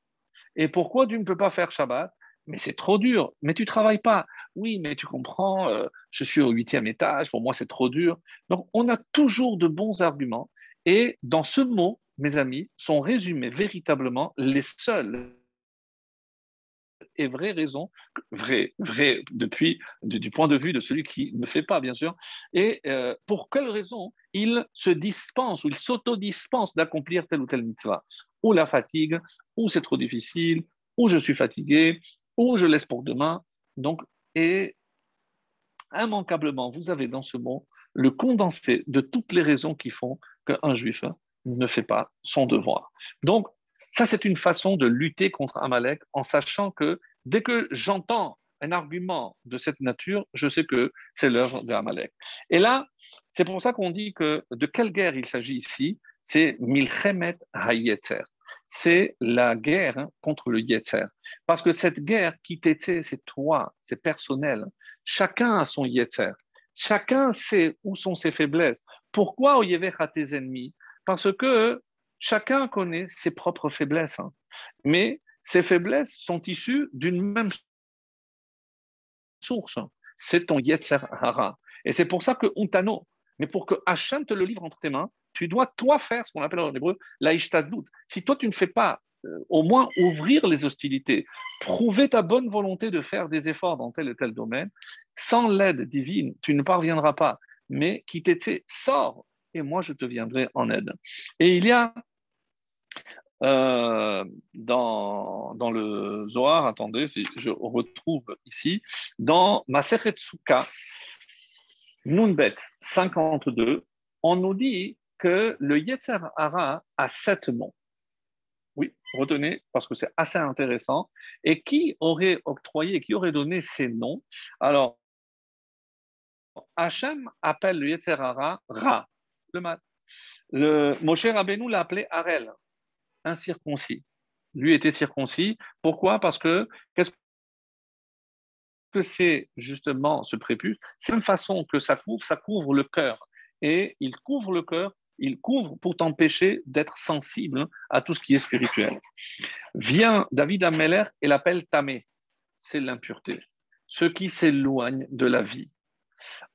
Et 0.56 0.68
pourquoi 0.68 1.06
tu 1.06 1.18
ne 1.18 1.24
peux 1.24 1.37
pas 1.37 1.50
faire 1.50 1.72
Shabbat? 1.72 2.12
Mais 2.46 2.58
c'est 2.58 2.72
trop 2.72 2.98
dur. 2.98 3.32
Mais 3.42 3.54
tu 3.54 3.64
travailles 3.64 4.00
pas. 4.00 4.26
Oui, 4.54 4.78
mais 4.80 4.96
tu 4.96 5.06
comprends, 5.06 5.68
euh, 5.68 5.87
je 6.11 6.24
suis 6.24 6.40
au 6.40 6.50
huitième 6.50 6.87
étage, 6.87 7.30
pour 7.30 7.42
moi 7.42 7.52
c'est 7.52 7.68
trop 7.68 7.88
dur. 7.88 8.18
Donc 8.48 8.68
on 8.72 8.88
a 8.88 8.96
toujours 9.12 9.58
de 9.58 9.68
bons 9.68 10.00
arguments. 10.00 10.50
Et 10.87 11.18
dans 11.22 11.44
ce 11.44 11.61
mot, 11.61 12.00
mes 12.18 12.38
amis, 12.38 12.70
sont 12.76 13.00
résumés 13.00 13.50
véritablement 13.50 14.32
les 14.37 14.62
seuls 14.62 15.35
et 17.16 17.28
vraies 17.28 17.52
raisons, 17.52 17.90
vraies, 18.30 18.74
vraies 18.78 19.22
depuis 19.30 19.78
du, 20.02 20.30
point 20.30 20.48
de 20.48 20.56
vue 20.56 20.72
de 20.72 20.80
celui 20.80 21.02
qui 21.02 21.32
ne 21.34 21.46
fait 21.46 21.62
pas, 21.62 21.80
bien 21.80 21.94
sûr, 21.94 22.14
et 22.52 22.80
euh, 22.86 23.14
pour 23.26 23.48
quelle 23.50 23.68
raison 23.68 24.12
il 24.32 24.66
se 24.72 24.90
dispense 24.90 25.64
ou 25.64 25.68
il 25.68 25.76
s'autodispense 25.76 26.74
d'accomplir 26.74 27.26
telle 27.26 27.40
ou 27.40 27.46
telle 27.46 27.62
mitzvah? 27.62 28.04
Ou 28.42 28.52
la 28.52 28.66
fatigue, 28.66 29.20
ou 29.56 29.68
c'est 29.68 29.82
trop 29.82 29.96
difficile, 29.96 30.64
ou 30.96 31.08
je 31.08 31.18
suis 31.18 31.34
fatigué, 31.34 32.00
ou 32.36 32.56
je 32.56 32.66
laisse 32.66 32.86
pour 32.86 33.02
demain. 33.02 33.42
Donc, 33.76 34.00
et 34.34 34.76
immanquablement, 35.94 36.70
vous 36.70 36.90
avez 36.90 37.08
dans 37.08 37.22
ce 37.22 37.36
mot 37.36 37.66
le 37.94 38.10
condensé 38.10 38.84
de 38.86 39.00
toutes 39.00 39.32
les 39.32 39.42
raisons 39.42 39.74
qui 39.74 39.90
font 39.90 40.18
qu'un 40.46 40.74
juif 40.74 41.04
ne 41.44 41.66
fait 41.66 41.82
pas 41.82 42.10
son 42.22 42.46
devoir. 42.46 42.90
Donc, 43.22 43.48
ça, 43.92 44.07
c'est 44.07 44.24
une 44.24 44.37
façon 44.37 44.76
de 44.76 44.87
lutter 44.87 45.31
contre 45.31 45.59
Amalek 45.59 46.02
en 46.12 46.24
sachant 46.24 46.70
que 46.70 47.00
dès 47.24 47.42
que 47.42 47.68
j'entends 47.70 48.38
un 48.61 48.72
argument 48.72 49.37
de 49.44 49.59
cette 49.59 49.81
nature, 49.81 50.24
je 50.35 50.48
sais 50.48 50.64
que 50.64 50.92
c'est 51.14 51.31
l'œuvre 51.31 51.62
d'Amalek. 51.62 52.12
Et 52.50 52.59
là, 52.59 52.87
c'est 53.33 53.44
pour 53.44 53.61
ça 53.61 53.72
qu'on 53.72 53.90
dit 53.90 54.12
que 54.14 54.44
de 54.50 54.66
quelle 54.66 54.92
guerre 54.92 55.16
il 55.16 55.26
s'agit 55.26 55.57
ici? 55.57 55.98
C'est 56.24 56.57
Milchemet 56.61 57.38
Hayetzer 57.52 58.22
c'est 58.74 59.16
la 59.20 59.55
guerre 59.55 60.09
contre 60.22 60.48
le 60.48 60.61
Yetzer. 60.61 61.05
Parce 61.44 61.61
que 61.61 61.72
cette 61.72 62.00
guerre 62.00 62.35
qui 62.42 62.59
t'était, 62.59 63.02
c'est 63.02 63.22
toi, 63.26 63.74
c'est 63.83 64.00
personnel. 64.00 64.64
Chacun 65.05 65.59
a 65.59 65.66
son 65.66 65.85
Yetzer. 65.85 66.33
Chacun 66.74 67.35
sait 67.35 67.76
où 67.85 67.96
sont 67.96 68.14
ses 68.14 68.33
faiblesses. 68.33 68.83
Pourquoi 69.12 69.59
Oyevech 69.59 69.96
à 69.98 70.09
tes 70.09 70.35
ennemis? 70.35 70.74
Parce 71.05 71.31
que 71.37 71.83
chacun 72.22 72.68
connaît 72.68 73.06
ses 73.08 73.35
propres 73.35 73.68
faiblesses. 73.68 74.18
Hein. 74.18 74.32
Mais 74.85 75.20
ces 75.42 75.62
faiblesses 75.62 76.14
sont 76.14 76.40
issues 76.42 76.88
d'une 76.94 77.20
même 77.20 77.50
source. 79.40 79.78
C'est 80.16 80.46
ton 80.46 80.58
Yetzer 80.58 80.98
Hara. 81.11 81.58
Et 81.85 81.92
c'est 81.92 82.06
pour 82.06 82.22
ça 82.22 82.35
que 82.37 82.46
Untano, 82.56 83.06
mais 83.38 83.48
pour 83.48 83.66
que 83.66 83.74
Hachem 83.87 84.24
te 84.24 84.32
le 84.32 84.44
livre 84.44 84.62
entre 84.62 84.78
tes 84.78 84.88
mains, 84.88 85.11
tu 85.35 85.48
dois, 85.48 85.66
toi, 85.66 85.98
faire 85.98 86.26
ce 86.26 86.32
qu'on 86.32 86.42
appelle 86.42 86.61
en 86.61 86.74
hébreu 86.74 86.96
l'Aïshtadlout. 87.20 87.85
Si 88.06 88.22
toi, 88.22 88.37
tu 88.37 88.46
ne 88.46 88.52
fais 88.52 88.66
pas 88.68 89.00
euh, 89.24 89.38
au 89.48 89.64
moins 89.64 89.88
ouvrir 89.96 90.46
les 90.46 90.64
hostilités, 90.64 91.26
prouver 91.61 92.08
ta 92.08 92.22
bonne 92.22 92.48
volonté 92.48 92.90
de 92.90 93.02
faire 93.02 93.28
des 93.28 93.48
efforts 93.48 93.78
dans 93.78 93.90
tel 93.90 94.08
et 94.08 94.14
tel 94.14 94.32
domaine, 94.32 94.70
sans 95.16 95.48
l'aide 95.48 95.82
divine, 95.82 96.35
tu 96.40 96.54
ne 96.54 96.62
parviendras 96.62 97.14
pas. 97.14 97.40
Mais 97.68 98.04
qui 98.06 98.22
t'était, 98.22 98.64
sors, 98.68 99.26
et 99.54 99.62
moi, 99.62 99.82
je 99.82 99.92
te 99.92 100.04
viendrai 100.04 100.48
en 100.54 100.70
aide. 100.70 100.92
Et 101.40 101.56
il 101.56 101.64
y 101.64 101.72
a 101.72 101.94
euh, 103.42 104.24
dans, 104.55 105.70
le 105.72 106.28
Zohar, 106.28 106.66
attendez, 106.66 107.07
je 107.09 107.50
retrouve 107.50 108.24
ici, 108.46 108.83
dans 109.18 109.64
Masechet 109.68 110.14
Sukkah, 110.16 110.66
Nunbet 112.05 112.55
52, 112.81 113.85
on 114.22 114.37
nous 114.37 114.55
dit 114.55 114.96
que 115.18 115.57
le 115.59 115.78
Yetzer 115.78 116.18
Hara 116.37 116.85
a 116.96 117.09
sept 117.09 117.48
noms. 117.48 117.74
Oui, 118.76 118.94
retenez, 119.14 119.62
parce 119.72 119.87
que 119.87 119.94
c'est 119.94 120.12
assez 120.16 120.38
intéressant. 120.38 121.11
Et 121.44 121.62
qui 121.62 121.96
aurait 122.00 122.40
octroyé, 122.44 123.00
qui 123.00 123.14
aurait 123.14 123.33
donné 123.33 123.61
ces 123.61 123.88
noms? 123.88 124.22
Alors, 124.61 124.98
Hachem 126.76 127.31
appelle 127.42 127.78
le 127.78 127.90
Yetzer 127.90 128.20
Hara 128.20 128.62
Ra, 128.68 129.09
le. 129.52 129.61
Le 130.50 130.98
Moshe 131.02 131.24
Rabbeinu 131.24 131.70
l'a 131.70 131.81
appelé 131.81 132.07
Arel, 132.11 132.52
incirconcis. 133.24 134.02
Lui 134.54 134.74
était 134.74 134.92
circoncis. 134.92 135.58
Pourquoi? 135.80 136.18
Parce 136.18 136.38
que 136.38 136.68
qu'est-ce 136.94 137.11
que 138.92 139.02
c'est 139.02 139.48
justement 139.56 140.22
ce 140.22 140.37
prépuce? 140.37 140.78
C'est 140.98 141.14
une 141.14 141.22
façon 141.22 141.64
que 141.64 141.80
ça 141.80 141.96
couvre, 141.96 142.24
ça 142.24 142.37
couvre 142.37 142.74
le 142.74 142.85
cœur. 142.85 143.26
Et 143.62 143.96
il 144.00 144.16
couvre 144.16 144.52
le 144.52 144.62
cœur 144.62 144.92
il 145.22 145.40
couvre 145.40 145.76
pour 145.76 145.96
t'empêcher 145.96 146.62
d'être 146.66 146.98
sensible 146.98 147.66
à 147.90 148.02
tout 148.02 148.12
ce 148.12 148.20
qui 148.20 148.35
est 148.35 148.38
spirituel. 148.38 149.00
Vient 149.74 150.26
David 150.32 150.64
Ameller 150.64 151.04
et 151.20 151.28
l'appelle 151.28 151.64
Tamé, 151.66 152.06
c'est 152.61 152.80
l'impureté, 152.80 153.40
ce 153.87 154.04
qui 154.04 154.30
s'éloigne 154.30 155.06
de 155.11 155.26
la 155.26 155.42
vie. 155.42 155.70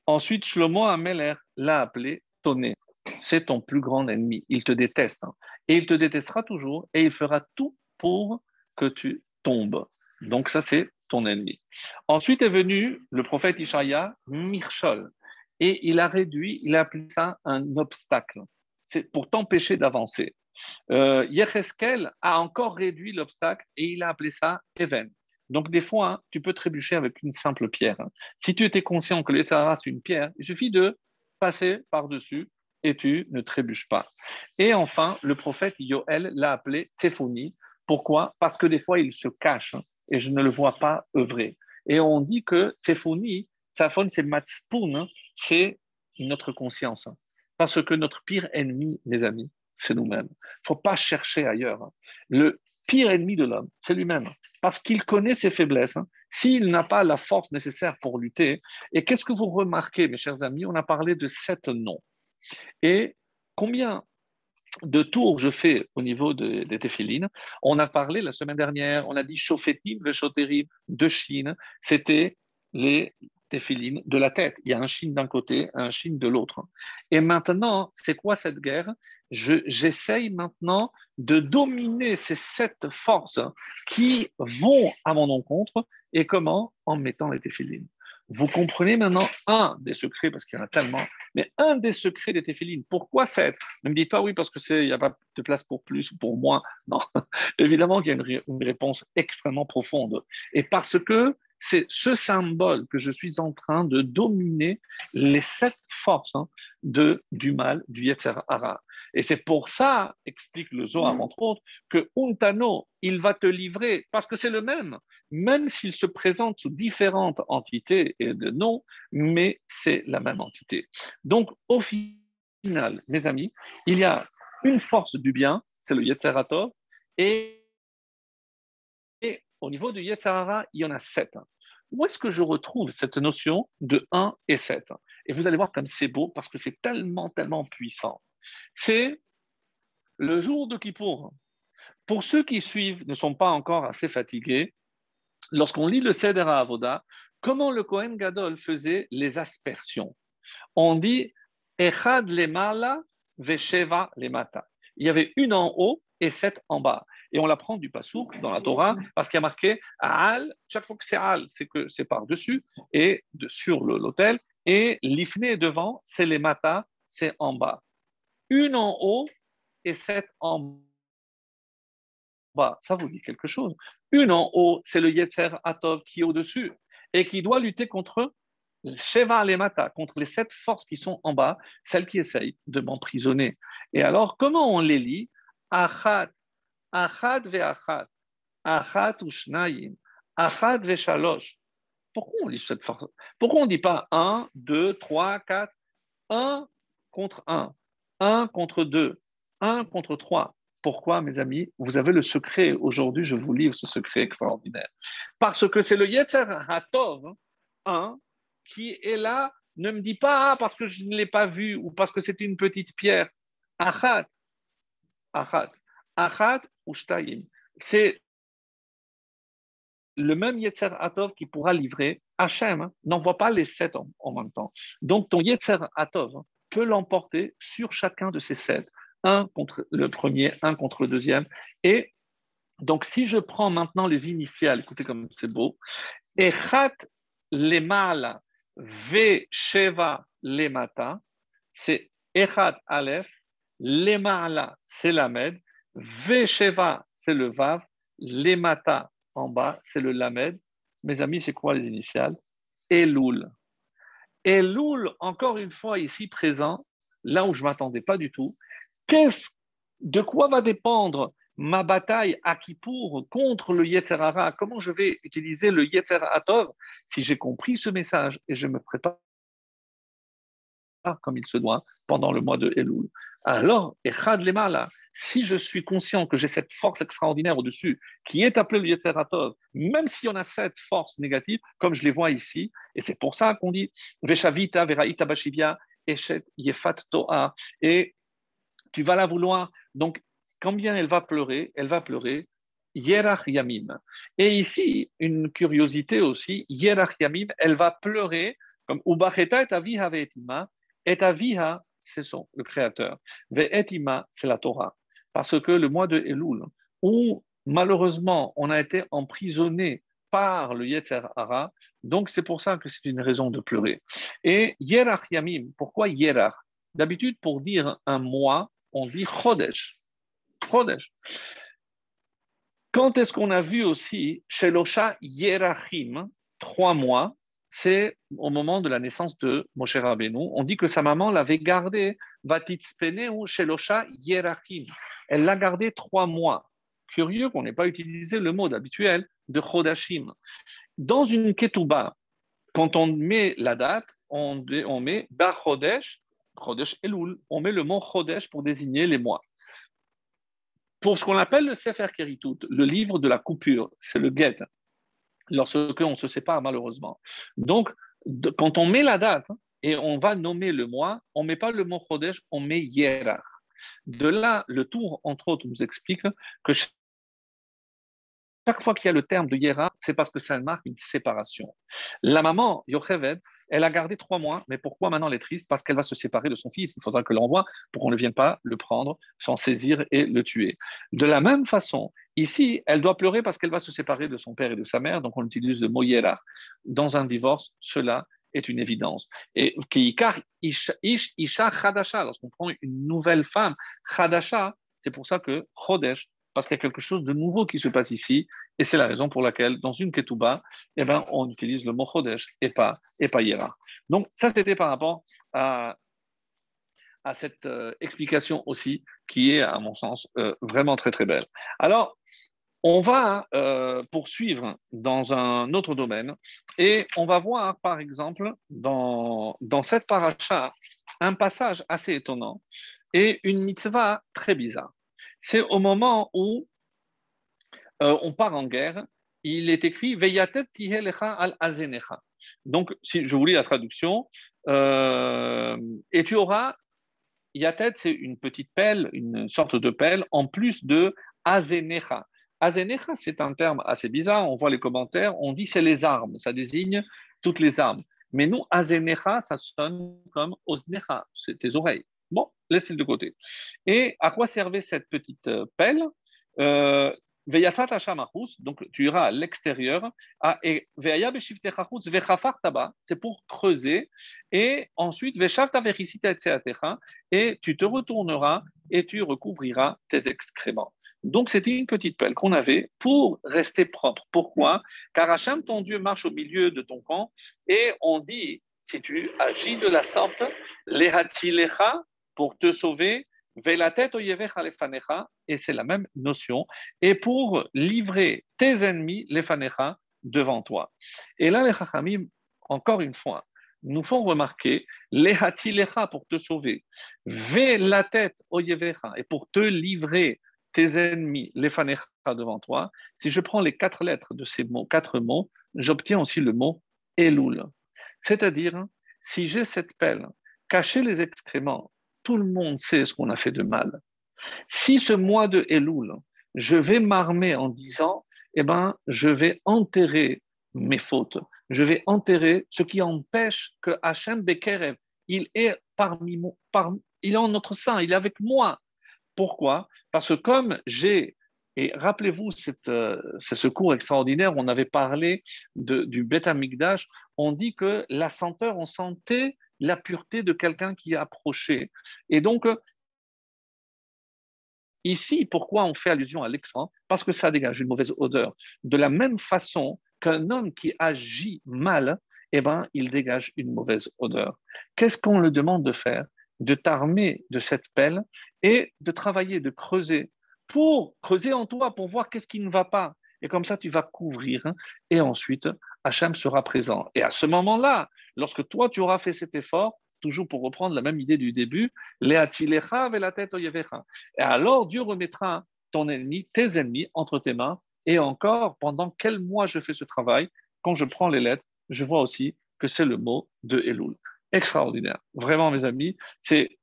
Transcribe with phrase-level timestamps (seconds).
[0.05, 2.75] Ensuite, Shlomo Ameller l'a appelé Toné,
[3.21, 5.33] c'est ton plus grand ennemi, il te déteste, hein.
[5.67, 8.41] et il te détestera toujours, et il fera tout pour
[8.75, 9.85] que tu tombes.
[10.21, 11.61] Donc ça, c'est ton ennemi.
[12.07, 15.11] Ensuite est venu le prophète Ishaïa, Mirchol,
[15.59, 18.41] et il a réduit, il a appelé ça un obstacle.
[18.87, 20.35] C'est pour t'empêcher d'avancer.
[20.91, 21.27] Euh,
[22.21, 25.09] a encore réduit l'obstacle et il a appelé ça even.
[25.49, 27.97] Donc, des fois, hein, tu peux trébucher avec une simple pierre.
[28.37, 30.97] Si tu étais conscient que l'Etzara, c'est une pierre, il suffit de
[31.39, 32.49] passer par-dessus
[32.87, 34.07] et tu ne trébuches pas.
[34.57, 37.55] Et enfin, le prophète Yoel l'a appelé Tsephonie.
[37.85, 38.35] Pourquoi?
[38.39, 41.57] Parce que des fois, il se cache hein, et je ne le vois pas œuvrer.
[41.87, 45.79] Et on dit que Tsephonie, Tsaphon, c'est Matspoun, hein, c'est
[46.19, 47.07] notre conscience.
[47.57, 50.27] Parce que notre pire ennemi, mes amis, c'est nous-mêmes.
[50.29, 51.89] Il ne faut pas chercher ailleurs.
[52.29, 54.29] Le pire ennemi de l'homme, c'est lui-même.
[54.61, 55.97] Parce qu'il connaît ses faiblesses.
[55.97, 56.07] Hein.
[56.29, 58.61] S'il n'a pas la force nécessaire pour lutter,
[58.93, 60.65] et qu'est-ce que vous remarquez, mes chers amis?
[60.65, 62.01] On a parlé de sept noms.
[62.81, 63.15] Et
[63.55, 64.03] combien
[64.83, 67.29] de tours je fais au niveau des téphilines?
[67.63, 71.55] On a parlé la semaine dernière, on a dit Shofetim, Veshoterim de Chine?
[71.81, 72.37] C'était
[72.73, 73.15] les
[73.49, 74.55] téphilines de la tête.
[74.65, 76.65] Il y a un chine d'un côté, un chine de l'autre.
[77.11, 78.93] Et maintenant, c'est quoi cette guerre?
[79.31, 83.39] J'essaye maintenant de dominer ces sept forces
[83.89, 85.87] qui vont à mon encontre.
[86.13, 86.73] Et comment?
[86.85, 87.87] En mettant les téphilines.
[88.29, 91.01] Vous comprenez maintenant un des secrets, parce qu'il y en a tellement,
[91.33, 92.83] mais un des secrets des téphilines.
[92.89, 93.55] Pourquoi sept?
[93.83, 96.17] Ne me dites pas oui, parce qu'il n'y a pas de place pour plus ou
[96.17, 96.61] pour moins.
[96.87, 96.99] Non,
[97.57, 100.21] évidemment qu'il y a une réponse extrêmement profonde.
[100.53, 104.79] Et parce que c'est ce symbole que je suis en train de dominer
[105.13, 106.47] les sept forces hein,
[106.83, 108.81] de, du mal, du Yetzer Hara.
[109.13, 111.21] Et c'est pour ça, explique le Zohar mm.
[111.21, 114.97] entre autres, que Untano, il va te livrer, parce que c'est le même,
[115.31, 120.87] même s'il se présente sous différentes entités et de noms, mais c'est la même entité.
[121.23, 123.51] Donc, au final, mes amis,
[123.85, 124.27] il y a
[124.63, 126.33] une force du bien, c'est le Yetzer
[127.17, 127.56] et
[129.61, 131.33] au niveau du Yetzirara, il y en a sept.
[131.91, 134.85] Où est-ce que je retrouve cette notion de 1 et 7
[135.25, 138.21] Et vous allez voir comme c'est beau parce que c'est tellement, tellement puissant.
[138.73, 139.21] C'est
[140.17, 141.33] le jour de Kippour.
[142.05, 144.73] Pour ceux qui suivent, ne sont pas encore assez fatigués,
[145.51, 147.03] lorsqu'on lit le Seder Avoda,
[147.41, 150.15] comment le Kohen Gadol faisait les aspersions?
[150.75, 151.33] On dit
[151.77, 152.99] Echad le mala
[153.37, 154.67] vesheva le mata.
[154.97, 157.05] Il y avait une en haut et sept en bas.
[157.31, 160.85] Et on l'apprend du Passouk dans la Torah parce qu'il y a marqué Al, chaque
[160.85, 162.63] fois que c'est Al, c'est que c'est par-dessus
[162.93, 164.39] et de, sur l'autel.
[164.65, 167.83] Et l'ifné devant, c'est les matas, c'est en bas.
[168.49, 169.27] Une en haut
[169.85, 170.79] et sept en
[172.55, 172.77] bas.
[172.81, 173.75] Ça vous dit quelque chose?
[174.11, 176.71] Une en haut, c'est le Yetzer Atov qui est au-dessus
[177.13, 178.33] et qui doit lutter contre
[178.95, 182.79] Sheva les Mata, contre les sept forces qui sont en bas, celles qui essayent de
[182.79, 183.57] m'emprisonner.
[183.93, 185.29] Et alors, comment on les lit?
[185.71, 186.29] Achat,
[186.91, 188.07] Achat ve'achat,
[188.63, 189.95] Achat ou Shnayim,
[190.35, 191.57] Achat ve'shalosh.
[192.13, 193.05] Pourquoi on lit cette force?
[193.37, 195.71] Pourquoi on ne dit pas 1, 2, 3, 4
[196.29, 196.67] 1
[197.11, 197.73] contre 1,
[198.19, 199.19] 1 contre 2,
[199.61, 200.55] 1 contre 3.
[200.81, 201.71] Pourquoi, mes amis?
[201.79, 202.73] Vous avez le secret.
[202.73, 204.87] Aujourd'hui, je vous livre ce secret extraordinaire.
[205.39, 207.33] Parce que c'est le Yetzer Hatov,
[207.85, 208.17] 1,
[208.65, 209.51] qui est là.
[209.75, 212.21] Ne me dis pas ah, parce que je ne l'ai pas vu ou parce que
[212.21, 213.29] c'est une petite pierre.
[213.79, 214.27] Achat,
[215.39, 215.71] Achat.
[216.15, 216.93] Achat ou.
[217.79, 218.21] C'est
[220.17, 222.21] le même Yetzer Atov qui pourra livrer.
[222.37, 224.73] Hachem n'envoie pas les sept en, même temps.
[225.01, 228.89] Donc ton Yetzer Atov peut l'emporter sur chacun de ces sept.
[229.23, 231.45] Un contre le premier, un contre le deuxième.
[231.83, 232.13] Et
[232.79, 235.77] donc si je prends maintenant les initiales, écoutez comme c'est beau.
[236.37, 236.93] Echat
[237.51, 238.39] mal
[238.75, 241.19] ve sheva lemata,
[241.73, 243.29] c'est Echat Aleph,
[243.79, 245.59] Lema'ala, c'est l'Amed.
[245.95, 247.81] Vesheva, c'est le Vav.
[248.19, 250.59] Lemata, en bas, c'est le Lamed.
[251.03, 252.35] Mes amis, c'est quoi les initiales?
[252.89, 253.49] Elul.
[254.43, 256.85] Elul, encore une fois, ici présent,
[257.23, 258.55] là où je ne m'attendais pas du tout.
[259.09, 264.51] de quoi va dépendre ma bataille à Kippour contre le Yetzerara?
[264.51, 266.69] Comment je vais utiliser le Yetzer Atov
[267.05, 269.17] si j'ai compris ce message et je me prépare
[271.21, 273.07] comme il se doit pendant le mois de Elul.
[273.49, 273.95] Alors,
[275.13, 277.97] si je suis conscient que j'ai cette force extraordinaire au-dessus,
[278.27, 282.03] qui est appelée le Yetzeratov, même s'il y en a cette force négative, comme je
[282.03, 283.89] les vois ici, et c'est pour ça qu'on dit
[284.21, 288.15] Veshavita, Veraita Bashivia, Eshet Yefat Toa, et
[288.91, 289.71] tu vas la vouloir.
[289.95, 290.21] Donc,
[290.59, 292.49] quand bien elle va pleurer, elle va pleurer
[292.95, 293.97] Yerach Yamim.
[294.37, 299.67] Et ici, une curiosité aussi, Yerach Yamim, elle va pleurer comme Ubacheta et
[301.07, 303.17] et Aviha, c'est son, le créateur.
[303.49, 304.95] Ve'etima, c'est la Torah.
[305.33, 306.63] Parce que le mois de Elul,
[307.01, 311.71] où malheureusement on a été emprisonné par le Yetzer Hara,
[312.03, 314.03] donc c'est pour ça que c'est une raison de pleurer.
[314.43, 316.55] Et Yerach Yamim, pourquoi Yerach?
[316.93, 319.99] D'habitude, pour dire un mois, on dit Chodesh.
[320.69, 321.13] Chodesh.
[322.91, 326.29] Quand est-ce qu'on a vu aussi Shelosha Yerachim,
[326.59, 327.35] trois mois,
[327.69, 330.49] c'est au moment de la naissance de Moshe Rabbeinu.
[330.53, 332.17] On dit que sa maman l'avait gardé,
[333.45, 334.85] Shelosha Yerachim.
[335.27, 336.69] Elle l'a gardé trois mois.
[337.07, 340.33] Curieux qu'on n'ait pas utilisé le mot habituel de Chodashim.
[340.97, 342.15] Dans une ketouba,
[342.73, 344.63] quand on met la date, on,
[344.99, 346.21] met Bar Chodesh,
[346.59, 349.41] Chodesh Elul, on met le mot Chodesh pour désigner les mois.
[350.99, 354.57] Pour ce qu'on appelle le Sefer Keritut, le livre de la coupure, c'est le Get
[355.49, 357.19] lorsqu'on se sépare malheureusement.
[357.57, 357.89] Donc,
[358.57, 359.47] quand on met la date
[359.83, 362.81] et on va nommer le mois, on ne met pas le mot Chodesh, on met
[362.81, 363.43] Yerach.
[364.05, 366.23] De là, le tour, entre autres, nous explique
[366.63, 366.73] que
[368.67, 370.97] chaque fois qu'il y a le terme de Yera, c'est parce que ça marque une
[370.97, 371.73] séparation.
[372.21, 373.39] La maman, Yocheved,
[373.69, 376.15] elle a gardé trois mois, mais pourquoi maintenant elle est triste Parce qu'elle va se
[376.15, 376.93] séparer de son fils.
[376.95, 380.43] Il faudra que l'envoie pour qu'on ne vienne pas le prendre, s'en saisir et le
[380.43, 380.77] tuer.
[381.11, 384.55] De la même façon, ici, elle doit pleurer parce qu'elle va se séparer de son
[384.55, 386.39] père et de sa mère, donc on utilise le mot Yera.
[386.85, 389.29] Dans un divorce, cela est une évidence.
[389.55, 393.75] Et Kiikar Isha Khadasha, lorsqu'on prend une nouvelle femme,
[394.15, 397.79] Khadasha, c'est pour ça que Chodesh, parce qu'il y a quelque chose de nouveau qui
[397.79, 398.47] se passe ici,
[398.79, 400.63] et c'est la raison pour laquelle, dans une ketouba,
[400.95, 403.75] eh ben, on utilise le mot chodesh et pas, et pas yera.
[404.09, 405.97] Donc, ça, c'était par rapport à,
[407.33, 411.45] cette euh, explication aussi, qui est, à mon sens, euh, vraiment très, très belle.
[411.77, 412.17] Alors,
[412.81, 416.33] on va euh, poursuivre dans un autre domaine
[416.79, 420.73] et on va voir, par exemple, dans, dans cette paracha,
[421.19, 422.63] un passage assez étonnant
[423.13, 424.91] et une mitzvah très bizarre
[425.41, 426.67] c'est au moment où
[428.01, 429.05] euh, on part en guerre,
[429.43, 430.65] il est écrit Veyatet
[431.19, 432.21] al azenecha.
[432.65, 434.27] Donc, si je vous lis la traduction,
[434.67, 435.77] euh,
[436.11, 436.75] et tu auras,
[437.53, 441.15] Yatet, c'est une petite pelle, une sorte de pelle, en plus de
[441.45, 442.27] azenecha.
[442.59, 446.37] Azenecha, c'est un terme assez bizarre, on voit les commentaires, on dit c'est les armes,
[446.39, 447.03] ça désigne
[447.41, 448.03] toutes les armes.
[448.33, 452.05] Mais nous, azenecha, ça sonne comme osnecha, c'est tes oreilles.
[452.31, 453.35] Bon, laissez-le de côté.
[453.85, 456.03] Et à quoi servait cette petite euh, pelle?
[456.59, 457.15] Euh,
[458.59, 460.11] donc tu iras à l'extérieur,
[463.03, 464.09] c'est pour creuser,
[464.51, 465.37] et ensuite,
[467.31, 470.93] et tu te retourneras et tu recouvriras tes excréments.
[471.23, 474.25] Donc, c'était une petite pelle qu'on avait pour rester propre.
[474.31, 474.83] Pourquoi?
[475.13, 477.31] Car Hacham, ton Dieu, marche au milieu de ton camp
[477.67, 480.43] et on dit, si tu agis de la sorte,
[480.85, 481.09] les
[482.37, 483.27] pour te sauver,
[483.65, 486.67] et c'est la même notion,
[487.01, 490.91] et pour livrer tes ennemis, les fanecha, devant toi.
[491.39, 492.25] Et là, les chachamim,
[492.69, 493.47] encore une fois,
[493.81, 496.85] nous font remarquer les hatilecha pour te sauver,
[497.25, 498.39] ve la tête
[499.15, 500.39] et pour te livrer
[500.73, 502.91] tes ennemis, les fanecha devant toi.
[503.17, 506.83] Si je prends les quatre lettres de ces mots, quatre mots, j'obtiens aussi le mot
[507.17, 507.63] Elul.
[508.21, 508.85] C'est-à-dire,
[509.21, 510.27] si j'ai cette pelle,
[510.69, 511.89] cacher les excréments
[512.27, 514.01] tout le monde sait ce qu'on a fait de mal.
[514.67, 516.11] Si ce mois de Elul,
[516.55, 520.41] je vais m'armer en disant, eh ben, je vais enterrer
[520.73, 521.37] mes fautes,
[521.69, 524.97] je vais enterrer ce qui empêche que Hachem Bekerev,
[525.29, 526.37] il est parmi
[526.73, 528.77] par, il est en notre sein, il est avec moi.
[529.37, 529.87] Pourquoi?
[530.11, 531.37] Parce que comme j'ai
[531.79, 532.49] et rappelez-vous,
[532.87, 535.43] euh, ce cours extraordinaire, on avait parlé
[535.75, 537.07] du Beth Amikdash,
[537.37, 541.91] on dit que la senteur, on sentait la pureté de quelqu'un qui est approché.
[542.29, 542.75] Et donc, euh,
[545.03, 548.55] ici, pourquoi on fait allusion à l'extra Parce que ça dégage une mauvaise odeur.
[548.83, 552.19] De la même façon qu'un homme qui agit mal,
[552.51, 554.57] eh ben, il dégage une mauvaise odeur.
[554.95, 556.25] Qu'est-ce qu'on le demande de faire?
[556.59, 558.21] De t'armer de cette pelle
[558.63, 560.31] et de travailler, de creuser,
[560.65, 563.15] pour creuser en toi, pour voir qu'est-ce qui ne va pas.
[563.41, 564.65] Et comme ça, tu vas couvrir.
[564.65, 564.73] Hein.
[565.09, 565.67] et ensuite,
[566.03, 567.09] Hachem sera présent.
[567.13, 571.01] Et à ce moment-là, lorsque toi, tu auras fait cet effort, toujours pour reprendre la
[571.01, 573.55] même idée du début, la tête
[574.37, 577.79] Et alors, Dieu remettra ton ennemi, tes ennemis, entre tes mains.
[578.05, 580.47] Et encore, pendant quel mois je fais ce travail
[580.81, 584.15] Quand je prends les lettres, je vois aussi que c'est le mot de Elul.
[584.51, 585.19] Extraordinaire.
[585.33, 586.77] Vraiment, mes amis, c'est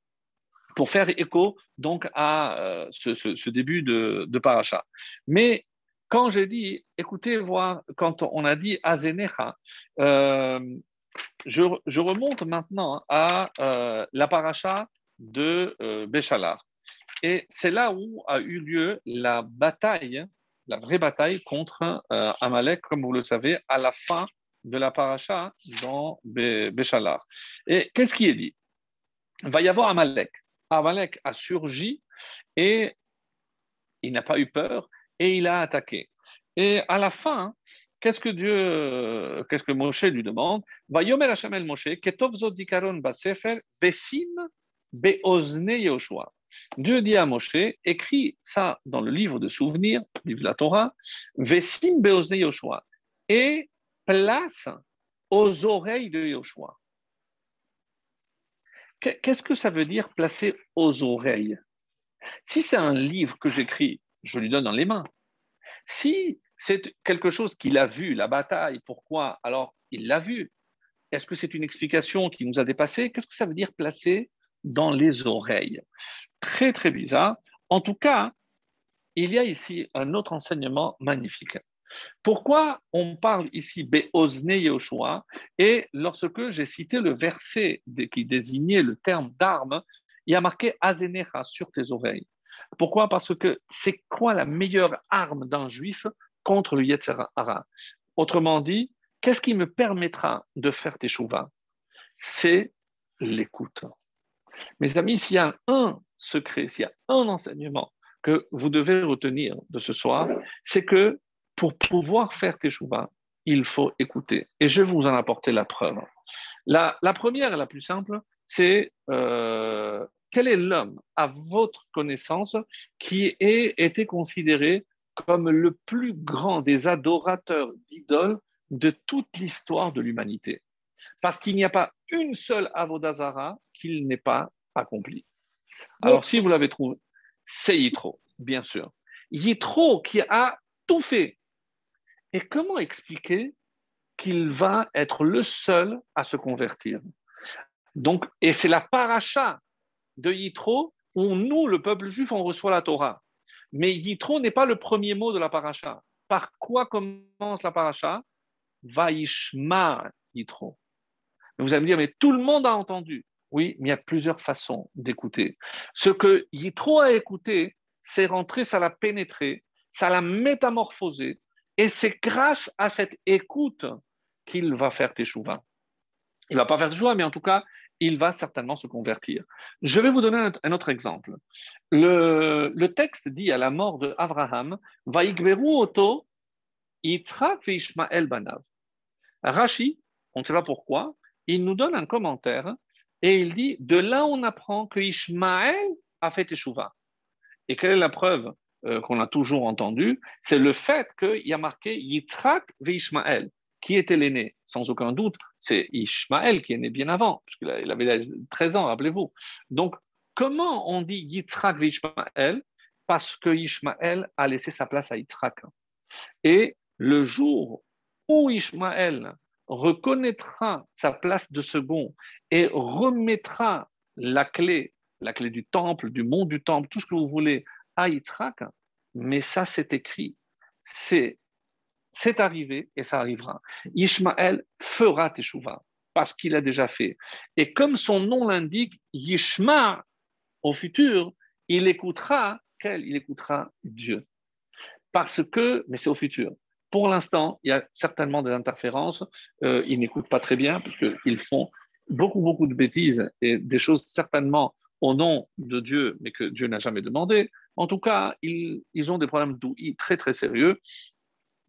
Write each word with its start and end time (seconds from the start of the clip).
pour 0.75 0.89
faire 0.89 1.09
écho 1.09 1.57
donc 1.77 2.07
à 2.13 2.59
euh, 2.59 2.87
ce, 2.91 3.49
début 3.49 3.81
de, 3.81 4.39
paracha. 4.39 4.85
Mais 5.25 5.65
quand 6.09 6.29
j'ai 6.29 6.47
dit, 6.47 6.85
écoutez, 6.97 7.37
voir, 7.37 7.81
quand 7.95 8.21
on 8.21 8.45
a 8.45 8.55
dit 8.55 8.77
Azenecha, 8.83 9.57
euh, 9.99 10.59
je, 11.45 11.99
remonte 11.99 12.43
maintenant 12.43 13.03
à 13.09 13.51
euh, 13.59 14.05
la 14.13 14.27
paracha 14.27 14.87
de 15.19 15.75
euh, 15.81 16.07
Béchalar. 16.07 16.65
Et 17.23 17.45
c'est 17.49 17.71
là 17.71 17.93
où 17.93 18.23
a 18.27 18.39
eu 18.39 18.59
lieu 18.59 19.01
la 19.05 19.41
bataille, 19.41 20.25
la 20.67 20.77
vraie 20.77 20.99
bataille 20.99 21.41
contre 21.43 22.03
Amalek, 22.09 22.81
comme 22.81 23.01
vous 23.01 23.13
le 23.13 23.21
savez, 23.21 23.59
à 23.67 23.77
la 23.77 23.91
fin 23.91 24.25
de 24.63 24.77
la 24.77 24.91
paracha 24.91 25.53
dans 25.81 26.19
Béchalar. 26.23 27.25
Et 27.67 27.91
qu'est-ce 27.93 28.13
qui 28.13 28.27
est 28.27 28.33
dit? 28.33 28.55
Il 29.43 29.49
va 29.49 29.61
y 29.61 29.69
avoir 29.69 29.89
Amalek. 29.89 30.31
Amalek 30.69 31.19
a 31.23 31.33
surgi 31.33 32.01
et 32.55 32.95
il 34.01 34.13
n'a 34.13 34.21
pas 34.21 34.39
eu 34.39 34.47
peur 34.47 34.89
et 35.19 35.35
il 35.37 35.47
a 35.47 35.61
attaqué. 35.61 36.09
Et 36.55 36.81
à 36.87 36.97
la 36.97 37.11
fin, 37.11 37.53
qu'est-ce 38.05 38.19
que 38.19 38.29
Dieu, 38.29 39.43
qu'est-ce 39.49 39.63
que 39.63 39.71
Moshe 39.71 40.03
lui 40.03 40.21
demande? 40.21 40.61
Va 40.89 41.01
yomer 41.01 41.25
Hashem 41.25 41.55
el 41.55 41.65
Moshe, 41.65 41.99
ketov 41.99 42.35
zot 42.35 42.55
zikaron 42.55 43.01
basefer, 43.01 43.61
besim 43.81 44.29
beozne 44.93 45.71
Yoshua. 45.71 46.31
Dieu 46.77 47.01
dit 47.01 47.17
à 47.17 47.25
Moshe, 47.25 47.73
écris 47.83 48.37
ça 48.43 48.79
dans 48.85 49.01
le 49.01 49.09
livre 49.09 49.39
de 49.39 49.49
souvenirs, 49.49 50.03
livre 50.23 50.39
de 50.39 50.45
la 50.45 50.53
Torah, 50.53 50.93
Vesim 51.35 51.99
Beozne 51.99 52.35
Yoshua, 52.35 52.85
et 53.27 53.71
place 54.05 54.69
aux 55.31 55.65
oreilles 55.65 56.11
de 56.11 56.27
Yoshua. 56.27 56.77
Qu'est-ce 58.99 59.41
que 59.41 59.55
ça 59.55 59.71
veut 59.71 59.85
dire 59.85 60.09
placer 60.09 60.55
aux 60.75 61.01
oreilles? 61.01 61.57
Si 62.45 62.61
c'est 62.61 62.77
un 62.77 62.93
livre 62.93 63.39
que 63.39 63.49
j'écris, 63.49 63.99
je 64.21 64.39
lui 64.39 64.49
donne 64.49 64.65
dans 64.65 64.71
les 64.71 64.85
mains. 64.85 65.05
Si 65.87 66.39
c'est 66.57 66.95
quelque 67.03 67.29
chose 67.29 67.55
qu'il 67.55 67.77
a 67.77 67.87
vu, 67.87 68.13
la 68.13 68.27
bataille, 68.27 68.79
pourquoi? 68.85 69.39
Alors, 69.43 69.75
il 69.91 70.07
l'a 70.07 70.19
vu. 70.19 70.51
Est-ce 71.11 71.27
que 71.27 71.35
c'est 71.35 71.53
une 71.53 71.63
explication 71.63 72.29
qui 72.29 72.45
nous 72.45 72.59
a 72.59 72.63
dépassé? 72.63 73.11
Qu'est-ce 73.11 73.27
que 73.27 73.35
ça 73.35 73.45
veut 73.45 73.53
dire 73.53 73.73
placer 73.73 74.29
dans 74.63 74.91
les 74.91 75.27
oreilles? 75.27 75.81
Très, 76.39 76.73
très 76.73 76.91
bizarre. 76.91 77.37
En 77.69 77.81
tout 77.81 77.93
cas, 77.93 78.31
il 79.15 79.31
y 79.31 79.39
a 79.39 79.43
ici 79.43 79.89
un 79.93 80.13
autre 80.13 80.33
enseignement 80.33 80.95
magnifique. 80.99 81.57
Pourquoi 82.23 82.81
on 82.91 83.15
parle 83.15 83.49
ici 83.53 83.83
Be'ozne 83.83 84.51
Yehoshua 84.51 85.25
Et 85.57 85.87
lorsque 85.93 86.49
j'ai 86.49 86.65
cité 86.65 86.99
le 86.99 87.15
verset 87.15 87.81
qui 88.11 88.25
désignait 88.25 88.83
le 88.83 88.97
terme 88.97 89.33
d'arme, 89.39 89.81
il 90.25 90.33
y 90.33 90.35
a 90.35 90.41
marqué 90.41 90.73
Azenecha 90.81 91.43
sur 91.43 91.71
tes 91.71 91.91
oreilles. 91.91 92.27
Pourquoi? 92.77 93.07
Parce 93.07 93.33
que 93.35 93.59
c'est 93.69 94.03
quoi 94.09 94.33
la 94.33 94.45
meilleure 94.45 94.97
arme 95.09 95.47
d'un 95.47 95.69
juif 95.69 96.05
contre 96.45 96.77
le 96.77 96.85
Yetzirah 96.85 97.31
Autrement 98.15 98.61
dit, 98.61 98.93
qu'est-ce 99.19 99.41
qui 99.41 99.55
me 99.55 99.69
permettra 99.69 100.45
de 100.55 100.71
faire 100.71 100.97
tes 100.97 101.09
chouvas? 101.09 101.49
C'est 102.17 102.71
l'écoute. 103.19 103.83
Mes 104.79 104.97
amis, 104.97 105.19
s'il 105.19 105.35
y 105.35 105.39
a 105.39 105.53
un 105.67 105.99
secret, 106.17 106.69
s'il 106.69 106.83
y 106.83 106.85
a 106.85 106.93
un 107.09 107.27
enseignement 107.27 107.91
que 108.21 108.47
vous 108.51 108.69
devez 108.69 109.03
retenir 109.03 109.57
de 109.69 109.79
ce 109.79 109.91
soir, 109.91 110.29
c'est 110.63 110.85
que 110.85 111.19
pour 111.57 111.77
pouvoir 111.77 112.33
faire 112.33 112.57
tes 112.57 112.69
chouvas, 112.69 113.09
il 113.45 113.65
faut 113.65 113.91
écouter. 113.99 114.47
Et 114.59 114.67
je 114.67 114.81
vais 114.81 114.91
vous 114.91 115.01
en 115.01 115.15
apporter 115.15 115.51
la 115.51 115.65
preuve. 115.65 115.99
La, 116.65 116.97
première 117.13 117.53
et 117.53 117.57
la 117.57 117.67
plus 117.67 117.81
simple, 117.81 118.19
c'est 118.47 118.91
euh, 119.09 120.05
quel 120.31 120.47
est 120.47 120.57
l'homme, 120.57 120.99
à 121.15 121.27
votre 121.27 121.87
connaissance, 121.93 122.57
qui 122.99 123.35
ait 123.39 123.73
été 123.77 124.05
considéré 124.05 124.85
comme 125.15 125.49
le 125.49 125.71
plus 125.85 126.13
grand 126.13 126.61
des 126.61 126.87
adorateurs 126.87 127.71
d'idoles 127.89 128.39
de 128.69 128.91
toute 129.05 129.37
l'histoire 129.37 129.91
de 129.93 130.01
l'humanité. 130.01 130.61
Parce 131.21 131.37
qu'il 131.37 131.55
n'y 131.55 131.63
a 131.63 131.69
pas 131.69 131.93
une 132.09 132.35
seule 132.35 132.69
Avodazara 132.73 133.57
qu'il 133.73 134.07
n'ait 134.07 134.17
pas 134.17 134.49
accompli. 134.75 135.25
Alors, 136.01 136.25
si 136.25 136.39
vous 136.39 136.49
l'avez 136.49 136.69
trouvé, 136.69 136.97
c'est 137.45 137.77
Yitro, 137.77 138.19
bien 138.37 138.63
sûr. 138.63 138.91
Yitro 139.31 140.01
qui 140.01 140.21
a 140.21 140.59
tout 140.87 141.01
fait. 141.01 141.37
Et 142.33 142.41
comment 142.41 142.77
expliquer 142.77 143.55
qu'il 144.17 144.51
va 144.51 144.89
être 144.93 145.23
le 145.23 145.41
seul 145.41 145.99
à 146.15 146.23
se 146.23 146.37
convertir? 146.37 146.99
Donc, 147.95 148.25
et 148.41 148.53
c'est 148.53 148.67
la 148.67 148.81
paracha 148.81 149.59
de 150.17 150.31
Yitro 150.31 150.93
où 151.15 151.33
nous, 151.33 151.67
le 151.67 151.81
peuple 151.81 152.09
juif, 152.09 152.31
on 152.31 152.43
reçoit 152.43 152.71
la 152.71 152.81
Torah. 152.81 153.23
Mais 153.75 153.93
Yitro 153.93 154.39
n'est 154.39 154.51
pas 154.51 154.65
le 154.65 154.77
premier 154.77 155.15
mot 155.15 155.33
de 155.33 155.37
la 155.37 155.49
paracha. 155.49 156.01
Par 156.29 156.53
quoi 156.59 156.85
commence 156.85 157.61
la 157.61 157.73
paracha? 157.73 158.23
Vaishma 158.83 160.09
Yitro. 160.33 160.77
Vous 161.59 161.73
allez 161.73 161.81
me 161.81 161.87
dire, 161.87 161.97
mais 161.97 162.13
tout 162.17 162.31
le 162.31 162.41
monde 162.41 162.65
a 162.65 162.73
entendu. 162.73 163.25
Oui, 163.51 163.75
mais 163.79 163.89
il 163.89 163.91
y 163.91 163.93
a 163.93 163.97
plusieurs 163.97 164.39
façons 164.39 164.89
d'écouter. 164.95 165.57
Ce 165.93 166.09
que 166.09 166.47
Yitro 166.53 167.01
a 167.01 167.11
écouté, 167.11 167.75
c'est 168.01 168.27
rentré, 168.27 168.63
ça 168.63 168.79
l'a 168.79 168.89
pénétré, 168.89 169.65
ça 169.91 170.09
l'a 170.09 170.21
métamorphosé. 170.21 171.41
Et 171.75 171.89
c'est 171.89 172.17
grâce 172.23 172.73
à 172.77 172.89
cette 172.89 173.19
écoute 173.25 173.85
qu'il 174.45 174.73
va 174.73 174.89
faire 174.89 175.13
Teshuvah. 175.13 175.61
Il 176.49 176.55
va 176.55 176.65
pas 176.65 176.77
faire 176.77 176.89
Teshuvah, 176.89 177.15
mais 177.15 177.23
en 177.25 177.31
tout 177.31 177.41
cas, 177.41 177.65
il 177.99 178.17
va 178.17 178.31
certainement 178.33 178.75
se 178.75 178.87
convertir. 178.87 179.43
Je 179.81 179.99
vais 179.99 180.11
vous 180.11 180.21
donner 180.21 180.51
un 180.63 180.71
autre 180.71 180.89
exemple. 180.89 181.35
Le, 181.91 182.87
texte 182.87 183.29
dit 183.29 183.51
à 183.51 183.57
la 183.57 183.69
mort 183.69 183.99
de 183.99 184.13
Abraham, 184.17 184.77
Vaigveru 185.05 185.81
oto 185.81 186.27
Yitzhak 187.03 187.67
Ishmael 187.67 188.27
banav. 188.27 188.61
Rashi, 189.43 189.99
on 190.33 190.41
ne 190.41 190.45
sait 190.45 190.53
pas 190.53 190.63
pourquoi, 190.63 191.15
il 191.47 191.63
nous 191.63 191.75
donne 191.75 191.95
un 191.95 192.05
commentaire 192.05 192.75
et 193.21 193.39
il 193.39 193.53
dit 193.53 193.77
de 193.79 193.97
là 193.97 194.25
on 194.25 194.43
apprend 194.43 194.87
que 194.87 194.99
Ishmael 194.99 195.75
a 196.21 196.31
fait 196.31 196.45
Teshuvah. 196.45 196.93
Et 197.67 197.75
quelle 197.75 197.91
est 197.91 197.97
la 197.97 198.09
preuve 198.09 198.53
euh, 198.85 199.01
qu'on 199.01 199.19
a 199.19 199.27
toujours 199.27 199.65
entendue? 199.65 200.19
C'est 200.41 200.59
le 200.59 200.73
fait 200.73 201.07
qu'il 201.17 201.47
y 201.47 201.53
a 201.53 201.57
marqué 201.57 201.97
Yitzhak 201.97 202.73
Ishmael. 202.85 203.49
Qui 203.85 203.97
était 203.97 204.17
l'aîné 204.17 204.55
Sans 204.65 204.89
aucun 204.89 205.11
doute, 205.11 205.35
c'est 205.59 205.87
Ishmael 205.91 206.63
qui 206.63 206.73
est 206.73 206.77
né 206.77 206.89
bien 206.89 207.07
avant, 207.07 207.43
puisqu'il 207.45 207.91
avait 207.91 208.21
13 208.49 208.77
ans, 208.77 208.85
rappelez-vous. 208.85 209.31
Donc, 209.69 209.93
comment 210.33 210.89
on 210.89 211.03
dit 211.03 211.19
Yitzhak 211.29 211.77
Ishmael 211.79 212.63
Parce 213.05 213.37
que 213.37 213.51
Ishmael 213.51 214.27
a 214.37 214.47
laissé 214.47 214.71
sa 214.71 214.87
place 214.87 215.11
à 215.11 215.17
Yitzhak. 215.17 215.61
Et 216.43 216.75
le 216.97 217.23
jour 217.25 217.83
où 218.27 218.49
Ishmael 218.49 219.35
reconnaîtra 219.67 220.87
sa 220.95 221.11
place 221.11 221.51
de 221.51 221.61
second 221.61 222.15
et 222.49 222.67
remettra 222.73 223.91
la 224.17 224.45
clé, 224.45 224.93
la 225.21 225.31
clé 225.31 225.51
du 225.51 225.63
temple, 225.63 226.09
du 226.09 226.23
monde 226.23 226.49
du 226.49 226.63
temple, 226.63 226.87
tout 226.89 226.99
ce 226.99 227.05
que 227.05 227.13
vous 227.13 227.29
voulez, 227.29 227.63
à 227.95 228.09
Yitzhak, 228.09 228.63
mais 229.13 229.41
ça 229.41 229.63
c'est 229.63 229.93
écrit, 229.93 230.35
c'est 230.81 231.37
c'est 232.17 232.39
arrivé 232.39 232.89
et 232.95 233.03
ça 233.03 233.19
arrivera. 233.19 233.61
Ishmael 233.93 234.63
fera 234.81 235.29
Teshuvah 235.29 235.83
parce 236.13 236.33
qu'il 236.33 236.55
a 236.55 236.61
déjà 236.61 236.87
fait. 236.87 237.17
Et 237.57 237.73
comme 237.73 237.97
son 237.97 238.21
nom 238.21 238.47
l'indique, 238.47 239.01
Yishma, 239.11 240.05
au 240.63 240.71
futur, 240.71 241.33
il 241.67 241.89
écoutera 241.89 242.61
quel? 242.79 243.05
Il 243.05 243.17
écoutera 243.17 243.69
Dieu. 243.83 244.25
Parce 245.11 245.43
que, 245.43 245.83
mais 245.89 245.97
c'est 245.97 246.09
au 246.09 246.15
futur. 246.15 246.53
Pour 246.89 247.09
l'instant, 247.09 247.59
il 247.63 247.71
y 247.71 247.73
a 247.73 247.85
certainement 247.91 248.43
des 248.43 248.51
interférences. 248.51 249.21
Euh, 249.65 249.83
ils 249.85 249.99
n'écoutent 249.99 250.29
pas 250.29 250.39
très 250.39 250.55
bien 250.55 250.79
parce 250.79 250.95
qu'ils 250.95 251.39
font 251.39 251.69
beaucoup, 252.09 252.39
beaucoup 252.39 252.67
de 252.67 252.73
bêtises 252.73 253.29
et 253.41 253.57
des 253.57 253.79
choses 253.79 254.05
certainement 254.05 254.73
au 255.01 255.13
nom 255.15 255.49
de 255.57 255.81
Dieu, 255.81 256.15
mais 256.21 256.31
que 256.31 256.45
Dieu 256.45 256.67
n'a 256.67 256.79
jamais 256.79 257.01
demandé. 257.01 257.51
En 257.75 257.87
tout 257.87 257.99
cas, 257.99 258.35
ils, 258.41 258.83
ils 258.93 259.11
ont 259.11 259.17
des 259.17 259.27
problèmes 259.27 259.57
d'ouïe 259.57 259.97
très, 259.97 260.15
très 260.15 260.33
sérieux. 260.33 260.79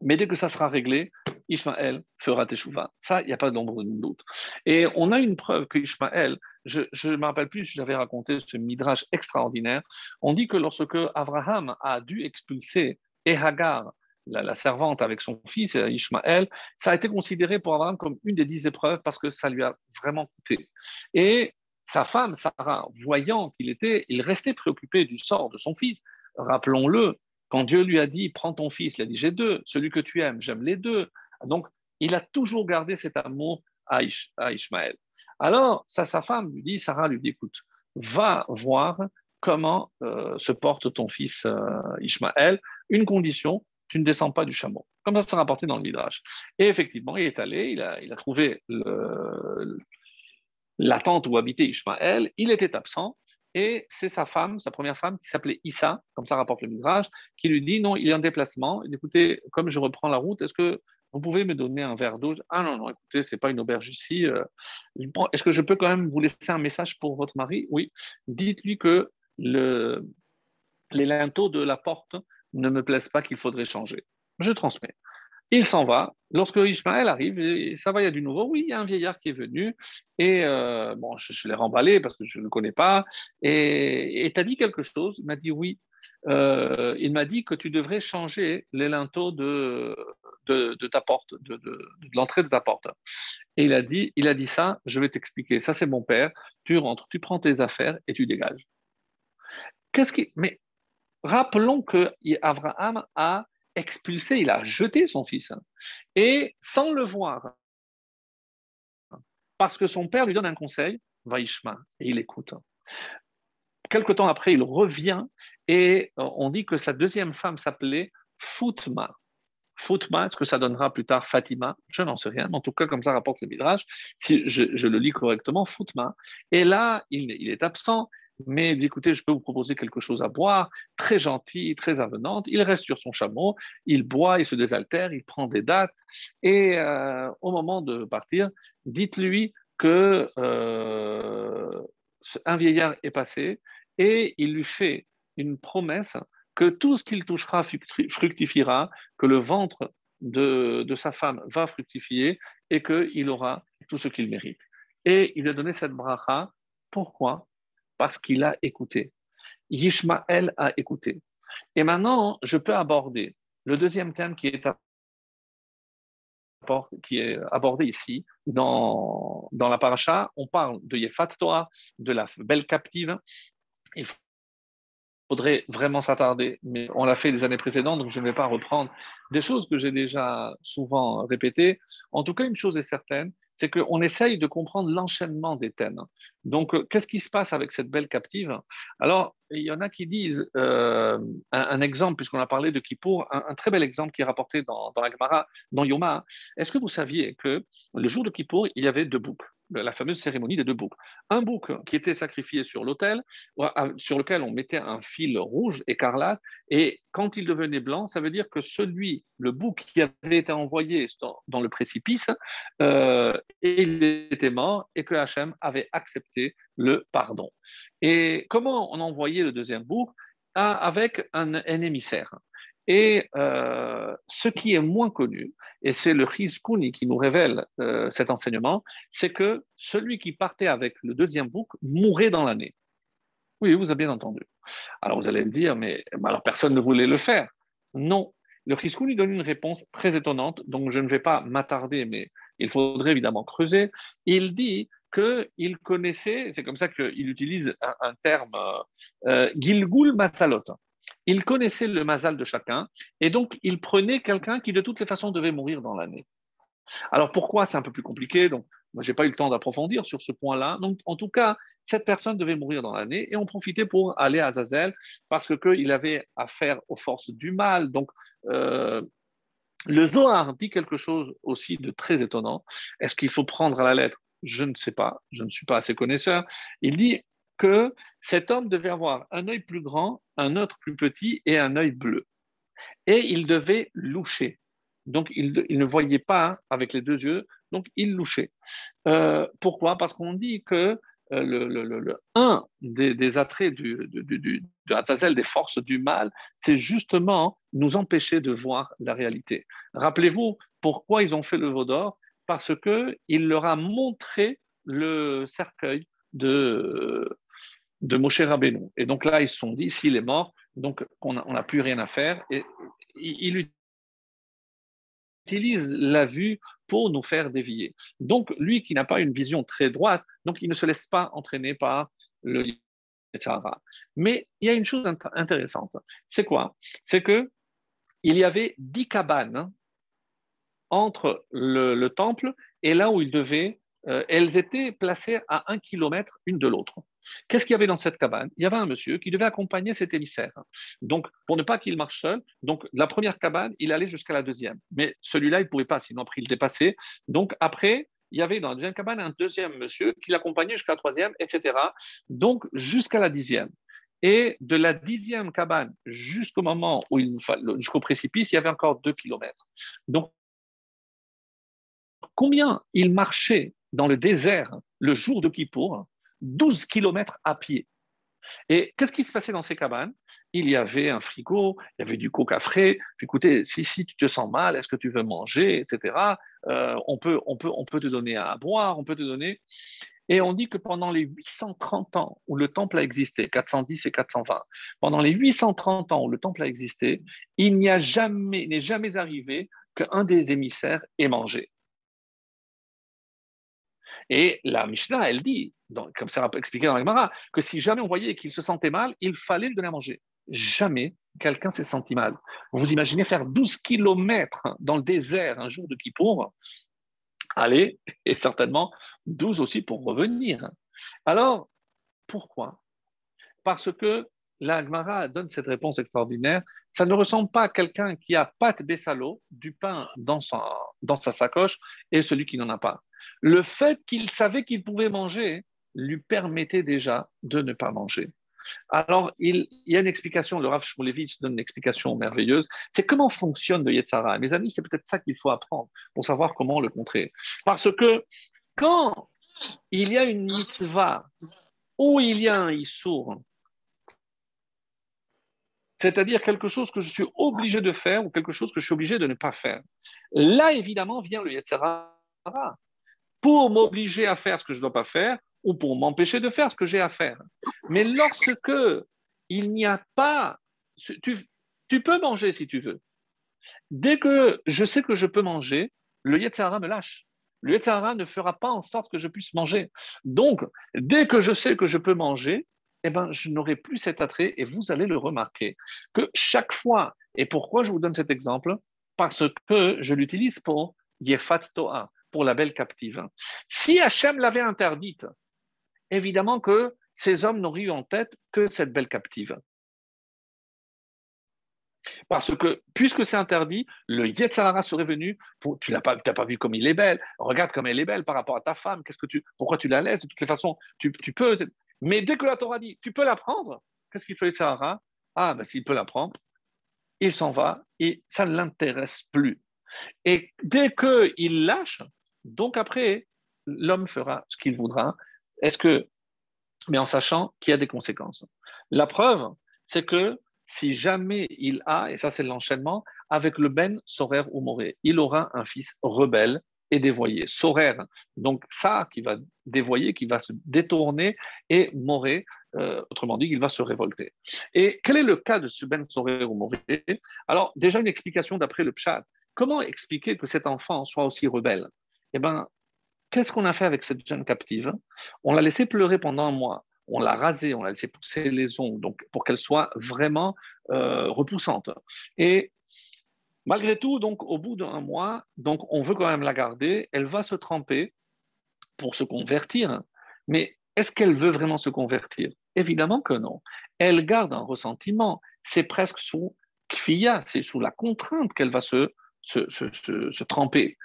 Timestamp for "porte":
40.53-40.93, 71.79-72.15, 91.01-91.35, 92.61-92.89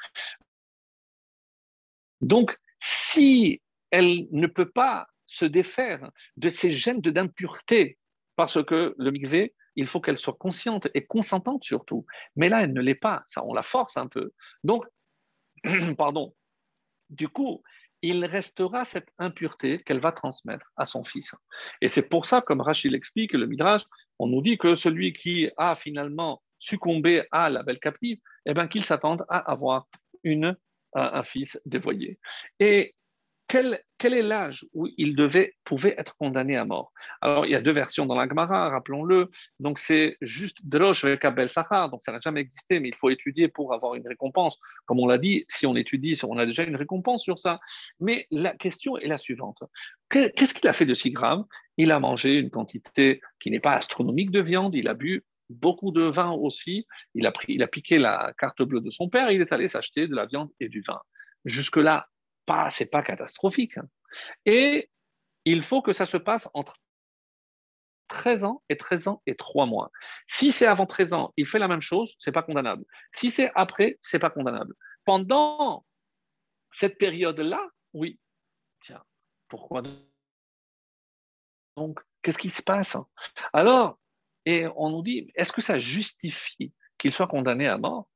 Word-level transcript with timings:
Donc, 2.22 2.58
si 2.80 3.62
elle 3.92 4.28
ne 4.32 4.48
peut 4.48 4.70
pas 4.70 5.08
se 5.26 5.46
défaire 5.46 6.10
de 6.38 6.50
ces 6.50 6.72
gènes 6.72 7.02
d'impureté, 7.02 7.98
parce 8.36 8.64
que 8.64 8.96
le 8.98 9.12
mikvé 9.12 9.54
il 9.76 9.88
faut 9.88 10.02
qu'elle 10.02 10.18
soit 10.18 10.34
consciente 10.34 10.88
et 10.94 11.06
consentante 11.06 11.64
surtout. 11.64 12.06
Mais 12.36 12.50
là, 12.50 12.64
elle 12.64 12.74
ne 12.74 12.82
l'est 12.82 12.96
pas. 12.96 13.24
Ça, 13.28 13.44
on 13.46 13.54
la 13.54 13.64
force 13.64 13.98
un 13.98 14.08
peu. 14.08 14.32
Donc, 14.64 14.86
pardon. 15.98 16.34
Du 17.10 17.28
coup, 17.28 17.62
il 18.02 18.26
restera 18.26 18.86
cette 18.86 19.10
impureté 19.20 19.84
qu'elle 19.84 20.00
va 20.00 20.12
transmettre 20.12 20.72
à 20.76 20.86
son 20.86 21.04
fils. 21.04 21.36
Et 21.82 21.88
c'est 21.88 22.04
pour 22.04 22.26
ça, 22.26 22.42
comme 22.42 22.62
Rachid 22.62 22.92
l'explique, 22.92 23.34
le 23.34 23.46
Midrash, 23.46 23.84
on 24.18 24.28
nous 24.28 24.42
dit 24.42 24.58
que 24.58 24.76
celui 24.76 25.14
qui 25.14 25.50
a 25.58 25.76
finalement 25.76 26.42
succombé 26.58 27.26
à 27.32 27.50
la 27.50 27.64
belle 27.64 27.80
captive, 27.80 28.20
eh 28.46 28.54
bien, 28.54 28.68
qu'il 28.68 28.86
s'attende 28.86 29.26
à 29.30 29.40
avoir 29.52 29.88
une, 30.24 30.56
un 30.94 31.24
fils 31.24 31.60
dévoyé. 31.66 32.20
Et 32.60 32.96
quel, 33.52 34.14
est 34.14 34.22
l'âge 34.22 34.66
où 34.74 34.88
il 34.98 35.14
devait, 35.16 35.56
pouvait 35.66 35.94
être 35.98 36.16
condamné 36.16 36.56
à 36.56 36.64
mort? 36.64 36.94
Alors, 37.20 37.46
il 37.46 37.52
y 37.52 37.56
a 37.56 37.60
deux 37.60 37.74
versions 37.74 38.06
dans 38.06 38.16
la 38.16 38.26
Gemara, 38.28 38.70
rappelons-le. 38.70 39.30
Donc, 39.60 39.78
c'est 39.78 40.16
juste 40.22 40.60
Drosh 40.64 41.04
avec 41.04 41.26
Abel 41.26 41.50
Sahar, 41.50 41.90
donc 41.90 42.02
ça 42.02 42.14
n'a 42.14 42.20
jamais 42.22 42.40
existé, 42.40 42.80
mais 42.80 42.88
il 42.88 42.96
faut 42.96 43.10
étudier 43.10 43.50
pour 43.50 43.74
avoir 43.74 43.96
une 43.96 44.08
récompense. 44.08 44.58
Comme 44.86 45.02
on 45.02 45.08
l'a 45.08 45.18
dit, 45.18 45.46
si 45.50 45.66
on 45.66 45.76
étudie, 45.76 46.18
on 46.24 46.38
a 46.38 46.46
déjà 46.46 46.64
une 46.64 46.78
récompense 46.78 47.24
sur 47.24 47.40
ça. 47.40 47.60
Mais 48.00 48.26
la 48.32 48.56
question 48.56 48.98
est 48.98 49.08
la 49.08 49.18
suivante 49.18 49.64
Qu'est-ce 50.10 50.54
qu'il 50.54 50.70
a 50.70 50.74
fait 50.74 50.86
de 50.86 50.96
si 50.96 51.12
grave? 51.12 51.44
Il 51.76 51.92
a 51.92 52.00
mangé 52.00 52.36
une 52.36 52.52
quantité 52.52 53.22
qui 53.42 53.52
n'est 53.52 53.60
pas 53.60 53.74
astronomique 53.74 54.32
de 54.32 54.42
viande, 54.42 54.76
il 54.76 54.88
a 54.88 54.94
bu 54.94 55.26
beaucoup 55.52 55.92
de 55.92 56.04
vin 56.04 56.32
aussi, 56.32 56.88
il 57.14 57.26
a, 57.26 57.32
pris, 57.32 57.54
il 57.54 57.64
a 57.64 57.68
piqué 57.68 58.00
la 58.00 58.34
carte 58.38 58.62
bleue 58.62 58.82
de 58.82 58.90
son 58.90 59.10
père 59.10 59.30
et 59.30 59.36
il 59.36 59.42
est 59.42 59.54
allé 59.54 59.68
s'acheter 59.68 60.08
de 60.08 60.16
la 60.16 60.26
viande 60.26 60.50
et 60.60 60.70
du 60.70 60.82
vin. 60.82 61.00
Jusque-là, 61.46 62.08
pas, 62.46 62.70
c'est 62.70 62.86
pas 62.86 63.04
catastrophique. 63.04 63.78
Hein. 63.78 63.88
Et 64.46 64.90
il 65.46 65.64
faut 65.64 65.82
que 65.82 65.94
ça 65.94 66.06
se 66.06 66.18
passe 66.18 66.50
entre 66.54 66.76
13 68.10 68.44
ans 68.44 68.64
et 68.70 68.78
13 68.78 69.08
ans 69.08 69.22
et 69.26 69.36
3 69.36 69.66
mois. 69.66 69.92
Si 70.28 70.52
c'est 70.52 70.66
avant 70.68 70.86
13 70.86 71.14
ans, 71.14 71.34
il 71.38 71.48
fait 71.48 71.60
la 71.60 71.68
même 71.68 71.82
chose, 71.82 72.16
c'est 72.20 72.32
pas 72.32 72.44
condamnable. 72.44 72.84
Si 73.14 73.32
c'est 73.32 73.52
après, 73.56 73.98
c'est 74.02 74.20
pas 74.20 74.30
condamnable. 74.30 74.74
Pendant 75.06 75.86
cette 76.72 76.98
période-là, 76.98 77.68
oui. 77.94 78.20
Tiens, 78.84 79.04
pourquoi 79.48 79.82
donc? 81.78 82.00
Qu'est-ce 82.22 82.38
qui 82.38 82.52
se 82.52 82.62
passe 82.62 82.96
Alors, 83.54 83.98
et 84.46 84.66
on 84.76 84.90
nous 84.90 85.04
dit, 85.04 85.32
est-ce 85.36 85.52
que 85.52 85.62
ça 85.62 85.80
justifie 85.80 86.74
qu'il 86.98 87.12
soit 87.12 87.28
condamné 87.28 87.68
à 87.68 87.78
mort? 87.78 88.08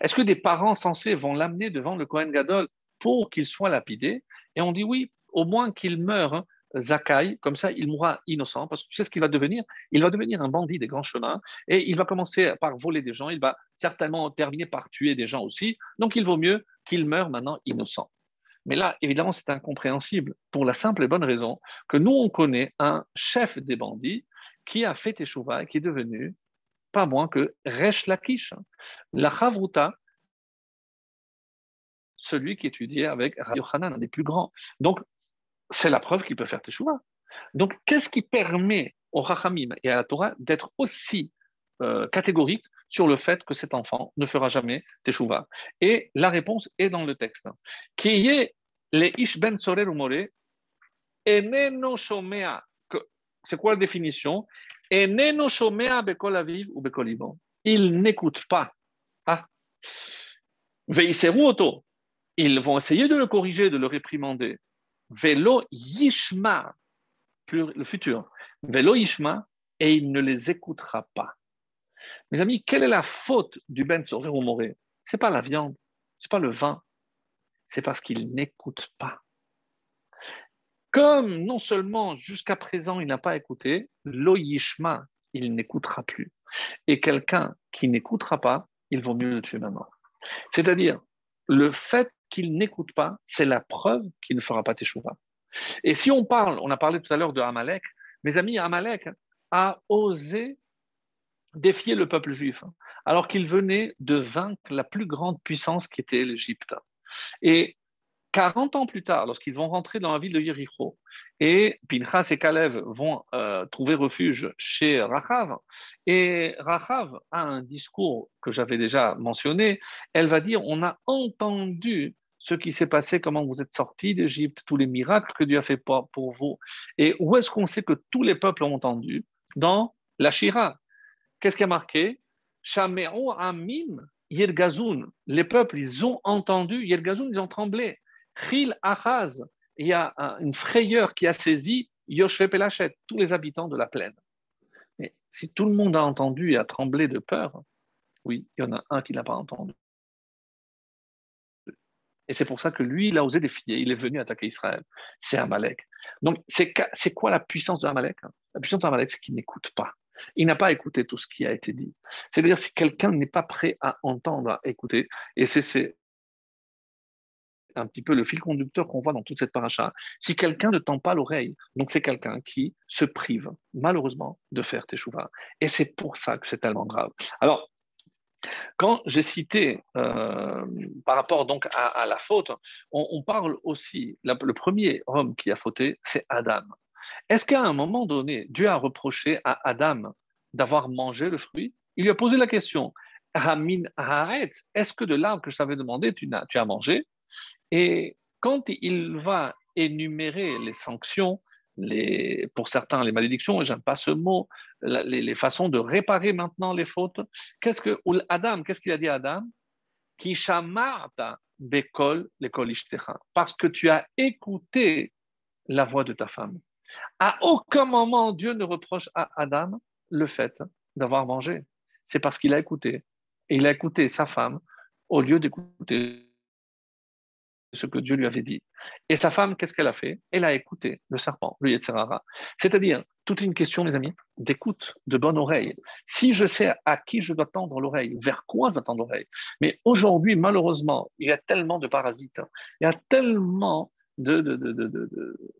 Est-ce 0.00 0.14
que 0.14 0.22
des 0.22 0.36
parents 0.36 0.74
censés 0.74 1.14
vont 1.14 1.34
l'amener 1.34 1.70
devant 1.70 1.96
le 1.96 2.06
Kohen 2.06 2.30
Gadol 2.30 2.68
pour 2.98 3.30
qu'il 3.30 3.46
soit 3.46 3.68
lapidé? 3.68 4.24
Et 4.56 4.60
on 4.60 4.72
dit 4.72 4.84
oui, 4.84 5.12
au 5.32 5.44
moins 5.44 5.72
qu'il 5.72 6.02
meure, 6.02 6.34
hein, 6.34 6.44
Zakai, 6.76 7.38
comme 7.40 7.54
ça 7.54 7.70
il 7.70 7.86
mourra 7.86 8.20
innocent, 8.26 8.66
parce 8.66 8.82
que 8.82 8.88
tu 8.88 8.96
sais 8.96 9.04
ce 9.04 9.10
qu'il 9.10 9.20
va 9.20 9.28
devenir? 9.28 9.62
Il 9.92 10.02
va 10.02 10.10
devenir 10.10 10.42
un 10.42 10.48
bandit 10.48 10.78
des 10.78 10.88
grands 10.88 11.04
chemins, 11.04 11.40
et 11.68 11.88
il 11.88 11.96
va 11.96 12.04
commencer 12.04 12.52
par 12.60 12.76
voler 12.76 13.02
des 13.02 13.14
gens, 13.14 13.28
il 13.28 13.38
va 13.38 13.56
certainement 13.76 14.30
terminer 14.30 14.66
par 14.66 14.90
tuer 14.90 15.14
des 15.14 15.26
gens 15.26 15.42
aussi, 15.42 15.78
donc 15.98 16.16
il 16.16 16.24
vaut 16.24 16.36
mieux 16.36 16.66
qu'il 16.84 17.08
meure 17.08 17.30
maintenant 17.30 17.58
innocent. 17.64 18.10
Mais 18.66 18.76
là, 18.76 18.96
évidemment, 19.02 19.32
c'est 19.32 19.50
incompréhensible, 19.50 20.34
pour 20.50 20.64
la 20.64 20.74
simple 20.74 21.04
et 21.04 21.08
bonne 21.08 21.24
raison 21.24 21.60
que 21.88 21.96
nous, 21.96 22.12
on 22.12 22.28
connaît 22.28 22.72
un 22.78 23.04
chef 23.14 23.58
des 23.58 23.76
bandits 23.76 24.24
qui 24.64 24.84
a 24.84 24.94
fait 24.94 25.12
Teshuvah 25.12 25.62
et 25.62 25.66
qui 25.66 25.78
est 25.78 25.80
devenu 25.80 26.34
pas 26.92 27.06
moins 27.06 27.28
que 27.28 27.54
Resh 27.66 28.06
Lakish. 28.06 28.54
La 29.12 29.30
Chavruta, 29.30 29.92
celui 32.16 32.56
qui 32.56 32.68
étudiait 32.68 33.06
avec 33.06 33.34
Rabbi 33.38 33.58
Yochanan, 33.58 33.92
un 33.92 33.98
des 33.98 34.08
plus 34.08 34.22
grands. 34.22 34.52
Donc, 34.80 35.00
c'est 35.70 35.90
la 35.90 36.00
preuve 36.00 36.22
qu'il 36.22 36.36
peut 36.36 36.46
faire 36.46 36.62
Teshuvah. 36.62 37.00
Donc, 37.52 37.74
qu'est-ce 37.84 38.08
qui 38.08 38.22
permet 38.22 38.94
au 39.12 39.22
Rachamim 39.22 39.70
et 39.82 39.90
à 39.90 39.96
la 39.96 40.04
Torah 40.04 40.34
d'être 40.38 40.72
aussi 40.78 41.30
euh, 41.82 42.06
catégorique 42.08 42.64
sur 42.88 43.08
le 43.08 43.16
fait 43.16 43.42
que 43.44 43.54
cet 43.54 43.74
enfant 43.74 44.12
ne 44.16 44.26
fera 44.26 44.48
jamais 44.48 44.84
Teshuvah? 45.02 45.48
Et 45.80 46.10
la 46.14 46.30
réponse 46.30 46.70
est 46.78 46.90
dans 46.90 47.04
le 47.04 47.16
texte. 47.16 47.48
Qui 47.96 48.28
est 48.28 48.54
les 48.92 49.12
Ish 49.18 49.38
ben 49.38 49.58
Umore, 49.58 50.28
eneno 51.26 51.96
shomea, 51.96 52.64
c'est 53.44 53.58
quoi 53.58 53.72
la 53.72 53.78
définition? 53.78 54.46
Il 57.64 58.00
n'écoute 58.00 58.44
pas. 58.48 58.72
Ah. 59.26 59.46
Ils 62.36 62.60
vont 62.60 62.78
essayer 62.78 63.08
de 63.08 63.16
le 63.16 63.26
corriger, 63.26 63.70
de 63.70 63.76
le 63.76 63.86
réprimander. 63.86 64.58
Velo 65.10 65.62
yishma, 65.70 66.74
le 67.52 67.84
futur. 67.84 68.30
Velo 68.62 68.94
yishma, 68.94 69.46
et 69.80 69.94
il 69.94 70.12
ne 70.12 70.20
les 70.20 70.50
écoutera 70.50 71.06
pas. 71.14 71.34
Mes 72.30 72.40
amis, 72.40 72.62
quelle 72.62 72.82
est 72.82 72.88
la 72.88 73.02
faute 73.02 73.58
du 73.68 73.84
Ben 73.84 74.04
ou 74.12 74.40
Moré 74.40 74.76
Ce 75.04 75.16
n'est 75.16 75.18
pas 75.18 75.30
la 75.30 75.40
viande, 75.40 75.74
ce 76.18 76.26
n'est 76.26 76.30
pas 76.30 76.38
le 76.38 76.52
vin, 76.52 76.82
c'est 77.68 77.82
parce 77.82 78.00
qu'il 78.00 78.32
n'écoute 78.34 78.92
pas. 78.98 79.23
Comme 80.94 81.38
non 81.38 81.58
seulement 81.58 82.14
jusqu'à 82.14 82.54
présent 82.54 83.00
il 83.00 83.08
n'a 83.08 83.18
pas 83.18 83.34
écouté, 83.34 83.90
l'oyishma, 84.04 85.06
il 85.32 85.52
n'écoutera 85.52 86.04
plus. 86.04 86.30
Et 86.86 87.00
quelqu'un 87.00 87.56
qui 87.72 87.88
n'écoutera 87.88 88.40
pas, 88.40 88.68
il 88.92 89.02
vaut 89.02 89.14
mieux 89.14 89.30
le 89.30 89.42
tuer 89.42 89.58
maintenant. 89.58 89.88
C'est-à-dire, 90.52 91.00
le 91.48 91.72
fait 91.72 92.08
qu'il 92.30 92.56
n'écoute 92.56 92.92
pas, 92.94 93.16
c'est 93.26 93.44
la 93.44 93.58
preuve 93.58 94.04
qu'il 94.22 94.36
ne 94.36 94.40
fera 94.40 94.62
pas 94.62 94.76
teshuva. 94.76 95.16
Et 95.82 95.94
si 95.94 96.12
on 96.12 96.24
parle, 96.24 96.60
on 96.62 96.70
a 96.70 96.76
parlé 96.76 97.02
tout 97.02 97.12
à 97.12 97.16
l'heure 97.16 97.32
de 97.32 97.40
Amalek, 97.40 97.82
mes 98.22 98.36
amis, 98.36 98.58
Amalek 98.58 99.08
a 99.50 99.80
osé 99.88 100.58
défier 101.54 101.96
le 101.96 102.08
peuple 102.08 102.30
juif, 102.30 102.62
hein, 102.62 102.72
alors 103.04 103.26
qu'il 103.26 103.48
venait 103.48 103.96
de 103.98 104.14
vaincre 104.14 104.62
la 104.70 104.84
plus 104.84 105.06
grande 105.06 105.42
puissance 105.42 105.88
qui 105.88 106.00
était 106.00 106.24
l'Égypte. 106.24 106.72
Et 107.42 107.76
40 108.34 108.74
ans 108.74 108.86
plus 108.86 109.04
tard, 109.04 109.26
lorsqu'ils 109.26 109.54
vont 109.54 109.68
rentrer 109.68 110.00
dans 110.00 110.12
la 110.12 110.18
ville 110.18 110.32
de 110.32 110.40
Yericho, 110.40 110.98
et 111.38 111.78
Pinchas 111.88 112.26
et 112.32 112.36
Kalev 112.36 112.82
vont 112.84 113.22
euh, 113.32 113.64
trouver 113.66 113.94
refuge 113.94 114.52
chez 114.58 115.00
Rachav, 115.00 115.56
et 116.06 116.56
Rachav 116.58 117.16
a 117.30 117.44
un 117.44 117.62
discours 117.62 118.28
que 118.42 118.50
j'avais 118.50 118.76
déjà 118.76 119.14
mentionné, 119.14 119.78
elle 120.14 120.26
va 120.26 120.40
dire, 120.40 120.64
on 120.64 120.82
a 120.82 120.98
entendu 121.06 122.16
ce 122.40 122.56
qui 122.56 122.72
s'est 122.72 122.88
passé, 122.88 123.20
comment 123.20 123.44
vous 123.44 123.62
êtes 123.62 123.72
sortis 123.72 124.16
d'Égypte, 124.16 124.62
tous 124.66 124.76
les 124.76 124.88
miracles 124.88 125.32
que 125.38 125.44
Dieu 125.44 125.58
a 125.58 125.62
fait 125.62 125.76
pour 125.76 126.34
vous. 126.36 126.58
Et 126.98 127.14
où 127.20 127.36
est-ce 127.36 127.50
qu'on 127.50 127.66
sait 127.66 127.84
que 127.84 128.02
tous 128.10 128.24
les 128.24 128.34
peuples 128.34 128.64
ont 128.64 128.74
entendu 128.74 129.24
Dans 129.54 129.94
la 130.18 130.32
Shira. 130.32 130.76
Qu'est-ce 131.38 131.56
qui 131.56 131.62
a 131.62 131.68
marqué? 131.68 132.20
Shame'o 132.62 133.32
Amim. 133.38 134.04
Les 134.28 135.44
peuples, 135.44 135.78
ils 135.78 136.04
ont 136.04 136.20
entendu, 136.24 136.84
Yergazoun, 136.84 137.28
ils 137.30 137.38
ont 137.38 137.46
tremblé. 137.46 137.98
Chil 138.36 138.76
Achaz, 138.82 139.42
il 139.76 139.86
y 139.86 139.92
a 139.92 140.14
une 140.40 140.54
frayeur 140.54 141.14
qui 141.14 141.26
a 141.26 141.32
saisi 141.32 141.90
Yoshve 142.08 142.48
Pelachet, 142.48 142.96
tous 143.06 143.18
les 143.18 143.32
habitants 143.32 143.68
de 143.68 143.76
la 143.76 143.86
plaine. 143.86 144.14
Mais 144.98 145.14
si 145.32 145.50
tout 145.50 145.64
le 145.64 145.72
monde 145.72 145.96
a 145.96 146.02
entendu 146.02 146.52
et 146.52 146.56
a 146.56 146.64
tremblé 146.64 147.08
de 147.08 147.18
peur, 147.18 147.62
oui, 148.24 148.46
il 148.56 148.62
y 148.62 148.64
en 148.66 148.72
a 148.72 148.84
un 148.90 149.02
qui 149.02 149.12
n'a 149.12 149.24
pas 149.24 149.34
entendu. 149.34 149.72
Et 152.26 152.32
c'est 152.32 152.46
pour 152.46 152.60
ça 152.60 152.70
que 152.70 152.82
lui, 152.82 153.08
il 153.08 153.18
a 153.18 153.24
osé 153.24 153.38
défier, 153.38 153.76
il 153.78 153.90
est 153.90 153.96
venu 153.96 154.18
attaquer 154.18 154.46
Israël. 154.46 154.82
C'est 155.20 155.36
Amalek. 155.36 155.86
Donc, 156.22 156.42
c'est 156.48 156.72
quoi 157.12 157.30
la 157.30 157.40
puissance 157.40 157.80
de 157.80 157.86
Amalek? 157.86 158.16
La 158.54 158.60
puissance 158.60 158.80
de 158.80 158.86
Amalek, 158.86 159.10
c'est 159.10 159.20
qu'il 159.20 159.34
n'écoute 159.34 159.70
pas. 159.76 159.92
Il 160.36 160.46
n'a 160.46 160.56
pas 160.56 160.72
écouté 160.72 161.04
tout 161.04 161.18
ce 161.18 161.26
qui 161.26 161.44
a 161.44 161.52
été 161.52 161.74
dit. 161.74 161.94
C'est-à-dire, 162.30 162.56
si 162.56 162.72
quelqu'un 162.72 163.10
n'est 163.10 163.26
pas 163.26 163.42
prêt 163.42 163.76
à 163.80 163.98
entendre, 164.02 164.52
à 164.52 164.60
écouter, 164.64 165.08
et 165.36 165.44
c'est 165.44 165.96
un 167.76 167.86
petit 167.86 168.02
peu 168.02 168.14
le 168.14 168.24
fil 168.24 168.40
conducteur 168.40 168.86
qu'on 168.88 169.00
voit 169.00 169.12
dans 169.12 169.22
toute 169.22 169.38
cette 169.38 169.52
paracha. 169.52 169.92
Si 170.20 170.36
quelqu'un 170.36 170.70
ne 170.70 170.78
tend 170.78 170.98
pas 170.98 171.14
l'oreille, 171.14 171.56
donc 171.76 171.90
c'est 171.90 172.02
quelqu'un 172.02 172.40
qui 172.40 172.74
se 172.88 173.04
prive, 173.04 173.50
malheureusement, 173.72 174.38
de 174.52 174.62
faire 174.62 174.86
teshuva. 174.86 175.30
Et 175.60 175.68
c'est 175.68 175.96
pour 175.96 176.16
ça 176.16 176.38
que 176.38 176.48
c'est 176.48 176.58
tellement 176.58 176.86
grave. 176.86 177.10
Alors, 177.40 177.70
quand 178.76 179.00
j'ai 179.06 179.22
cité 179.22 179.82
euh, 179.96 180.64
par 181.06 181.16
rapport 181.16 181.46
donc 181.46 181.66
à, 181.74 182.04
la 182.06 182.18
faute, 182.18 182.50
on, 182.92 183.22
parle 183.22 183.56
aussi, 183.62 184.18
le 184.22 184.52
premier 184.52 185.02
homme 185.06 185.34
qui 185.34 185.50
a 185.50 185.56
fauté, 185.56 185.98
c'est 186.04 186.26
Adam. 186.28 186.62
Est-ce 187.28 187.46
qu'à 187.46 187.62
un 187.62 187.72
moment 187.72 188.04
donné, 188.04 188.46
Dieu 188.50 188.68
a 188.68 188.76
reproché 188.76 189.40
à 189.44 189.66
Adam 189.68 190.14
d'avoir 190.52 190.88
mangé 190.88 191.30
le 191.30 191.38
fruit? 191.38 191.74
Il 191.96 192.04
lui 192.04 192.10
a 192.10 192.14
posé 192.14 192.36
la 192.36 192.46
question, 192.46 192.92
Ramin 193.34 193.82
est-ce 194.74 194.92
que 194.92 195.04
de 195.04 195.14
l'arbre 195.14 195.42
que 195.42 195.50
je 195.50 195.56
t'avais 195.56 195.76
demandé, 195.76 196.12
tu 196.14 196.28
as 196.32 196.64
mangé? 196.64 197.06
Et 197.76 198.16
quand 198.38 198.62
il 198.68 199.16
va 199.16 199.52
énumérer 199.74 200.60
les 200.60 200.74
sanctions, 200.74 201.42
pour 202.54 202.68
certains 202.68 203.02
les 203.02 203.10
malédictions, 203.10 203.60
et 203.60 203.64
j'aime 203.64 203.82
pas 203.82 203.96
ce 203.96 204.12
mot, 204.12 204.48
les, 204.80 205.34
façons 205.34 205.68
de 205.68 205.78
réparer 205.78 206.32
maintenant 206.32 206.72
les 206.72 206.86
fautes, 206.86 207.18
qu'est-ce 207.60 207.80
que 207.80 208.00
Adam, 208.28 208.62
qu'est-ce 208.62 208.80
qu'il 208.80 208.92
a 208.92 208.96
dit 208.96 209.08
à 209.08 209.14
Adam? 209.14 209.42
Bekol 211.58 212.28
parce 213.32 213.54
que 213.54 213.66
tu 213.66 213.90
as 213.90 214.06
écouté 214.16 215.12
la 215.66 215.84
voix 215.84 216.04
de 216.04 216.12
ta 216.12 216.28
femme. 216.28 216.60
À 217.18 217.38
aucun 217.40 217.86
moment 217.86 218.30
Dieu 218.30 218.52
ne 218.52 218.62
reproche 218.62 219.08
à 219.16 219.30
Adam 219.34 219.80
le 220.10 220.28
fait 220.28 220.56
d'avoir 220.94 221.26
mangé. 221.26 221.64
C'est 222.06 222.20
parce 222.20 222.38
qu'il 222.38 222.54
a 222.54 222.60
écouté. 222.60 223.04
Et 223.48 223.56
il 223.56 223.66
a 223.66 223.72
écouté 223.72 224.08
sa 224.08 224.26
femme 224.26 224.60
au 225.08 225.20
lieu 225.20 225.40
d'écouter 225.40 226.28
ce 227.74 227.86
que 227.86 227.98
Dieu 227.98 228.16
lui 228.16 228.26
avait 228.26 228.42
dit. 228.42 228.62
Et 229.08 229.16
sa 229.16 229.30
femme, 229.30 229.56
qu'est-ce 229.56 229.74
qu'elle 229.74 229.86
a 229.86 229.92
fait? 229.92 230.20
Elle 230.30 230.44
a 230.44 230.54
écouté 230.54 231.00
le 231.08 231.18
serpent, 231.18 231.56
le 231.60 231.70
Yetzirara. 231.70 232.24
C'est-à-dire, 232.58 233.04
toute 233.24 233.40
une 233.40 233.54
question, 233.54 233.84
mes 233.84 233.94
amis, 233.94 234.12
d'écoute, 234.36 234.94
de 235.06 235.16
bonne 235.16 235.38
oreille. 235.38 235.74
Si 236.06 236.34
je 236.34 236.46
sais 236.46 236.74
à 236.84 236.96
qui 236.96 237.20
je 237.20 237.32
dois 237.32 237.46
tendre 237.46 237.80
l'oreille, 237.80 238.16
vers 238.22 238.44
quoi 238.46 238.70
je 238.70 238.74
dois 238.74 238.82
tendre 238.82 239.00
l'oreille. 239.00 239.26
Mais 239.60 239.80
aujourd'hui, 239.84 240.36
malheureusement, 240.36 241.10
il 241.18 241.28
y 241.28 241.32
a 241.32 241.38
tellement 241.38 241.78
de 241.78 241.86
parasites, 241.86 242.40
il 242.80 242.84
y 242.84 242.86
a 242.86 242.92
tellement 243.08 243.90
de, 244.18 244.40
de, 244.40 244.56
de, 244.56 244.72
de, 244.72 245.54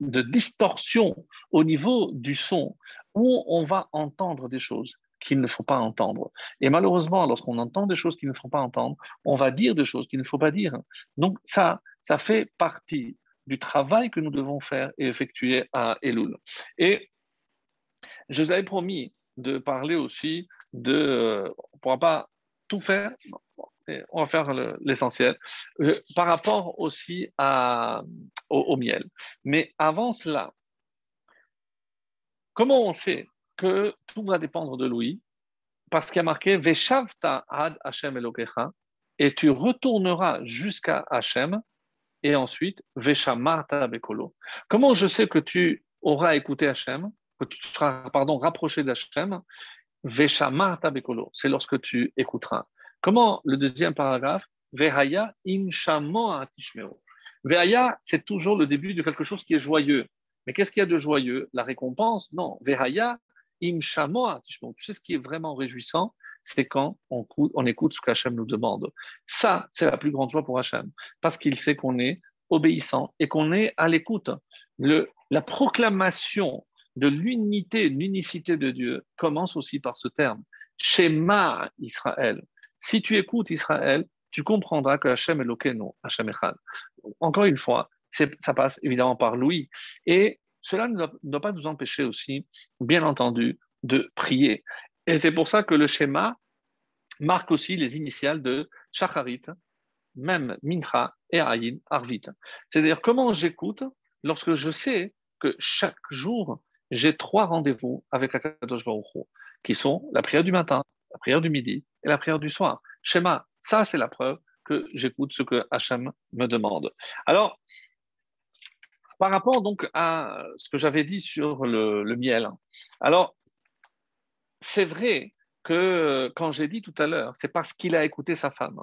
de 0.00 0.22
distorsion 0.22 1.24
au 1.50 1.64
niveau 1.64 2.10
du 2.12 2.34
son, 2.34 2.76
où 3.14 3.44
on 3.46 3.64
va 3.64 3.88
entendre 3.92 4.48
des 4.48 4.60
choses 4.60 4.96
qu'il 5.20 5.40
ne 5.40 5.46
faut 5.46 5.62
pas 5.62 5.78
entendre. 5.78 6.30
Et 6.60 6.70
malheureusement, 6.70 7.26
lorsqu'on 7.26 7.58
entend 7.58 7.86
des 7.86 7.96
choses 7.96 8.16
qu'il 8.16 8.28
ne 8.28 8.34
faut 8.34 8.48
pas 8.48 8.60
entendre, 8.60 8.96
on 9.24 9.36
va 9.36 9.50
dire 9.50 9.74
des 9.74 9.84
choses 9.84 10.06
qu'il 10.08 10.18
ne 10.18 10.24
faut 10.24 10.38
pas 10.38 10.50
dire. 10.50 10.76
Donc 11.16 11.38
ça, 11.44 11.80
ça 12.02 12.18
fait 12.18 12.52
partie 12.58 13.16
du 13.46 13.58
travail 13.58 14.10
que 14.10 14.20
nous 14.20 14.30
devons 14.30 14.60
faire 14.60 14.92
et 14.98 15.06
effectuer 15.06 15.68
à 15.72 15.98
Elul. 16.02 16.36
Et 16.76 17.10
je 18.28 18.42
vous 18.42 18.52
avais 18.52 18.62
promis 18.62 19.12
de 19.36 19.58
parler 19.58 19.94
aussi 19.94 20.48
de... 20.72 21.44
On 21.72 21.76
ne 21.76 21.80
pourra 21.80 21.98
pas 21.98 22.28
tout 22.68 22.80
faire, 22.80 23.12
on 24.10 24.22
va 24.22 24.28
faire 24.28 24.52
l'essentiel, 24.80 25.38
euh, 25.80 26.00
par 26.14 26.26
rapport 26.26 26.78
aussi 26.78 27.28
à, 27.38 28.02
au 28.50 28.76
miel. 28.76 29.04
Mais 29.44 29.72
avant 29.78 30.12
cela, 30.12 30.52
comment 32.52 32.82
on 32.82 32.92
sait 32.92 33.26
que 33.58 33.94
tout 34.06 34.24
va 34.24 34.38
dépendre 34.38 34.78
de 34.78 34.86
lui, 34.86 35.20
parce 35.90 36.06
qu'il 36.06 36.16
y 36.16 36.20
a 36.20 36.22
marqué 36.22 36.56
Veshavta 36.56 37.44
ad 37.48 37.76
Hashem 37.84 38.16
Elokecha, 38.16 38.70
et 39.18 39.34
tu 39.34 39.50
retourneras 39.50 40.40
jusqu'à 40.44 41.04
Hashem, 41.10 41.60
et 42.22 42.34
ensuite 42.34 42.82
Veshamarta 42.96 43.86
Bekolo. 43.86 44.34
Comment 44.68 44.94
je 44.94 45.06
sais 45.06 45.28
que 45.28 45.38
tu 45.38 45.84
auras 46.00 46.34
écouté 46.36 46.66
Hashem, 46.68 47.10
que 47.38 47.44
tu 47.44 47.58
seras 47.68 48.08
pardon, 48.10 48.38
rapproché 48.38 48.82
d'Hachem 48.82 49.40
Veshamarta 50.04 50.90
Bekolo, 50.90 51.30
c'est 51.34 51.48
lorsque 51.48 51.80
tu 51.80 52.12
écouteras. 52.16 52.66
Comment 53.00 53.40
le 53.44 53.56
deuxième 53.56 53.94
paragraphe? 53.94 54.44
Vehaya. 54.72 55.34
Vehaya, 57.44 57.98
c'est 58.02 58.24
toujours 58.24 58.56
le 58.56 58.66
début 58.66 58.94
de 58.94 59.02
quelque 59.02 59.24
chose 59.24 59.44
qui 59.44 59.54
est 59.54 59.58
joyeux. 59.58 60.06
Mais 60.46 60.52
qu'est-ce 60.52 60.72
qu'il 60.72 60.80
y 60.80 60.82
a 60.82 60.86
de 60.86 60.98
joyeux? 60.98 61.48
La 61.52 61.62
récompense? 61.62 62.32
Non. 62.32 62.58
Vehaya 62.62 63.18
Imshamoa, 63.62 64.42
tu 64.46 64.58
sais 64.78 64.94
ce 64.94 65.00
qui 65.00 65.14
est 65.14 65.18
vraiment 65.18 65.54
réjouissant, 65.54 66.14
c'est 66.42 66.66
quand 66.66 66.98
on, 67.10 67.66
écoute 67.66 67.94
ce 67.94 68.00
qu'Hachem 68.00 68.34
nous 68.34 68.46
demande. 68.46 68.90
Ça, 69.26 69.68
c'est 69.74 69.86
la 69.86 69.98
plus 69.98 70.10
grande 70.10 70.30
joie 70.30 70.44
pour 70.44 70.58
Hachem, 70.58 70.90
parce 71.20 71.36
qu'il 71.36 71.58
sait 71.58 71.76
qu'on 71.76 71.98
est 71.98 72.20
obéissant 72.50 73.14
et 73.18 73.28
qu'on 73.28 73.52
est 73.52 73.74
à 73.76 73.88
l'écoute. 73.88 74.30
La 74.78 75.42
proclamation 75.42 76.66
de 76.96 77.08
l'unité, 77.08 77.88
l'unicité 77.88 78.56
de 78.56 78.70
Dieu 78.70 79.04
commence 79.16 79.56
aussi 79.56 79.78
par 79.78 79.96
ce 79.96 80.08
terme. 80.08 80.42
Shema 80.78 81.70
Israël. 81.78 82.42
Si 82.78 83.02
tu 83.02 83.18
écoutes 83.18 83.50
Israël, 83.50 84.06
tu 84.30 84.42
comprendras 84.42 84.98
que 84.98 85.08
Hachem 85.08 85.40
est 85.40 85.44
Lokeno, 85.44 85.96
Hachem 86.02 86.28
Echad. 86.28 86.54
Encore 87.20 87.44
une 87.44 87.58
fois, 87.58 87.90
ça 88.10 88.54
passe 88.54 88.78
évidemment 88.82 89.16
par 89.16 89.36
Louis. 89.36 89.68
Et 90.06 90.40
cela 90.60 90.88
ne 90.88 91.06
doit, 91.22 91.40
pas 91.40 91.52
nous 91.52 91.66
empêcher 91.66 92.04
aussi, 92.04 92.46
bien 92.80 93.02
entendu, 93.02 93.58
de 93.82 94.10
prier. 94.14 94.64
Et 95.06 95.18
c'est 95.18 95.32
pour 95.32 95.48
ça 95.48 95.62
que 95.62 95.74
le 95.74 95.86
schéma 95.86 96.36
marque 97.20 97.50
aussi 97.50 97.76
les 97.76 97.96
initiales 97.96 98.42
de 98.42 98.68
Shacharit, 98.92 99.42
même 100.14 100.56
Mincha 100.62 101.14
et 101.30 101.40
Ayin 101.40 101.78
Arvit. 101.90 102.22
C'est-à-dire 102.68 103.00
comment 103.00 103.32
j'écoute 103.32 103.82
lorsque 104.22 104.54
je 104.54 104.70
sais 104.70 105.14
que 105.40 105.54
chaque 105.58 105.96
jour, 106.10 106.62
j'ai 106.90 107.16
trois 107.16 107.46
rendez-vous 107.46 108.04
avec 108.10 108.34
Akadosh 108.34 108.84
Baruch 108.84 109.04
qui 109.62 109.74
sont 109.74 110.08
la 110.12 110.22
prière 110.22 110.44
du 110.44 110.52
matin, 110.52 110.82
la 111.12 111.18
prière 111.18 111.40
du 111.40 111.50
midi 111.50 111.84
et 112.04 112.08
la 112.08 112.18
prière 112.18 112.38
du 112.38 112.50
soir. 112.50 112.82
Schéma, 113.02 113.46
ça 113.60 113.84
c'est 113.84 113.98
la 113.98 114.08
preuve 114.08 114.38
que 114.64 114.86
j'écoute 114.94 115.32
ce 115.32 115.42
que 115.42 115.66
Hachem 115.70 116.12
me 116.32 116.46
demande. 116.46 116.92
Alors, 117.24 117.58
par 119.18 119.30
rapport 119.30 119.62
donc 119.62 119.88
à 119.94 120.44
ce 120.56 120.68
que 120.70 120.78
j'avais 120.78 121.04
dit 121.04 121.20
sur 121.20 121.66
le, 121.66 122.16
miel, 122.16 122.48
alors 123.00 123.36
c'est 124.60 124.84
vrai 124.84 125.34
que 125.64 126.32
quand 126.34 126.52
j'ai 126.52 126.68
dit 126.68 126.82
tout 126.82 126.94
à 126.98 127.06
l'heure, 127.06 127.34
c'est 127.36 127.52
parce 127.52 127.72
qu'il 127.72 127.94
a 127.94 128.04
écouté 128.04 128.34
sa 128.34 128.50
femme. 128.50 128.80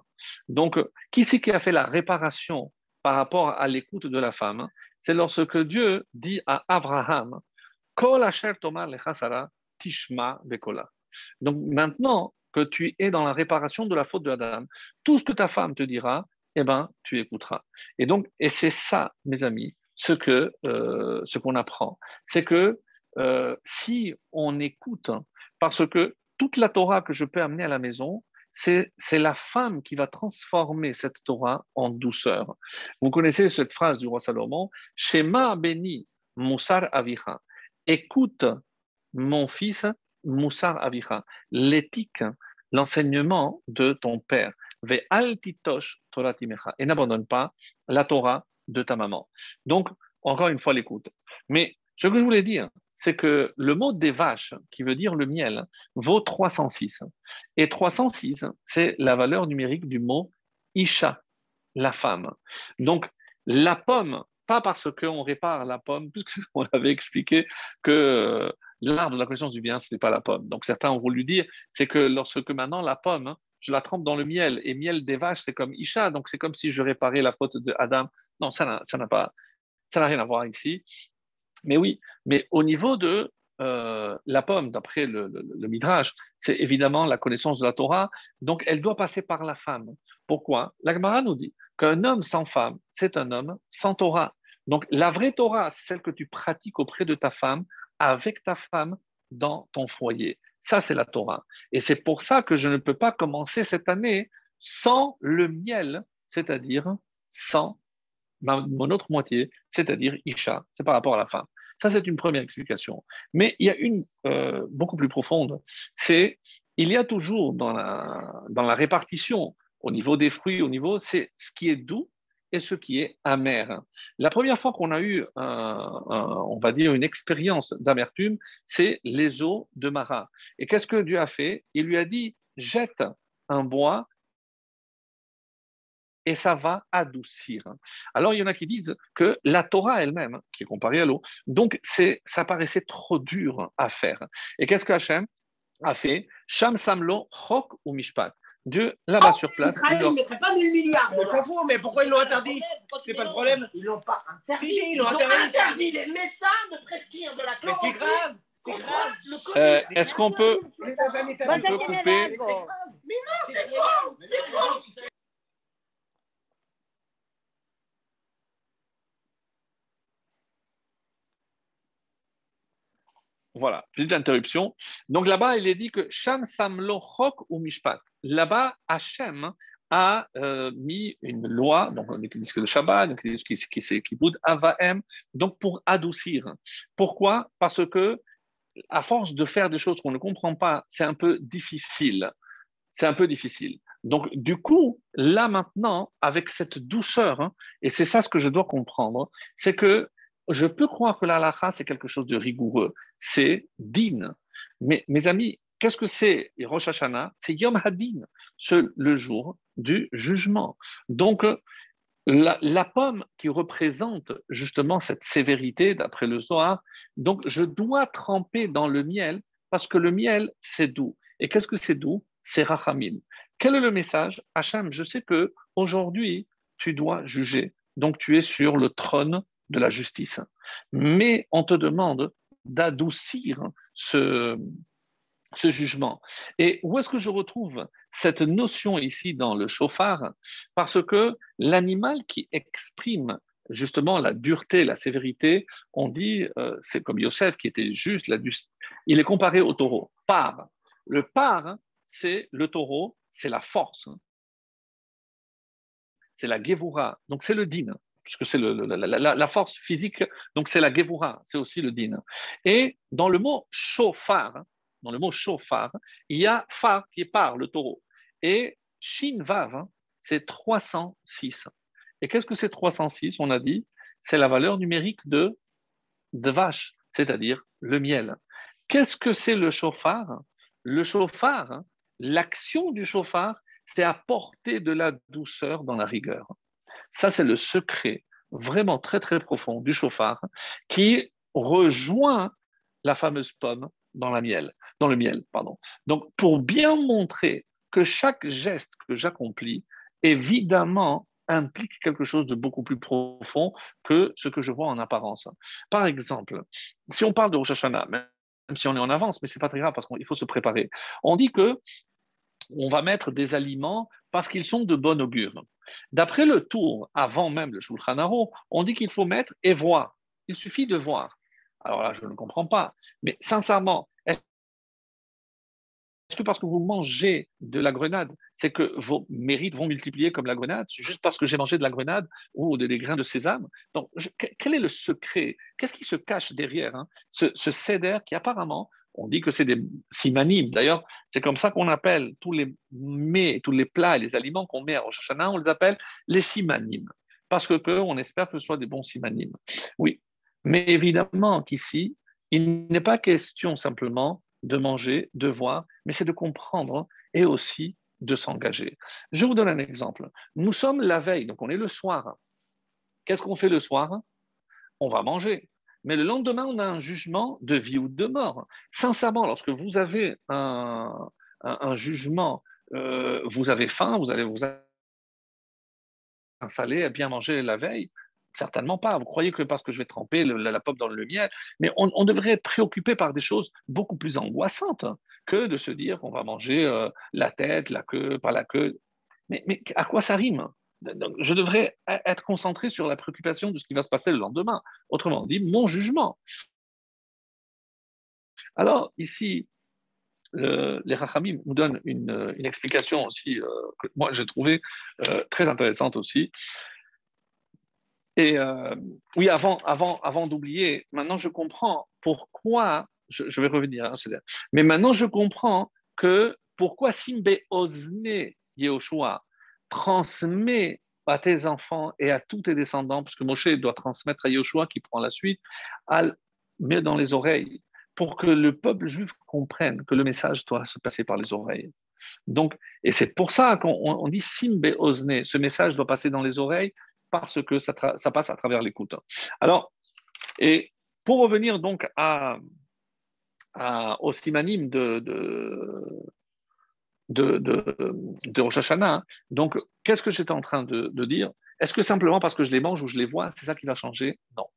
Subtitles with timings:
[0.47, 0.77] Donc,
[1.11, 2.71] qui c'est qui a fait la réparation
[3.01, 4.69] par rapport à l'écoute de la femme?
[5.01, 7.39] C'est lorsque Dieu dit à Abraham,
[7.95, 8.29] Kol
[9.79, 10.41] tishma
[11.41, 14.65] Donc maintenant que tu es dans la réparation de la faute de Adam,
[15.03, 16.25] tout ce que ta femme te dira,
[16.55, 17.61] eh ben, tu écouteras.
[17.97, 22.79] Et donc, et c'est ça, mes amis, ce que euh, ce qu'on apprend, c'est que
[23.17, 25.09] euh, si on écoute,
[25.59, 28.23] parce que toute la Torah que je peux amener à la maison,
[28.55, 32.55] c'est la femme qui va transformer cette Torah en douceur.
[33.01, 37.41] Vous connaissez cette phrase du roi Salomon Shema béni Moussar Avicha.
[37.85, 38.45] Écoute,
[39.13, 39.85] mon fils,
[40.23, 42.23] Moussar Avicha, l'éthique,
[42.71, 44.53] l'enseignement de ton père.
[44.81, 46.35] Ve altitosh Torah
[46.79, 47.53] Et n'abandonne pas
[47.87, 49.27] la Torah de ta maman.
[49.65, 49.89] Donc,
[50.21, 51.07] encore une fois, l'écoute.
[51.49, 55.15] Mais ce que je voulais dire, c'est que le mot des vaches, qui veut dire
[55.15, 57.03] le miel, vaut 306.
[57.57, 60.31] Et 306, c'est la valeur numérique du mot
[60.75, 61.21] Isha,
[61.75, 62.31] la femme.
[62.79, 63.05] Donc,
[63.45, 67.47] la pomme, pas parce qu'on répare la pomme, puisqu'on avait expliqué
[67.83, 68.51] que euh,
[68.81, 70.47] l'arbre de la connaissance du bien, ce n'est pas la pomme.
[70.47, 74.15] Donc, certains ont voulu dire, c'est que lorsque maintenant la pomme, je la trempe dans
[74.15, 77.21] le miel, et miel des vaches, c'est comme Isha, donc c'est comme si je réparais
[77.21, 78.07] la faute de Adam.
[78.39, 79.33] Non, ça n'a pas,
[79.89, 80.83] ça n'a rien à voir ici.
[81.63, 83.31] Mais oui, mais au niveau de
[83.61, 85.31] euh, la pomme, d'après le,
[85.67, 88.09] Midrash, c'est évidemment la connaissance de la Torah,
[88.41, 89.89] donc elle doit passer par la femme.
[90.27, 90.73] Pourquoi?
[90.83, 94.35] La Gemara nous dit qu'un homme sans femme, c'est un homme sans Torah.
[94.67, 97.65] Donc la vraie Torah, c'est celle que tu pratiques auprès de ta femme,
[97.99, 98.97] avec ta femme,
[99.31, 100.39] dans ton foyer.
[100.65, 101.45] Ça, c'est la Torah.
[101.71, 106.03] Et c'est pour ça que je ne peux pas commencer cette année sans le miel,
[106.25, 106.95] c'est-à-dire
[107.29, 107.79] sans
[108.41, 111.45] mon autre moitié, c'est-à-dire Isha, c'est par rapport à la femme.
[111.79, 113.03] Ça, c'est une première explication.
[113.31, 115.61] Mais il y a une euh, beaucoup plus profonde,
[115.95, 116.39] c'est
[116.77, 120.97] il y a toujours dans la, dans la répartition, au niveau des fruits, au niveau,
[120.97, 122.09] c'est ce qui est doux
[122.51, 123.81] et ce qui est amer.
[124.17, 129.67] La première fois qu'on a eu, on va dire, une expérience d'amertume, c'est les eaux
[129.75, 130.29] de Mara.
[130.57, 131.65] Et qu'est-ce que Dieu a fait?
[131.73, 133.03] Il lui a dit, jette
[133.49, 134.07] un bois
[136.25, 137.63] et ça va adoucir.
[138.13, 141.05] Alors, il y en a qui disent que la Torah elle-même, qui est comparée à
[141.05, 144.23] l'eau, donc ça paraissait trop dur à faire.
[144.57, 145.27] Et qu'est-ce que Hachem
[145.83, 146.27] a fait?
[146.47, 148.33] Sham Samlo, Chok ou Mishpat.
[148.65, 149.75] Dieu, là-bas sur place.
[149.75, 151.13] Israël, il ne mettrait pas 1000 milliards.
[151.15, 152.61] On s'en fout, mais pourquoi ils l'ont interdit
[153.03, 153.69] C'est pas le problème.
[153.75, 154.71] Ils l'ont pas interdit.
[154.71, 155.33] Si, ils l'ont interdit.
[155.35, 158.35] interdit les médecins de prescrire de la Mais c'est grave.
[158.65, 159.11] C'est grave.
[159.57, 163.39] Euh, Est-ce qu'on peut, On est dans un état on de peut couper Mais non,
[163.47, 165.05] c'est faux C'est faux
[173.55, 174.75] Voilà, petite interruption.
[175.07, 178.01] Donc là-bas, il est dit que Sham Samlo Chok ou Mishpat.
[178.25, 179.51] Là-bas, Hachem
[179.91, 183.81] a euh, mis une loi, donc on utilise que le Shabbat, on utilise qui, qui,
[183.81, 185.03] qui, qui Avaem,
[185.35, 186.51] donc pour adoucir.
[186.95, 187.51] Pourquoi?
[187.59, 188.19] Parce que
[188.89, 192.31] à force de faire des choses qu'on ne comprend pas, c'est un peu difficile.
[192.93, 193.79] C'est un peu difficile.
[194.03, 197.53] Donc, du coup, là maintenant, avec cette douceur, hein,
[197.83, 200.09] et c'est ça ce que je dois comprendre, c'est que
[200.49, 202.93] je peux croire que la c'est quelque chose de rigoureux.
[203.19, 204.33] C'est din.
[204.81, 207.33] Mais mes amis, qu'est-ce que c'est Rosh Hashanah?
[207.39, 208.25] C'est Yom Hadin,
[208.71, 210.77] le jour du jugement.
[211.09, 211.45] Donc,
[212.27, 216.81] la, pomme qui représente justement cette sévérité d'après le Zohar,
[217.17, 221.17] donc je dois tremper dans le miel parce que le miel, c'est doux.
[221.39, 222.23] Et qu'est-ce que c'est doux?
[222.43, 223.17] C'est Rachamim.
[223.59, 224.41] Quel est le message?
[224.53, 226.47] Hachem, je sais que aujourd'hui,
[226.77, 227.73] tu dois juger.
[227.97, 230.39] Donc, tu es sur le trône de la justice.
[230.91, 232.31] Mais on te demande
[232.65, 234.57] d'adoucir ce,
[235.55, 236.21] ce jugement.
[236.57, 240.33] Et où est-ce que je retrouve cette notion ici dans le chauffard?
[240.75, 247.19] Parce que l'animal qui exprime justement la dureté, la sévérité, on dit, euh, c'est comme
[247.19, 248.37] Yosef qui était juste, la,
[249.07, 250.11] il est comparé au taureau.
[250.27, 250.67] Par.
[251.07, 254.09] Le par, c'est le taureau, c'est la force.
[256.35, 257.93] C'est la gevura, donc c'est le din
[258.25, 260.23] puisque c'est la, force physique,
[260.55, 262.21] donc c'est la Gevura, c'est aussi le din.
[262.65, 264.63] Et dans le mot chauffard,
[265.05, 265.91] dans le mot chauffard,
[266.27, 268.01] il y a phare qui est par, le taureau.
[268.41, 269.85] Et Shin Vav,
[270.21, 271.69] c'est 306.
[272.21, 273.85] Et qu'est-ce que c'est 306 On a dit,
[274.23, 275.57] c'est la valeur numérique de,
[276.33, 278.35] de vache, c'est-à-dire le miel.
[278.87, 280.41] Qu'est-ce que c'est le chauffard?
[280.83, 281.85] Le chauffard, hein,
[282.19, 283.55] l'action du chauffard,
[283.85, 286.47] c'est apporter de la douceur dans la rigueur.
[287.13, 290.43] Ça, c'est le secret vraiment très très profond du chauffard
[290.87, 292.51] qui rejoint
[293.03, 295.77] la fameuse pomme dans la miel, dans le miel, pardon.
[296.07, 299.83] Donc, pour bien montrer que chaque geste que j'accomplis,
[300.23, 303.73] évidemment, implique quelque chose de beaucoup plus profond
[304.03, 305.47] que ce que je vois en apparence.
[305.89, 306.63] Par exemple,
[307.11, 308.27] si on parle de Rosh Hashanah, même
[308.75, 310.89] si on est en avance, mais c'est pas très grave parce qu'il faut se préparer.
[311.23, 311.79] On dit que
[312.75, 315.63] on va mettre des aliments parce qu'ils sont de bon augure.
[316.11, 320.17] D'après le tour, avant même le Shulchan Aruch, on dit qu'il faut mettre et voir.
[320.47, 321.37] Il suffit de voir.
[321.83, 322.95] Alors là, je ne comprends pas.
[323.21, 324.09] Mais sincèrement,
[326.37, 330.45] que parce que vous mangez de la grenade, c'est que vos mérites vont multiplier comme
[330.45, 333.67] la grenade Juste parce que j'ai mangé de la grenade ou des grains de sésame
[333.93, 334.09] Donc,
[334.59, 335.57] quel est le secret?
[335.77, 337.07] Qu'est-ce qui se cache derrière hein?
[337.29, 339.81] ce, ce céder qui apparemment, on dit que c'est des
[340.11, 340.71] simanimes.
[340.71, 344.65] D'ailleurs, c'est comme ça qu'on appelle tous les mets, tous les plats et les aliments
[344.65, 345.97] qu'on met à Rosh Hashanah, on les appelle
[346.27, 347.09] les simanimes.
[347.49, 349.53] Parce que, on espère que ce soit des bons simanimes.
[349.97, 350.21] Oui,
[350.63, 352.17] mais évidemment qu'ici,
[352.51, 357.95] il n'est pas question simplement de manger, de voir, mais c'est de comprendre et aussi
[358.21, 358.97] de s'engager.
[359.31, 360.29] Je vous donne un exemple.
[360.55, 362.35] Nous sommes la veille, donc on est le soir.
[363.25, 364.19] Qu'est-ce qu'on fait le soir?
[364.99, 365.69] On va manger.
[366.03, 368.67] Mais le lendemain, on a un jugement de vie ou de mort.
[368.91, 371.29] Sincèrement, lorsque vous avez un,
[371.93, 372.63] jugement,
[372.93, 374.59] euh, vous avez faim, vous allez vous
[376.61, 378.11] installer à bien manger la veille,
[378.55, 379.17] Certainement pas.
[379.17, 381.49] Vous croyez que parce que je vais tremper la, pop dans le miel,
[381.79, 385.05] mais on, devrait être préoccupé par des choses beaucoup plus angoissantes
[385.45, 388.99] que de se dire qu'on va manger euh, la tête, la queue, pas la queue.
[389.49, 389.63] Mais,
[389.95, 390.67] à quoi ça rime?
[391.39, 394.37] Je devrais e-, être concentré sur la préoccupation de ce qui va se passer le
[394.37, 394.81] lendemain.
[395.09, 396.37] Autrement dit, mon jugement.
[398.75, 399.67] Alors, ici,
[400.53, 403.67] les Rachamim nous donnent une, explication aussi euh,
[404.01, 404.81] que moi j'ai trouvé
[405.27, 406.51] euh, très intéressante aussi.
[408.37, 408.95] Et euh,
[409.35, 414.15] oui, avant, avant, avant d'oublier, maintenant je comprends pourquoi, je, vais revenir, hein,
[414.73, 419.43] mais maintenant je comprends que pourquoi Simbe Osne Yehoshua
[419.89, 424.49] transmet à tes enfants et à tous tes descendants, parce que Moshe doit transmettre à
[424.49, 425.61] Yehoshua qui prend la suite,
[426.07, 426.23] à
[426.79, 427.81] mettre dans les oreilles,
[428.15, 431.91] pour que le peuple juif comprenne que le message doit se passer par les oreilles.
[432.47, 436.59] Donc, et c'est pour ça qu'on dit Simbe Osne, ce message doit passer dans les
[436.59, 436.93] oreilles
[437.39, 439.15] parce que ça, passe à travers l'écoute.
[439.59, 439.91] Alors,
[440.59, 440.91] et
[441.23, 442.07] pour revenir donc
[444.19, 446.23] au simanim de, de,
[447.57, 451.51] de, Rosh Hashanah, donc qu'est-ce que j'étais en train de, dire?
[451.79, 453.85] Est-ce que simplement parce que je les mange ou je les vois, c'est ça qui
[453.85, 454.39] va changer?
[454.57, 454.67] Non.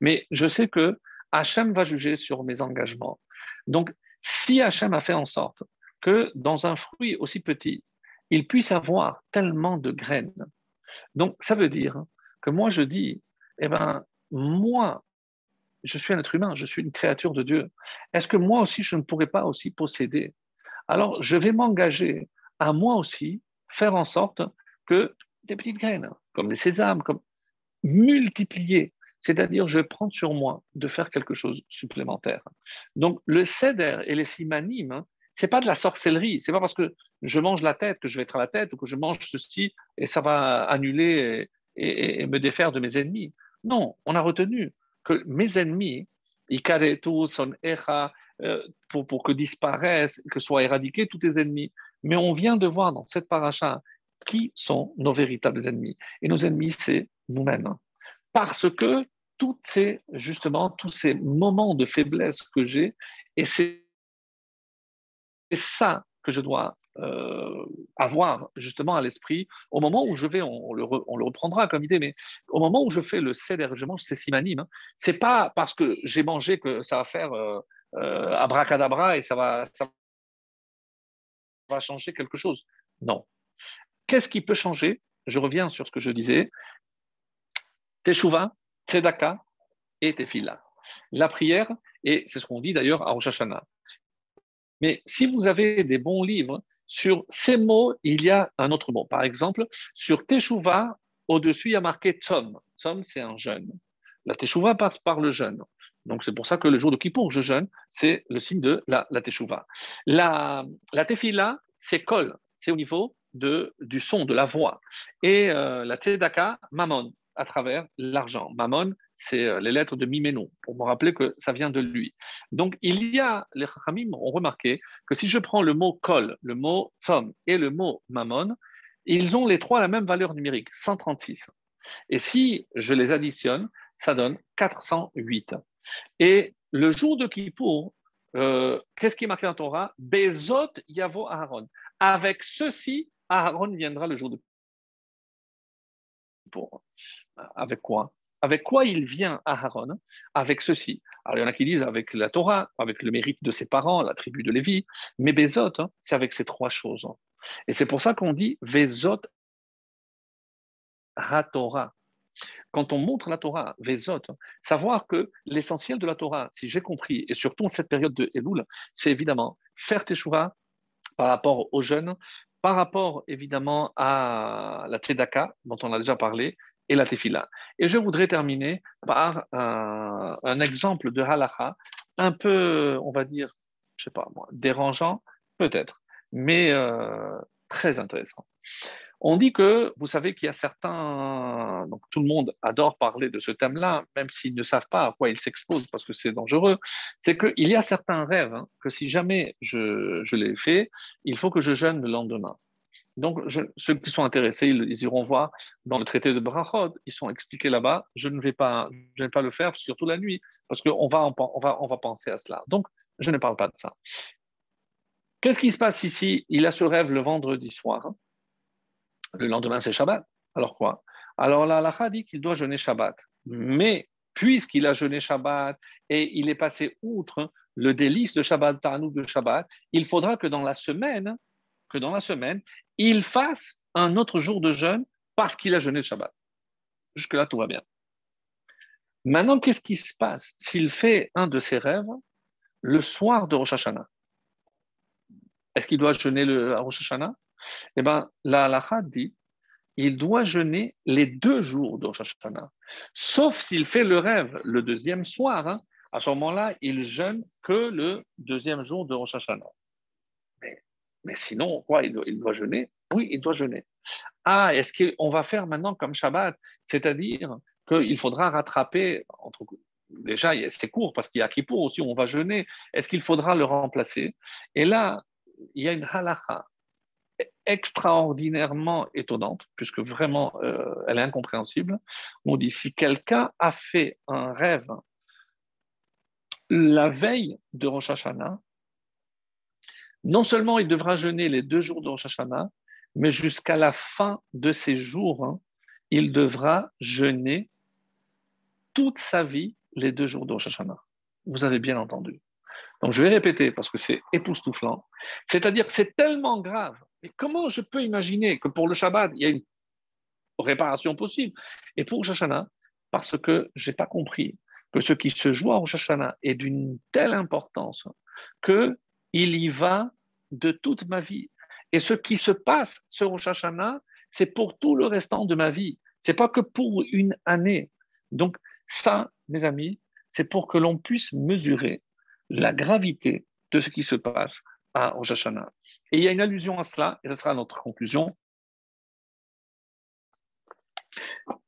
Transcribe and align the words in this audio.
Mais 0.00 0.26
je 0.30 0.46
sais 0.46 0.68
que 0.68 0.98
Hachem 1.32 1.72
va 1.72 1.84
juger 1.84 2.16
sur 2.16 2.44
mes 2.44 2.60
engagements. 2.60 3.18
Donc, 3.66 3.92
si 4.22 4.62
Hachem 4.62 4.94
a 4.94 5.00
fait 5.00 5.14
en 5.14 5.26
sorte 5.26 5.64
que 6.00 6.30
dans 6.36 6.66
un 6.66 6.76
fruit 6.76 7.16
aussi 7.16 7.40
petit, 7.40 7.82
il 8.30 8.46
puisse 8.46 8.70
avoir 8.70 9.22
tellement 9.32 9.78
de 9.78 9.90
graines, 9.90 10.46
donc, 11.14 11.36
ça 11.40 11.54
veut 11.54 11.68
dire 11.68 12.04
que 12.40 12.50
moi, 12.50 12.70
je 12.70 12.82
dis, 12.82 13.22
eh 13.58 13.68
ben, 13.68 14.04
moi, 14.30 15.04
je 15.84 15.98
suis 15.98 16.14
un 16.14 16.18
être 16.18 16.34
humain, 16.34 16.54
je 16.56 16.66
suis 16.66 16.82
une 16.82 16.92
créature 16.92 17.32
de 17.32 17.42
Dieu. 17.42 17.70
Est-ce 18.12 18.28
que 18.28 18.36
moi 18.36 18.62
aussi, 18.62 18.82
je 18.82 18.96
ne 18.96 19.02
pourrais 19.02 19.26
pas 19.26 19.44
aussi 19.44 19.70
posséder? 19.70 20.34
Alors, 20.88 21.22
je 21.22 21.36
vais 21.36 21.52
m'engager 21.52 22.28
à 22.58 22.72
moi 22.72 22.96
aussi 22.96 23.42
faire 23.68 23.94
en 23.94 24.04
sorte 24.04 24.42
que 24.86 25.14
des 25.44 25.56
petites 25.56 25.78
graines, 25.78 26.10
comme 26.32 26.50
les 26.50 26.56
sésames, 26.56 27.02
comme 27.02 27.20
multiplier. 27.82 28.94
C'est-à-dire, 29.20 29.66
je 29.66 29.78
vais 29.78 29.84
prendre 29.84 30.12
sur 30.12 30.34
moi 30.34 30.62
de 30.74 30.88
faire 30.88 31.10
quelque 31.10 31.34
chose 31.34 31.62
supplémentaire. 31.68 32.42
Donc, 32.96 33.20
le 33.26 33.44
céder 33.44 34.02
et 34.06 34.14
les 34.14 34.26
simanimes, 34.26 35.04
c'est 35.34 35.48
pas 35.48 35.60
de 35.60 35.66
la 35.66 35.74
sorcellerie. 35.74 36.40
C'est 36.40 36.52
pas 36.52 36.60
parce 36.60 36.74
que 36.74 36.94
je 37.22 37.40
mange 37.40 37.62
la 37.62 37.74
tête 37.74 37.98
que 38.00 38.08
je 38.08 38.16
vais 38.16 38.22
être 38.22 38.36
à 38.36 38.40
la 38.40 38.46
tête 38.46 38.72
ou 38.72 38.76
que 38.76 38.86
je 38.86 38.96
mange 38.96 39.18
ceci 39.20 39.74
et 39.96 40.06
ça 40.06 40.20
va 40.20 40.64
annuler 40.64 41.48
et, 41.76 42.26
me 42.26 42.38
défaire 42.38 42.72
de 42.72 42.80
mes 42.80 42.96
ennemis. 42.96 43.32
Non, 43.64 43.96
on 44.06 44.14
a 44.14 44.20
retenu 44.20 44.72
que 45.04 45.22
mes 45.26 45.58
ennemis, 45.58 46.06
son 47.26 47.54
euh, 48.42 48.62
pour, 48.88 49.22
que 49.22 49.32
disparaissent, 49.32 50.22
que 50.30 50.40
soient 50.40 50.62
éradiqués 50.62 51.06
tous 51.06 51.18
tes 51.18 51.40
ennemis. 51.40 51.72
Mais 52.02 52.16
on 52.16 52.32
vient 52.32 52.56
de 52.56 52.66
voir 52.66 52.92
dans 52.92 53.06
cette 53.06 53.28
paracha 53.28 53.80
qui 54.26 54.52
sont 54.54 54.94
nos 54.98 55.12
véritables 55.12 55.66
ennemis. 55.66 55.96
Et 56.22 56.28
nos 56.28 56.38
ennemis, 56.38 56.74
c'est 56.78 57.08
nous-mêmes. 57.28 57.74
Parce 58.32 58.68
que 58.70 59.06
toutes 59.38 59.60
ces, 59.64 60.00
justement, 60.12 60.70
tous 60.70 60.90
ces 60.90 61.14
moments 61.14 61.74
de 61.74 61.86
faiblesse 61.86 62.42
que 62.42 62.64
j'ai, 62.64 62.94
et 63.36 63.44
c'est 63.44 63.83
c'est 65.56 65.78
ça 65.78 66.04
que 66.22 66.32
je 66.32 66.40
dois 66.40 66.76
euh, 66.98 67.66
avoir 67.96 68.50
justement 68.56 68.94
à 68.94 69.02
l'esprit 69.02 69.48
au 69.70 69.80
moment 69.80 70.04
où 70.04 70.16
je 70.16 70.26
vais, 70.26 70.42
on, 70.42 70.72
le, 70.72 70.84
reprendra 70.84 71.66
comme 71.68 71.84
idée, 71.84 71.98
mais 71.98 72.14
au 72.48 72.60
moment 72.60 72.84
où 72.84 72.90
je 72.90 73.00
fais 73.00 73.20
le 73.20 73.34
céder, 73.34 73.68
je 73.72 73.84
mange 73.84 74.02
ces 74.02 74.16
simanim, 74.16 74.60
hein, 74.60 74.68
c'est 74.96 75.18
pas 75.18 75.52
parce 75.56 75.74
que 75.74 75.96
j'ai 76.04 76.22
mangé 76.22 76.58
que 76.58 76.82
ça 76.82 76.98
va 76.98 77.04
faire 77.04 77.32
euh, 77.32 77.60
euh, 77.96 78.30
abracadabra 78.36 79.16
et 79.16 79.22
ça 79.22 79.34
va, 79.34 79.64
ça 79.72 79.88
va 81.68 81.80
changer 81.80 82.12
quelque 82.12 82.36
chose. 82.36 82.64
Non. 83.00 83.26
Qu'est-ce 84.06 84.28
qui 84.28 84.40
peut 84.40 84.54
changer? 84.54 85.02
Je 85.26 85.38
reviens 85.38 85.68
sur 85.70 85.86
ce 85.86 85.92
que 85.92 86.00
je 86.00 86.10
disais. 86.10 86.50
Teshuva, 88.02 88.52
tzedaka 88.88 89.42
et 90.00 90.14
tefila. 90.14 90.62
La 91.12 91.28
prière, 91.28 91.70
et 92.04 92.24
c'est 92.26 92.40
ce 92.40 92.46
qu'on 92.46 92.60
dit 92.60 92.72
d'ailleurs 92.72 93.06
à 93.06 93.12
Rosh 93.12 93.26
Hashanah. 93.26 93.64
Mais 94.84 95.02
si 95.06 95.24
vous 95.24 95.46
avez 95.46 95.82
des 95.82 95.96
bons 95.96 96.22
livres, 96.24 96.62
sur 96.86 97.24
ces 97.30 97.56
mots, 97.56 97.94
il 98.02 98.22
y 98.22 98.28
a 98.28 98.52
un 98.58 98.70
autre 98.70 98.92
mot. 98.92 99.06
Par 99.06 99.22
exemple, 99.22 99.66
sur 99.94 100.26
Teshuvah, 100.26 100.98
au-dessus, 101.26 101.70
il 101.70 101.72
y 101.72 101.76
a 101.76 101.80
marqué 101.80 102.18
Tzom. 102.20 102.58
Tzom, 102.76 103.02
c'est 103.02 103.22
un 103.22 103.38
jeûne. 103.38 103.72
La 104.26 104.34
Teshuvah 104.34 104.74
passe 104.74 104.98
par 104.98 105.20
le 105.20 105.30
jeûne. 105.30 105.62
Donc, 106.04 106.22
c'est 106.22 106.34
pour 106.34 106.46
ça 106.46 106.58
que 106.58 106.68
le 106.68 106.78
jour 106.78 106.90
de 106.90 106.96
Kippour, 106.96 107.30
je 107.30 107.40
jeûne, 107.40 107.66
c'est 107.90 108.26
le 108.28 108.40
signe 108.40 108.60
de 108.60 108.84
la, 108.86 109.06
la 109.10 109.22
Teshuvah. 109.22 109.66
La, 110.04 110.66
la 110.92 111.06
Tefila, 111.06 111.60
c'est 111.78 112.04
Kol, 112.04 112.36
c'est 112.58 112.70
au 112.70 112.76
niveau 112.76 113.16
de, 113.32 113.74
du 113.80 114.00
son, 114.00 114.26
de 114.26 114.34
la 114.34 114.44
voix. 114.44 114.82
Et 115.22 115.48
euh, 115.50 115.86
la 115.86 115.96
Tzedaka, 115.96 116.58
Mammon, 116.72 117.14
à 117.36 117.46
travers 117.46 117.86
l'argent. 117.96 118.50
Mammon, 118.54 118.92
c'est 119.24 119.44
euh, 119.44 119.60
les 119.60 119.72
lettres 119.72 119.96
de 119.96 120.04
Miménon, 120.04 120.50
pour 120.62 120.76
me 120.76 120.82
rappeler 120.82 121.14
que 121.14 121.34
ça 121.38 121.52
vient 121.52 121.70
de 121.70 121.80
lui. 121.80 122.14
Donc, 122.52 122.76
il 122.82 123.14
y 123.14 123.20
a, 123.20 123.48
les 123.54 123.66
Khamim 123.86 124.12
ont 124.12 124.30
remarqué 124.30 124.80
que 125.06 125.14
si 125.14 125.28
je 125.28 125.38
prends 125.38 125.62
le 125.62 125.72
mot 125.72 125.94
kol, 125.94 126.36
le 126.42 126.54
mot 126.54 126.92
som 126.98 127.32
et 127.46 127.56
le 127.56 127.70
mot 127.70 128.02
mammon, 128.10 128.54
ils 129.06 129.36
ont 129.36 129.46
les 129.46 129.58
trois 129.58 129.80
la 129.80 129.88
même 129.88 130.04
valeur 130.04 130.34
numérique, 130.34 130.68
136. 130.74 131.46
Et 132.10 132.18
si 132.18 132.68
je 132.74 132.92
les 132.92 133.12
additionne, 133.12 133.68
ça 133.98 134.14
donne 134.14 134.36
408. 134.56 135.54
Et 136.18 136.54
le 136.70 136.92
jour 136.92 137.16
de 137.16 137.26
Kippour, 137.26 137.94
euh, 138.36 138.80
qu'est-ce 138.96 139.16
qui 139.16 139.24
est 139.24 139.28
marqué 139.28 139.46
dans 139.46 139.54
Torah? 139.54 139.94
Bezot 139.98 140.72
Yavo 140.88 141.28
Aaron. 141.28 141.68
Avec 141.98 142.42
ceci, 142.42 143.10
Aaron 143.30 143.74
viendra 143.74 144.06
le 144.06 144.16
jour 144.18 144.28
de 144.28 144.38
Kippour. 146.44 146.82
Avec 147.56 147.80
quoi? 147.80 148.12
Avec 148.44 148.62
quoi 148.62 148.84
il 148.84 149.06
vient 149.06 149.40
Aaron 149.46 149.98
Avec 150.34 150.60
ceci. 150.60 151.00
Alors 151.24 151.38
il 151.38 151.40
y 151.40 151.44
en 151.44 151.46
a 151.46 151.54
qui 151.54 151.64
disent 151.64 151.82
avec 151.82 152.12
la 152.12 152.28
Torah, 152.28 152.70
avec 152.76 153.02
le 153.02 153.10
mérite 153.10 153.38
de 153.40 153.50
ses 153.50 153.66
parents, 153.66 154.02
la 154.02 154.12
tribu 154.12 154.42
de 154.42 154.52
Lévi. 154.52 154.84
Mais 155.18 155.32
Bezot, 155.32 155.72
hein, 155.78 155.88
c'est 156.02 156.14
avec 156.14 156.34
ces 156.34 156.44
trois 156.44 156.68
choses. 156.68 157.08
Et 157.68 157.72
c'est 157.72 157.86
pour 157.86 158.02
ça 158.02 158.12
qu'on 158.12 158.34
dit 158.34 158.58
Vezot 158.60 159.22
HaTorah 161.16 161.94
quand 162.70 162.92
on 162.92 162.98
montre 162.98 163.30
la 163.30 163.38
Torah, 163.38 163.76
Vezot, 163.78 164.20
savoir 164.60 165.06
que 165.06 165.30
l'essentiel 165.46 165.98
de 165.98 166.06
la 166.06 166.14
Torah, 166.14 166.50
si 166.52 166.68
j'ai 166.68 166.82
compris, 166.82 167.24
et 167.28 167.34
surtout 167.34 167.64
en 167.64 167.68
cette 167.68 167.88
période 167.88 168.12
de 168.12 168.30
Elul, 168.34 168.64
c'est 168.92 169.10
évidemment 169.10 169.56
faire 169.76 170.04
teshuva 170.04 170.54
par 171.16 171.28
rapport 171.28 171.72
aux 171.72 171.80
jeunes, 171.80 172.14
par 172.60 172.76
rapport 172.76 173.22
évidemment 173.26 173.92
à 173.94 174.86
la 174.88 174.98
Tzedaka, 174.98 175.54
dont 175.64 175.78
on 175.82 175.92
a 175.92 175.98
déjà 175.98 176.16
parlé, 176.16 176.56
et 176.88 176.94
la 176.94 177.06
Tefila. 177.06 177.48
Et 177.78 177.88
je 177.88 177.98
voudrais 177.98 178.28
terminer 178.28 178.82
par 179.06 179.44
un, 179.52 180.60
exemple 180.60 181.10
de 181.10 181.22
halacha, 181.22 181.76
un 182.18 182.32
peu, 182.32 182.98
on 183.02 183.10
va 183.10 183.24
dire, 183.24 183.54
je 183.96 184.04
sais 184.04 184.10
pas 184.10 184.28
moi, 184.34 184.48
dérangeant, 184.52 185.22
peut-être, 185.58 186.00
mais 186.32 186.70
euh, 186.70 187.38
très 187.68 187.98
intéressant. 187.98 188.46
On 189.26 189.38
dit 189.38 189.54
que, 189.54 189.94
vous 189.96 190.06
savez 190.06 190.34
qu'il 190.34 190.46
y 190.46 190.50
a 190.50 190.52
certains, 190.52 191.86
donc 191.88 192.02
tout 192.10 192.20
le 192.20 192.26
monde 192.26 192.54
adore 192.60 192.98
parler 192.98 193.30
de 193.30 193.40
ce 193.40 193.52
thème-là, 193.52 194.04
même 194.16 194.28
s'ils 194.28 194.54
ne 194.54 194.62
savent 194.62 194.88
pas 194.90 195.06
à 195.06 195.14
quoi 195.16 195.30
ils 195.30 195.40
s'exposent 195.40 195.86
parce 195.86 196.04
que 196.04 196.12
c'est 196.12 196.32
dangereux, 196.32 196.78
c'est 197.20 197.38
qu'il 197.38 197.68
y 197.68 197.74
a 197.74 197.80
certains 197.80 198.26
rêves 198.26 198.52
hein, 198.52 198.68
que 198.82 198.90
si 198.90 199.08
jamais 199.08 199.56
je, 199.62 200.20
je 200.24 200.36
les 200.36 200.56
fais, 200.56 200.90
il 201.24 201.38
faut 201.38 201.50
que 201.50 201.62
je 201.62 201.74
jeûne 201.74 202.02
le 202.02 202.10
lendemain. 202.10 202.56
Donc, 203.16 203.40
ceux 203.76 203.94
qui 203.94 204.10
sont 204.10 204.24
intéressés, 204.24 204.66
ils, 204.66 205.02
iront 205.02 205.24
voir 205.24 205.50
dans 205.84 205.98
le 205.98 206.04
traité 206.04 206.34
de 206.34 206.40
Brachod, 206.40 206.92
ils 207.06 207.12
sont 207.12 207.30
expliqués 207.30 207.70
là-bas. 207.70 208.06
Je 208.16 208.28
ne 208.28 208.40
vais 208.40 208.52
pas, 208.52 208.88
je 209.14 209.22
vais 209.22 209.28
pas 209.28 209.42
le 209.42 209.52
faire, 209.52 209.76
surtout 209.76 210.06
la 210.06 210.18
nuit, 210.18 210.40
parce 210.68 210.82
qu'on 210.82 211.08
va, 211.08 211.98
penser 212.02 212.30
à 212.30 212.38
cela. 212.38 212.64
Donc, 212.66 212.86
je 213.20 213.30
ne 213.30 213.38
parle 213.38 213.56
pas 213.56 213.68
de 213.68 213.74
ça. 213.76 213.94
Qu'est-ce 215.40 215.60
qui 215.60 215.70
se 215.70 215.78
passe 215.78 216.02
ici? 216.02 216.44
Il 216.48 216.66
a 216.66 216.72
ce 216.72 216.84
rêve 216.84 217.10
le 217.10 217.20
vendredi 217.20 217.70
soir. 217.70 218.12
Le 219.34 219.46
lendemain, 219.46 219.80
c'est 219.80 219.92
Shabbat. 219.92 220.24
Alors 220.54 220.76
quoi? 220.76 221.04
Alors 221.36 221.66
la 221.66 221.78
halakha 221.78 222.10
dit 222.10 222.24
qu'il 222.24 222.40
doit 222.40 222.54
jeûner 222.54 222.76
Shabbat. 222.76 223.16
Mais 223.46 224.08
puisqu'il 224.34 224.86
a 224.86 224.92
jeûné 224.92 225.20
Shabbat 225.20 225.78
et 226.08 226.38
il 226.38 226.48
est 226.48 226.54
passé 226.54 226.96
outre 227.02 227.52
le 227.76 227.94
délice 227.94 228.34
de 228.34 228.42
Shabbat, 228.42 228.80
de 228.82 229.22
Shabbat, 229.24 229.66
il 229.92 230.06
faudra 230.06 230.36
que 230.36 230.46
dans 230.46 230.62
la 230.62 230.74
semaine, 230.74 231.36
que 231.88 231.98
dans 231.98 232.10
la 232.10 232.20
semaine, 232.20 232.60
il 232.98 233.22
fasse 233.22 233.80
un 233.94 234.16
autre 234.16 234.38
jour 234.38 234.60
de 234.60 234.70
jeûne 234.70 235.04
parce 235.36 235.56
qu'il 235.56 235.74
a 235.74 235.80
jeûné 235.80 236.02
Shabbat. 236.02 236.32
Jusque-là, 237.16 237.46
tout 237.46 237.58
va 237.58 237.66
bien. 237.66 237.82
Maintenant, 239.24 239.58
qu'est-ce 239.58 239.80
qui 239.80 239.96
se 239.96 240.14
passe? 240.16 240.54
S'il 240.58 240.90
fait 240.90 241.30
un 241.34 241.46
de 241.46 241.60
ses 241.60 241.78
rêves 241.78 242.04
le 242.82 243.00
soir 243.00 243.48
de 243.48 243.56
Rosh 243.56 243.72
Hashanah 243.72 244.06
Est-ce 245.74 245.86
qu'il 245.86 245.98
doit 245.98 246.12
jeûner 246.12 246.44
le 246.44 246.78
Rosh 246.78 247.00
Hashanah? 247.00 247.34
Eh 247.96 248.02
bien, 248.02 248.30
la 248.44 248.66
halakha 248.66 249.00
dit 249.02 249.34
il 249.96 250.16
doit 250.16 250.44
jeûner 250.44 250.96
les 251.06 251.26
deux 251.26 251.62
jours 251.62 251.98
de 251.98 252.06
Rosh 252.06 252.36
Sauf 253.14 253.60
s'il 253.60 253.86
fait 253.86 254.04
le 254.04 254.18
rêve 254.18 254.60
le 254.64 254.82
deuxième 254.82 255.24
soir, 255.24 255.68
hein. 255.68 255.80
à 256.12 256.20
ce 256.20 256.30
moment-là, 256.30 256.74
il 256.80 257.02
jeûne 257.02 257.44
que 257.62 257.90
le 257.90 258.24
deuxième 258.38 258.82
jour 258.82 259.06
de 259.06 259.14
Rosh 259.14 259.36
Mais, 261.24 261.34
sinon, 261.34 261.82
quoi, 261.82 262.02
il 262.02 262.12
doit, 262.12 262.52
jeûner 262.52 262.90
Oui, 263.12 263.28
il 263.30 263.40
doit 263.40 263.54
jeûner. 263.54 263.86
Ah, 264.44 264.74
est-ce 264.74 264.92
qu'on 264.92 265.30
va 265.30 265.42
faire 265.42 265.66
maintenant 265.66 265.94
comme 265.94 266.14
Shabbat? 266.14 266.56
C'est-à-dire 266.86 267.56
qu'il 267.88 268.18
faudra 268.18 268.50
rattraper, 268.50 269.24
entre, 269.38 269.64
déjà 270.10 270.52
c'est 270.70 270.88
court 270.88 271.12
parce 271.12 271.28
qu'il 271.28 271.38
y 271.38 271.42
a 271.42 271.48
Kippour 271.48 271.80
aussi, 271.80 272.02
on 272.02 272.14
va 272.14 272.26
jeûner. 272.26 272.66
Est-ce 272.92 273.08
qu'il 273.08 273.22
faudra 273.22 273.54
le 273.54 273.64
remplacer? 273.64 274.36
Et 274.74 274.84
là, 274.84 275.22
il 275.74 275.84
y 275.84 275.88
a 275.88 275.92
une 275.92 276.06
halakha 276.10 276.66
extraordinairement 277.66 279.08
étonnante, 279.14 279.62
puisque 279.76 280.00
vraiment 280.00 280.52
euh, 280.62 280.94
elle 281.08 281.18
est 281.18 281.22
incompréhensible. 281.22 281.98
On 282.44 282.56
dit 282.56 282.70
si 282.70 282.92
quelqu'un 282.92 283.50
a 283.58 283.72
fait 283.72 284.18
un 284.28 284.52
rêve 284.52 284.86
la 286.70 287.08
veille 287.08 287.58
de 287.72 287.86
Rosh 287.86 288.10
Hashanah, 288.10 288.58
non 290.24 290.44
seulement 290.44 290.78
il 290.78 290.88
devra 290.88 291.16
jeûner 291.16 291.48
les 291.48 291.62
deux 291.62 291.80
jours 291.80 292.02
de 292.02 292.08
Rosh 292.08 292.26
Hashanah, 292.26 292.68
mais 293.14 293.32
jusqu'à 293.32 293.76
la 293.76 293.92
fin 293.92 294.40
de 294.52 294.72
ses 294.72 294.96
jours, 294.96 295.44
hein, 295.44 295.60
il 296.10 296.32
devra 296.32 296.90
jeûner 297.00 297.70
toute 298.94 299.18
sa 299.18 299.44
vie 299.44 299.76
les 299.94 300.12
deux 300.12 300.26
jours 300.26 300.46
de 300.46 300.52
Rosh 300.54 300.66
Hashanah. 300.66 300.98
Vous 301.46 301.64
avez 301.64 301.78
bien 301.78 301.98
entendu. 301.98 302.40
Donc 303.02 303.12
je 303.12 303.22
vais 303.22 303.28
répéter 303.28 303.70
parce 303.70 303.90
que 303.90 303.98
c'est 303.98 304.22
époustouflant. 304.32 305.06
C'est-à-dire 305.46 305.86
que 305.86 305.92
c'est 305.92 306.16
tellement 306.16 306.60
grave 306.60 306.96
mais 307.24 307.32
comment 307.38 307.70
je 307.70 307.80
peux 307.80 308.02
imaginer 308.02 308.58
que 308.58 308.68
pour 308.68 308.86
le 308.86 308.92
Shabbat, 308.92 309.32
il 309.34 309.42
y 309.42 309.46
a 309.46 309.48
une 309.48 309.62
réparation 310.58 311.16
possible? 311.16 311.58
Et 311.96 312.04
pour 312.04 312.22
Shoshana, 312.22 312.68
parce 313.10 313.38
que 313.38 313.70
je 313.74 313.90
n'ai 313.90 313.94
pas 313.94 314.04
compris 314.04 314.58
que 314.92 315.00
ce 315.00 315.14
qui 315.14 315.30
se 315.30 315.50
joue 315.50 315.72
en 315.72 315.86
Shoshana 315.86 316.36
est 316.42 316.54
d'une 316.54 316.98
telle 317.12 317.32
importance 317.32 318.06
qu'il 319.34 319.56
y 319.56 319.68
va 319.68 320.12
de 320.52 320.70
toute 320.70 321.08
ma 321.08 321.20
vie. 321.20 321.50
Et 321.90 321.98
ce 321.98 322.14
qui 322.14 322.36
se 322.36 322.52
passe 322.52 323.00
sur 323.10 323.30
Rosh 323.30 323.48
c'est 324.30 324.46
pour 324.46 324.78
tout 324.78 324.94
le 324.94 325.06
restant 325.06 325.44
de 325.44 325.56
ma 325.56 325.70
vie. 325.70 325.98
C'est 326.20 326.34
pas 326.34 326.48
que 326.48 326.60
pour 326.60 327.02
une 327.12 327.36
année. 327.44 327.90
Donc 328.30 328.56
ça, 328.86 329.32
mes 329.48 329.64
amis, 329.64 330.00
c'est 330.30 330.44
pour 330.44 330.68
que 330.68 330.78
l'on 330.78 330.98
puisse 330.98 331.32
mesurer 331.32 332.02
la 332.48 332.72
gravité 332.72 333.44
de 333.72 333.80
ce 333.80 333.90
qui 333.90 334.04
se 334.04 334.14
passe 334.14 334.62
à 334.94 335.10
Rosh 335.10 335.46
et 336.12 336.18
il 336.18 336.20
y 336.20 336.28
a 336.28 336.32
une 336.32 336.40
allusion 336.40 336.78
à 336.78 336.84
cela, 336.84 337.18
et 337.24 337.28
ce 337.28 337.34
sera 337.34 337.54
notre 337.54 337.82
conclusion. 337.82 338.36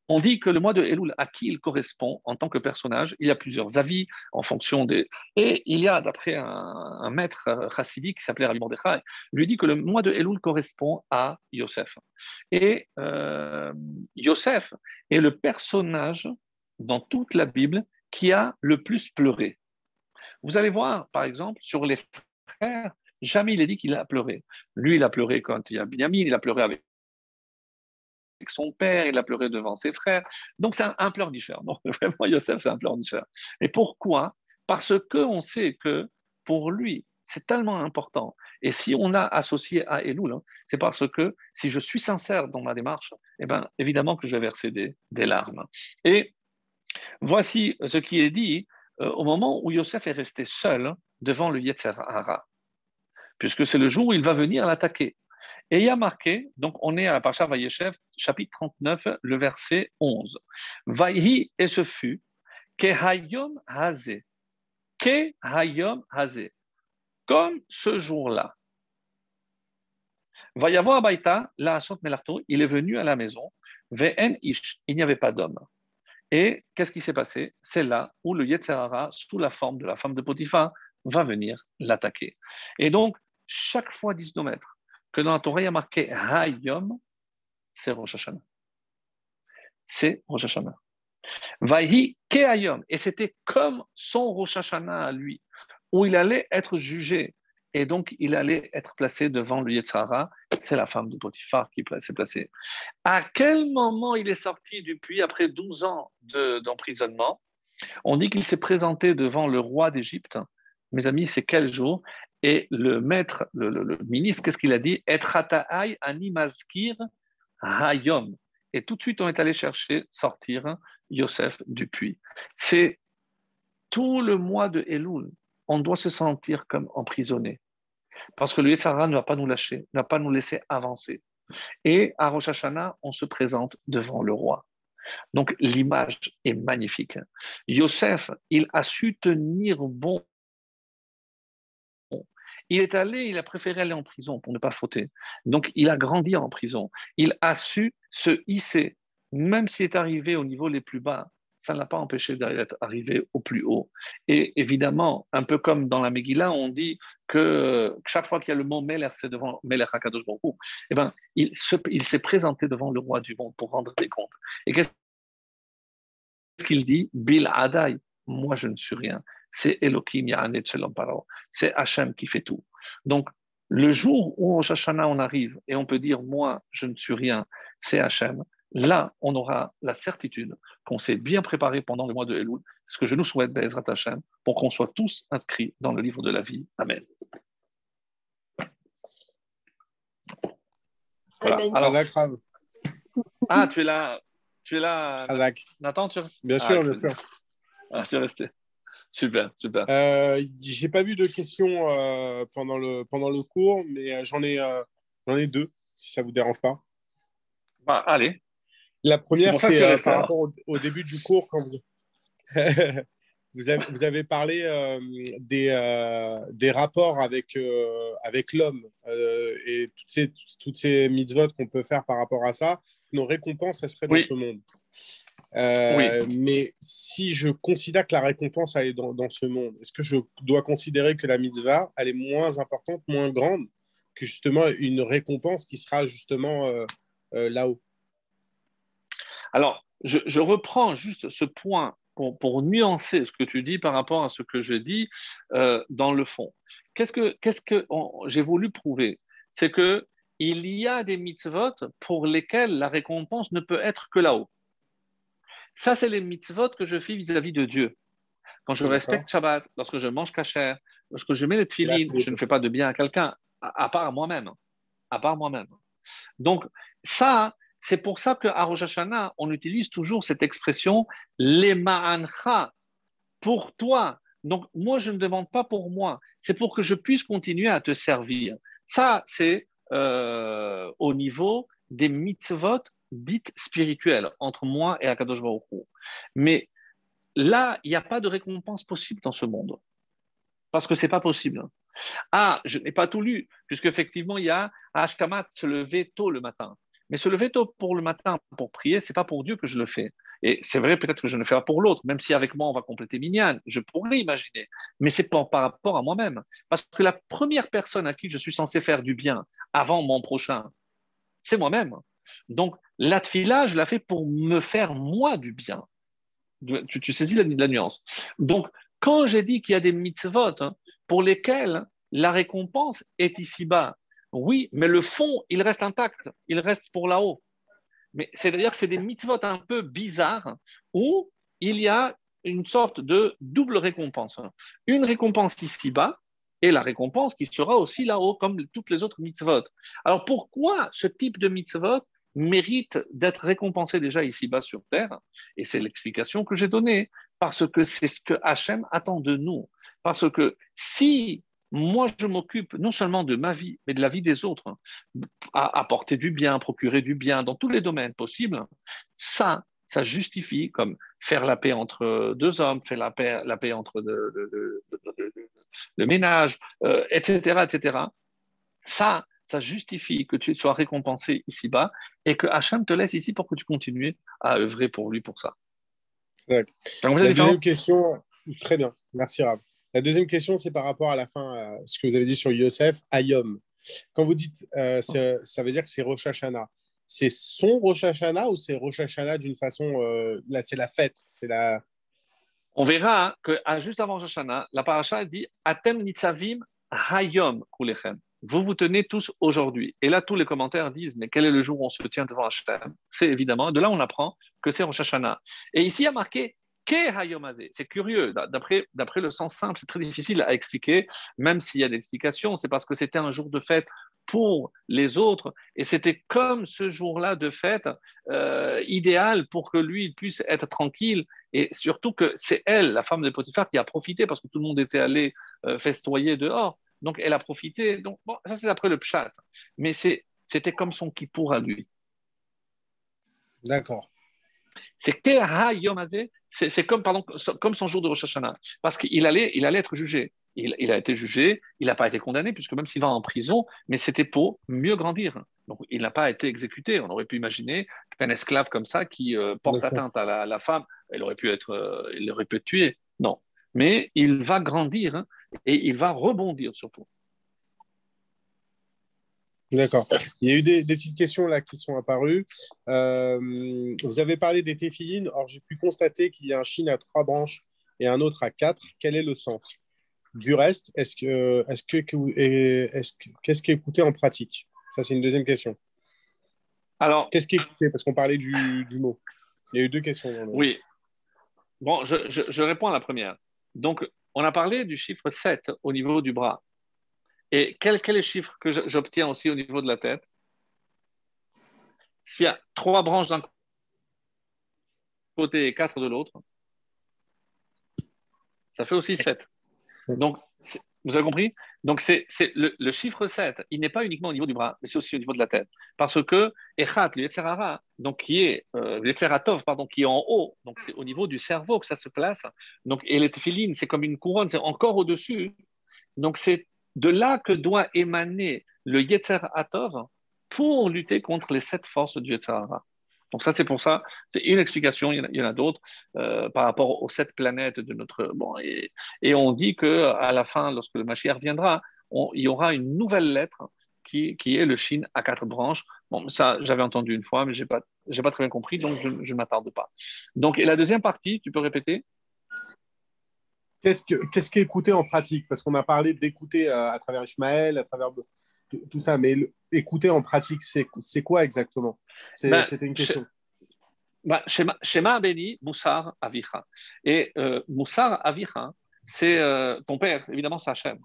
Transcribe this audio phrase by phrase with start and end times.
[0.08, 3.16] On dit que le mois de Elul, à qui il correspond en tant que personnage,
[3.18, 5.08] il y a plusieurs avis en fonction des.
[5.34, 9.00] Et il y a, d'après un, maître chassidique qui s'appelait Rabbi Mordechai,
[9.32, 11.98] lui dit que le mois de Elul correspond à Yosef.
[12.52, 13.72] Et euh,
[14.14, 14.72] Yosef
[15.10, 16.28] est le personnage
[16.78, 19.58] dans toute la Bible qui a le plus pleuré.
[20.42, 21.98] Vous allez voir, par exemple, sur les
[22.46, 22.92] frères,
[23.22, 24.44] Jamais il a dit qu'il a pleuré.
[24.74, 26.84] Lui, il a pleuré quand il y a Binyamin, il a pleuré avec
[28.48, 30.22] son père, il a pleuré devant ses frères.
[30.58, 31.62] Donc c'est un, pleur différent.
[31.64, 33.26] Donc vraiment, Yosef, c'est un pleur différent.
[33.60, 34.34] Et pourquoi?
[34.66, 36.08] Parce qu'on sait que
[36.44, 38.36] pour lui, c'est tellement important.
[38.62, 42.48] Et si on a associé à Elul, hein, c'est parce que si je suis sincère
[42.48, 45.64] dans ma démarche, eh ben, évidemment que je vais verser des, larmes.
[46.04, 46.34] Et
[47.20, 48.68] voici ce qui est dit
[49.00, 52.46] euh, au moment où Yosef est resté seul devant le Yetzer Hara
[53.38, 55.16] puisque c'est le jour où il va venir l'attaquer.
[55.70, 59.36] Et il y a marqué, donc on est à la Parsha Vayeshev, chapitre 39, le
[59.36, 60.38] verset 11.
[60.86, 62.22] Vaïhi, et ce fut,
[62.78, 64.22] ke hayom haze,
[64.98, 66.50] ke hayom haze,
[67.26, 68.54] comme ce jour-là.
[70.54, 71.20] Va y
[71.58, 73.52] la Asot Melarto, il est venu à la maison,
[73.90, 75.58] ve'en ish, il n'y avait pas d'homme.
[76.30, 77.54] Et qu'est-ce qui s'est passé?
[77.60, 80.72] C'est là où le Yetzerara, sous la forme de la femme de Potiphar,
[81.04, 82.36] va venir l'attaquer.
[82.78, 83.16] Et donc,
[83.46, 84.75] chaque fois, disent nos maîtres,
[85.20, 86.98] dans la Torah, il y a marqué Hayom,
[87.74, 88.40] c'est Rosh Hashanah.
[89.84, 90.74] C'est Rosh Hashanah.
[92.28, 92.82] Kehayom.
[92.88, 95.40] Et c'était comme son Rosh Hashanah à lui,
[95.92, 97.34] où il allait être jugé.
[97.74, 100.30] Et donc, il allait être placé devant le Yetzara.
[100.62, 102.50] C'est la femme de Potiphar qui s'est placée.
[103.04, 106.10] À quel moment il est sorti du puits après 12 ans
[106.64, 107.42] d'emprisonnement?
[108.04, 110.38] On dit qu'il s'est présenté devant le roi d'Égypte.
[110.92, 112.02] Mes amis, c'est quel jour?
[112.46, 115.02] Et le maître, le, ministre, qu'est-ce qu'il a dit?
[117.60, 118.36] Hayom.
[118.72, 120.76] Et tout de suite, on est allé chercher, sortir
[121.10, 122.20] Yosef du puits.
[122.56, 123.00] C'est
[123.90, 125.28] tout le mois de Elul.
[125.66, 127.60] On doit se sentir comme emprisonné.
[128.36, 131.22] Parce que le Yetzara ne va pas nous lâcher, ne va pas nous laisser avancer.
[131.84, 134.64] Et à Rosh Hashanah, on se présente devant le roi.
[135.34, 137.18] Donc l'image est magnifique.
[137.66, 140.24] Yosef, il a su tenir bon.
[142.68, 145.10] Il est allé, il a préféré aller en prison pour ne pas fauter.
[145.44, 146.90] Donc il a grandi en prison.
[147.16, 148.96] Il a su se hisser,
[149.32, 151.30] même s'il est arrivé au niveau les plus bas
[151.66, 153.90] ça ne l'a pas empêché d'arriver au plus haut.
[154.28, 158.52] Et évidemment, un peu comme dans la Megillah, on dit que chaque fois qu'il y
[158.52, 160.22] a le mot Meler, c'est devant Meler Hakadosh
[160.90, 164.30] eh ben, il, s'est présenté devant le roi du monde pour rendre des comptes.
[164.66, 164.90] Et qu'est-ce
[166.64, 167.10] qu'il dit?
[167.12, 167.96] Bil Adai,
[168.26, 169.22] moi je ne suis rien.
[169.50, 171.26] C'est Elohim Yahanet Paro.
[171.52, 172.64] C'est Hachem qui fait tout.
[173.04, 173.28] Donc,
[173.68, 177.14] le jour où au Hashanah on arrive et on peut dire moi je ne suis
[177.14, 177.46] rien,
[177.80, 180.54] c'est Hachem, là, on aura la certitude
[180.84, 183.84] qu'on s'est bien préparé pendant le mois de Elul, ce que je nous souhaite, Bezrat
[183.86, 186.66] Hashem, pour qu'on soit tous inscrits dans le livre de la vie.
[186.78, 187.02] Amen.
[193.48, 194.20] ah, tu es là.
[194.64, 195.26] Tu es là.
[195.80, 197.14] Nathan, tu Bien sûr, ah, bien sûr.
[197.92, 198.50] Ah, es resté.
[199.10, 199.86] Super, super.
[199.88, 204.42] Euh, J'ai pas vu de questions euh, pendant, le, pendant le cours, mais euh, j'en
[204.42, 204.82] ai, euh,
[205.26, 206.82] j'en ai deux, si ça vous dérange pas.
[207.86, 208.42] Bah, allez.
[209.04, 211.78] La première, c'est par rapport au, début du cours, quand vous,
[213.54, 214.98] vous, avez, vous avez, parlé
[215.38, 215.68] des,
[216.50, 217.56] des, rapports avec,
[218.24, 222.82] avec l'homme et toutes ces, toutes ces mitzvot qu'on peut faire par rapport à ça.
[223.12, 224.60] Nos récompenses, elles seraient dans ce monde.
[225.56, 230.02] Mais si je considère que la récompense elle est dans, dans ce monde, est-ce que
[230.02, 233.66] je dois considérer que la mitzvah elle est moins importante, moins grande
[234.14, 236.70] que justement une récompense qui sera justement
[237.32, 237.80] là-haut?
[239.52, 244.30] Alors, je, reprends juste ce point pour, nuancer ce que tu dis par rapport à
[244.30, 245.08] ce que je dis
[245.52, 246.52] euh, dans le fond.
[246.94, 247.86] Qu'est-ce que, qu'est-ce que
[248.26, 249.20] j'ai voulu prouver?
[249.52, 250.06] C'est que
[250.38, 254.50] il y a des mitzvot pour lesquels la récompense ne peut être que là-haut.
[255.76, 257.96] Ça, c'est les mitzvot que je fais vis-à-vis de Dieu.
[258.64, 260.74] Quand je respecte Shabbat, lorsque je mange kasher,
[261.10, 263.88] lorsque je mets les tefillin, je ne fais pas de bien à quelqu'un, à, à
[263.88, 264.50] part moi-même.
[265.10, 265.68] À part moi-même.
[266.38, 266.64] Donc,
[267.04, 271.06] ça, c'est pour ça qu'à Rosh Hashanah, on utilise toujours cette expression
[271.38, 272.72] ma'ancha
[273.40, 274.18] pour toi.
[274.44, 277.80] Donc, moi, je ne demande pas pour moi, c'est pour que je puisse continuer à
[277.80, 278.56] te servir.
[278.86, 282.82] Ça, c'est euh, au niveau des mitzvot
[283.12, 285.62] dites spirituelles entre moi et Akadosh Baruch
[286.34, 286.68] Mais
[287.34, 289.76] là, il n'y a pas de récompense possible dans ce monde.
[290.70, 291.64] Parce que ce n'est pas possible.
[292.32, 296.40] Ah, je n'ai pas tout lu, puisqu'effectivement, il y a Ashkamat se lever tôt le
[296.40, 296.76] matin.
[297.08, 299.78] Mais se lever tôt pour le matin pour prier, c'est pas pour Dieu que je
[299.78, 300.10] le fais.
[300.42, 302.54] Et c'est vrai, peut-être que je ne le fais pas pour l'autre, même si avec
[302.54, 304.68] moi on va compléter Minyan, je pourrais imaginer.
[305.00, 306.42] Mais c'est pas par rapport à moi-même.
[306.68, 310.20] Parce que la première personne à qui je suis censé faire du bien avant mon
[310.20, 310.64] prochain,
[311.40, 311.94] c'est moi-même.
[312.48, 315.84] Donc la je la fais pour me faire moi du bien.
[316.88, 318.02] Tu, saisis la, la, nuance.
[318.38, 318.66] Donc
[319.00, 320.74] quand j'ai dit qu'il y a des mitzvot hein,
[321.06, 323.96] pour lesquels la récompense est ici-bas,
[324.32, 327.42] oui, mais le fond, il reste intact, il reste pour là-haut.
[328.14, 330.56] Mais c'est-à-dire que c'est des mitzvot un peu bizarres
[330.94, 331.30] où
[331.60, 334.40] il y a une sorte de double récompense.
[334.86, 336.18] Une récompense ici-bas
[336.62, 339.64] et la récompense qui sera aussi là-haut, comme toutes les autres mitzvot.
[340.04, 342.00] Alors pourquoi ce type de mitzvot
[342.36, 345.18] mérite d'être récompensé déjà ici-bas sur terre
[345.56, 349.68] Et c'est l'explication que j'ai donnée, parce que c'est ce que Hachem attend de nous.
[350.02, 351.42] Parce que si
[351.72, 354.78] moi, je m'occupe non seulement de ma vie, mais de la vie des autres, hein.
[355.52, 358.64] apporter du bien, procurer du bien dans tous les domaines possibles.
[359.14, 363.72] Ça, ça justifie comme faire la paix entre deux hommes, faire la paix, la paix
[363.72, 364.82] entre le,
[365.98, 366.58] ménage,
[367.10, 367.98] etc., euh, etc.
[368.84, 371.92] Ça, ça justifie que tu sois récompensé ici-bas
[372.24, 375.38] et que Hachem te laisse ici pour que tu continues à œuvrer pour lui pour
[375.38, 375.54] ça.
[376.48, 376.64] La
[377.02, 378.22] deuxième question,
[378.60, 379.58] très bien, merci Rav.
[379.94, 382.36] La deuxième question, c'est par rapport à la fin, euh, ce que vous avez dit
[382.36, 383.58] sur Yosef, Ayom.
[384.12, 386.68] Quand vous dites, euh, ça veut dire que c'est Rosh Hashanah.
[387.06, 391.16] C'est son Rosh Hashanah ou c'est Rosh Hashanah d'une façon, euh, là c'est la fête,
[391.16, 391.80] c'est la...
[392.74, 396.58] On verra que ah, juste avant Rosh Hashanah, la paracha dit Atem nitzavim
[396.90, 398.18] hayom kulechem.
[398.42, 399.96] Vous vous tenez tous aujourd'hui.
[400.02, 402.26] Et là, tous les commentaires disent Mais quel est le jour où on se tient
[402.26, 402.94] devant Hashem?
[403.10, 405.40] C'est évidemment, de là on apprend que c'est Rosh Hashanah.
[405.74, 406.56] Et ici, il y a marqué.
[407.72, 408.32] C'est curieux.
[408.32, 412.56] D'après, le sens simple, c'est très difficile à expliquer, même s'il y a des explications.
[412.56, 413.86] C'est parce que c'était un jour de fête
[414.26, 415.52] pour les autres.
[415.74, 417.88] Et c'était comme ce jour-là de fête
[418.30, 421.24] euh, idéal pour que lui puisse être tranquille.
[421.52, 424.58] Et surtout que c'est elle, la femme de Potiphar, qui a profité parce que tout
[424.58, 425.34] le monde était allé
[425.64, 426.78] euh, festoyer dehors.
[427.06, 427.98] Donc elle a profité.
[427.98, 429.32] Donc bon, ça c'est après le pshat.
[429.78, 431.86] Mais c'était comme son kippour à lui.
[433.62, 434.10] D'accord.
[434.98, 435.22] C'est
[436.50, 437.22] c'est comme, pardon,
[437.60, 438.56] comme son jour de Rosh Hashanah.
[438.82, 440.32] Parce qu'il allait, il allait être jugé.
[440.56, 443.20] Il, il a été jugé, il n'a pas été condamné, puisque même s'il va en
[443.20, 445.44] prison, mais c'était pour mieux grandir.
[445.68, 446.98] Donc il n'a pas été exécuté.
[446.98, 447.86] On aurait pu imaginer
[448.18, 451.36] qu'un esclave comme ça qui euh, porte atteinte à la, à la femme, elle aurait
[451.36, 452.98] pu être, euh, il aurait pu être tué.
[453.20, 453.38] Non.
[453.76, 455.26] Mais il va grandir hein,
[455.66, 457.06] et il va rebondir surtout.
[459.72, 460.08] D'accord.
[460.40, 462.46] Il y a eu des, des petites questions là qui sont apparues.
[462.88, 465.28] Euh, vous avez parlé des téphilines.
[465.34, 467.64] Or, j'ai pu constater qu'il y a un chine à trois branches
[467.98, 468.82] et un autre à quatre.
[469.00, 469.74] Quel est le sens
[470.34, 471.96] Du reste, est-ce que, est-ce que,
[472.38, 474.68] est-ce que- qu'est-ce qui est écouté en pratique?
[474.94, 475.76] Ça, c'est une deuxième question.
[477.00, 479.20] Alors, Qu'est-ce qui est écouté Parce qu'on parlait du, du mot.
[479.72, 480.32] Il y a eu deux questions.
[480.32, 480.78] dans le- Oui.
[481.80, 483.36] Bon, je, je- je réponds à la première.
[483.76, 486.62] Donc, on a parlé du chiffre 7 au niveau du bras.
[487.52, 490.24] Et quel, quel est le chiffre que j'obtiens aussi au niveau de la tête?
[492.22, 493.42] S'il y a trois branches d'un
[495.36, 496.32] côté et quatre de l'autre,
[498.72, 499.38] ça fait aussi 7.
[500.08, 500.38] Donc,
[501.04, 501.54] vous avez compris?
[501.86, 502.26] Donc, c'est
[502.56, 505.14] le, le chiffre 7, il n'est pas uniquement au niveau du bras, mais c'est aussi
[505.14, 505.68] au niveau de la tête.
[505.96, 509.00] Parce que Echat, le Yetzerara, donc qui est euh,
[509.64, 512.42] pardon, qui est en haut, donc c'est au niveau du cerveau que ça se place.
[512.86, 515.54] Donc, et les téphilines, c'est comme une couronne, c'est encore au-dessus.
[516.16, 520.06] Donc, c'est de là que doit émaner le Yetzeratov
[520.48, 522.84] pour lutter contre les sept forces du Yetzerara.
[523.32, 525.80] Donc ça, c'est pour ça, c'est une explication, il y en a, d'autres,
[526.16, 528.32] euh, par rapport aux sept planètes de notre...
[528.34, 531.82] Bon, et, on dit qu'à la fin, lorsque le Mashiach viendra,
[532.34, 533.70] il y aura une nouvelle lettre
[534.04, 535.84] qui, est le Shin à quatre branches.
[536.10, 538.96] Bon, ça, j'avais entendu une fois, mais je n'ai pas, pas très bien compris, donc
[539.02, 539.90] je ne m'attarde pas.
[540.36, 542.04] Donc, et la deuxième partie, tu peux répéter?
[543.82, 545.46] Qu'est-ce, est écouté en pratique?
[545.48, 548.10] Parce qu'on a parlé d'écouter euh, à travers Ishmael, à travers
[548.90, 550.86] tout, ça, mais le- écouter en pratique, c'est,
[551.22, 551.98] quoi exactement?
[552.50, 553.26] Ben, C'était une question.
[554.48, 556.66] Shema, Shema Abeni, Moussar Avicha.
[557.04, 558.72] Et euh, Moussar Avicha,
[559.04, 560.98] c'est euh, ton père, évidemment, c'est Hachem.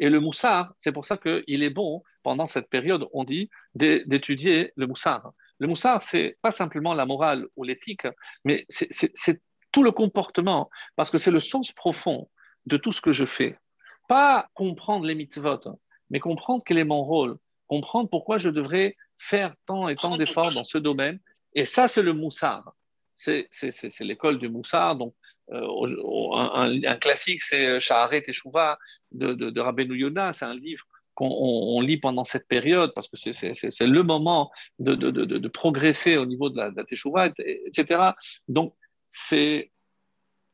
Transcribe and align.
Et 0.00 0.10
le 0.10 0.20
Moussar, 0.20 0.74
c'est 0.78 0.92
pour 0.92 1.04
ça 1.04 1.16
qu'il 1.16 1.62
est 1.62 1.70
bon, 1.70 2.02
pendant 2.22 2.46
cette 2.48 2.68
période, 2.68 3.06
on 3.12 3.24
dit, 3.24 3.50
d'é- 3.74 4.04
d'étudier 4.06 4.72
le 4.76 4.86
Moussar. 4.86 5.32
Le 5.58 5.66
Moussar, 5.66 6.02
c'est 6.02 6.36
pas 6.42 6.52
simplement 6.52 6.94
la 6.94 7.06
morale 7.06 7.46
ou 7.56 7.64
l'éthique, 7.64 8.06
mais 8.44 8.64
c'est 8.70 9.42
tout 9.72 9.82
le 9.82 9.92
comportement, 9.92 10.70
parce 10.96 11.10
que 11.10 11.18
c'est 11.18 11.30
le 11.30 11.40
sens 11.40 11.72
profond 11.72 12.30
de 12.66 12.76
tout 12.76 12.92
ce 12.92 13.00
que 13.00 13.12
je 13.12 13.24
fais. 13.26 13.58
Pas 14.08 14.48
comprendre 14.54 15.04
les 15.06 15.14
mitzvot, 15.14 15.60
mais 16.10 16.18
comprendre 16.18 16.62
quel 16.66 16.78
est 16.78 16.84
mon 16.84 17.04
rôle, 17.04 17.36
comprendre 17.66 18.08
pourquoi 18.10 18.38
je 18.38 18.50
devrais 18.50 18.96
faire 19.18 19.54
tant 19.66 19.88
et 19.88 19.96
tant 19.96 20.16
d'efforts 20.16 20.50
dans 20.52 20.64
ce 20.64 20.78
domaine. 20.78 21.20
Et 21.54 21.64
ça, 21.66 21.88
c'est 21.88 22.02
le 22.02 22.12
Moussar. 22.14 22.72
C'est 23.16 23.48
l'école 24.00 24.38
du 24.38 24.48
Moussar. 24.48 24.96
Donc, 24.96 25.14
euh, 25.52 25.66
un, 26.34 26.96
classique, 26.96 27.42
c'est 27.42 27.80
Shaharet 27.80 28.22
Teshuvah 28.22 28.78
de, 29.12 29.34
de, 29.34 29.50
de 29.50 29.60
Rabbeinu. 29.60 30.12
C'est 30.32 30.44
un 30.44 30.54
livre 30.54 30.84
qu'on 31.14 31.26
on- 31.26 31.76
on 31.76 31.80
lit 31.80 31.96
pendant 31.98 32.24
cette 32.24 32.46
période 32.46 32.92
parce 32.94 33.08
que 33.08 33.16
c'est- 33.16 33.80
le 33.86 34.02
moment 34.02 34.50
de, 34.78 34.94
de, 34.94 35.10
de, 35.10 35.48
progresser 35.48 36.16
au 36.16 36.26
niveau 36.26 36.48
de 36.48 36.56
la, 36.56 36.70
la 36.70 36.84
Teshuvah, 36.84 37.26
etc. 37.66 38.12
Donc, 38.46 38.74
c'est 39.10 39.72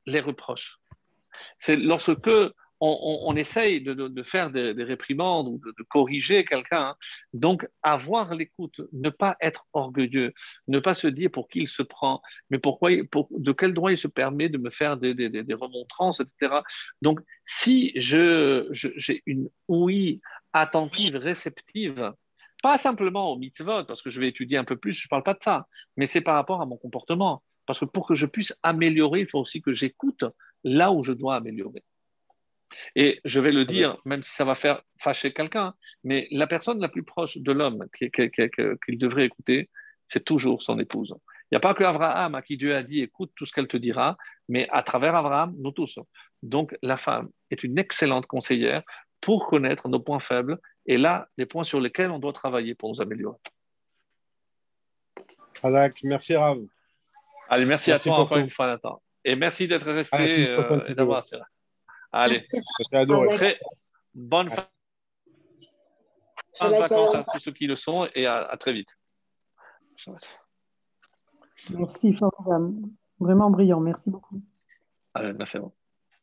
les 0.06 0.20
reproches. 0.20 0.78
C'est 1.59 1.76
lorsque 1.76 2.18
on, 2.86 3.36
essaye 3.36 3.81
de, 3.81 4.23
faire 4.23 4.51
des, 4.51 4.74
des 4.74 4.85
réprimandes 4.85 5.48
ou 5.48 5.59
de, 5.59 5.82
corriger 5.85 6.44
quelqu'un, 6.44 6.89
hein. 6.89 6.97
donc 7.32 7.66
avoir 7.82 8.35
l'écoute, 8.35 8.81
ne 8.93 9.11
pas 9.11 9.36
être 9.40 9.66
orgueilleux, 9.73 10.32
ne 10.69 10.78
pas 10.81 10.94
se 10.94 11.06
dire 11.06 11.31
pour 11.31 11.48
qui 11.48 11.61
il 11.61 11.69
se 11.69 11.82
prend, 11.82 12.20
mais 12.51 12.59
pourquoi, 12.59 12.90
de 12.93 13.52
quel 13.52 13.74
droit 13.74 13.93
il 13.93 13.98
se 13.98 14.09
permet 14.09 14.48
de 14.48 14.59
me 14.59 14.70
faire 14.70 14.97
des, 14.97 15.15
remontrances, 15.55 16.20
etc. 16.20 16.56
Donc, 17.01 17.20
si 17.47 17.93
je- 17.97 18.69
j'ai 18.73 19.23
une 19.27 19.48
ouïe 19.69 20.20
attentive, 20.52 21.16
réceptive, 21.16 22.12
pas 22.62 22.78
simplement 22.78 23.31
au 23.32 23.39
mitzvot, 23.39 23.85
parce 23.85 24.02
que 24.02 24.11
je 24.11 24.20
vais 24.20 24.28
étudier 24.28 24.59
un 24.59 24.65
peu 24.65 24.77
plus, 24.77 24.94
je 24.94 25.06
ne 25.06 25.11
parle 25.11 25.23
pas 25.23 25.35
de 25.35 25.43
ça, 25.43 25.66
mais 25.97 26.06
c'est 26.06 26.23
par 26.23 26.35
rapport 26.35 26.61
à 26.61 26.66
mon 26.66 26.77
comportement. 26.77 27.43
Parce 27.66 27.81
que 27.81 27.85
pour 27.86 28.06
que 28.06 28.15
je 28.15 28.27
puisse 28.27 28.55
améliorer, 28.62 29.20
il 29.20 29.28
faut 29.28 29.39
aussi 29.39 29.62
que 29.62 29.73
j'écoute 29.73 30.24
là 30.65 30.93
où 30.93 31.02
je 31.02 31.12
dois 31.12 31.36
améliorer. 31.36 31.82
Et 32.97 33.21
je 33.25 33.41
vais 33.41 33.53
le 33.53 33.65
dire, 33.65 33.97
même 34.05 34.23
si 34.23 34.33
ça 34.33 34.45
va 34.45 34.55
faire 34.55 34.83
fâcher 35.01 35.33
quelqu'un, 35.33 35.75
mais 36.03 36.29
la 36.31 36.47
personne 36.47 36.81
la 36.81 36.89
plus 36.89 37.03
proche 37.03 37.37
de 37.39 37.53
l'homme 37.53 37.87
qui- 37.97 38.11
qui- 38.11 38.31
qui- 38.31 38.51
qui- 38.51 38.79
qu'il 38.85 38.99
devrait 38.99 39.25
écouter, 39.27 39.71
c'est 40.07 40.25
toujours 40.25 40.63
son 40.63 40.79
épouse. 40.79 41.15
Il 41.51 41.55
n'y 41.55 41.57
a 41.57 41.61
pas 41.61 41.75
que 41.75 41.85
Abraham 41.85 42.35
à 42.35 42.43
qui 42.43 42.57
Dieu 42.57 42.75
a 42.75 42.83
dit 42.83 43.01
écoute 43.01 43.33
tout 43.37 43.47
ce 43.47 43.53
qu'elle 43.53 43.69
te 43.69 43.77
dira, 43.77 44.17
mais 44.49 44.69
à 44.71 44.83
travers 44.83 45.15
Abraham, 45.15 45.55
nous 45.59 45.71
tous. 45.73 45.99
Donc 46.43 46.77
la 46.83 46.97
femme 46.99 47.31
est 47.51 47.63
une 47.65 47.79
excellente 47.79 48.27
conseillère 48.27 48.83
pour 49.21 49.47
connaître 49.47 49.89
nos 49.89 50.01
points 50.01 50.21
faibles 50.21 50.59
et 50.87 50.99
là, 50.99 51.29
les 51.39 51.47
points 51.47 51.65
sur 51.65 51.81
lesquels 51.81 52.11
on 52.11 52.19
doit 52.19 52.33
travailler 52.33 52.75
pour 52.75 52.91
nous 52.91 53.01
améliorer. 53.01 53.39
Merci 56.03 56.37
Rav. 56.37 56.59
Allez, 57.49 57.65
merci, 57.65 57.91
Merci 57.91 58.09
à 58.09 58.11
toi 58.11 58.15
encore 58.21 58.29
beaucoup. 58.37 58.41
une 58.47 58.51
fois, 58.51 58.67
Nathan. 58.67 59.01
Et 59.25 59.37
merci 59.37 59.67
d'être 59.69 59.91
resté 59.91 60.17
euh, 60.49 60.87
et 60.89 60.95
d'avoir. 60.95 61.25
Allez, 62.16 62.41
très 63.35 63.59
bonne 64.15 64.49
fin 64.49 64.69
Shabbat 66.57 66.77
de 66.77 66.81
vacances 66.81 67.15
à 67.16 67.24
tous 67.24 67.41
ceux 67.41 67.53
qui 67.53 67.66
le 67.66 67.74
sont 67.74 68.09
et 68.15 68.27
à, 68.27 68.45
à 68.45 68.57
très 68.57 68.73
vite. 68.73 68.89
Merci. 71.70 72.16
Vraiment 73.19 73.51
brillant. 73.51 73.81
Merci 73.81 74.11
beaucoup. 74.11 74.41
Ah, 75.15 75.32
merci 75.32 75.57
à 75.57 75.61
vous. 75.61 75.74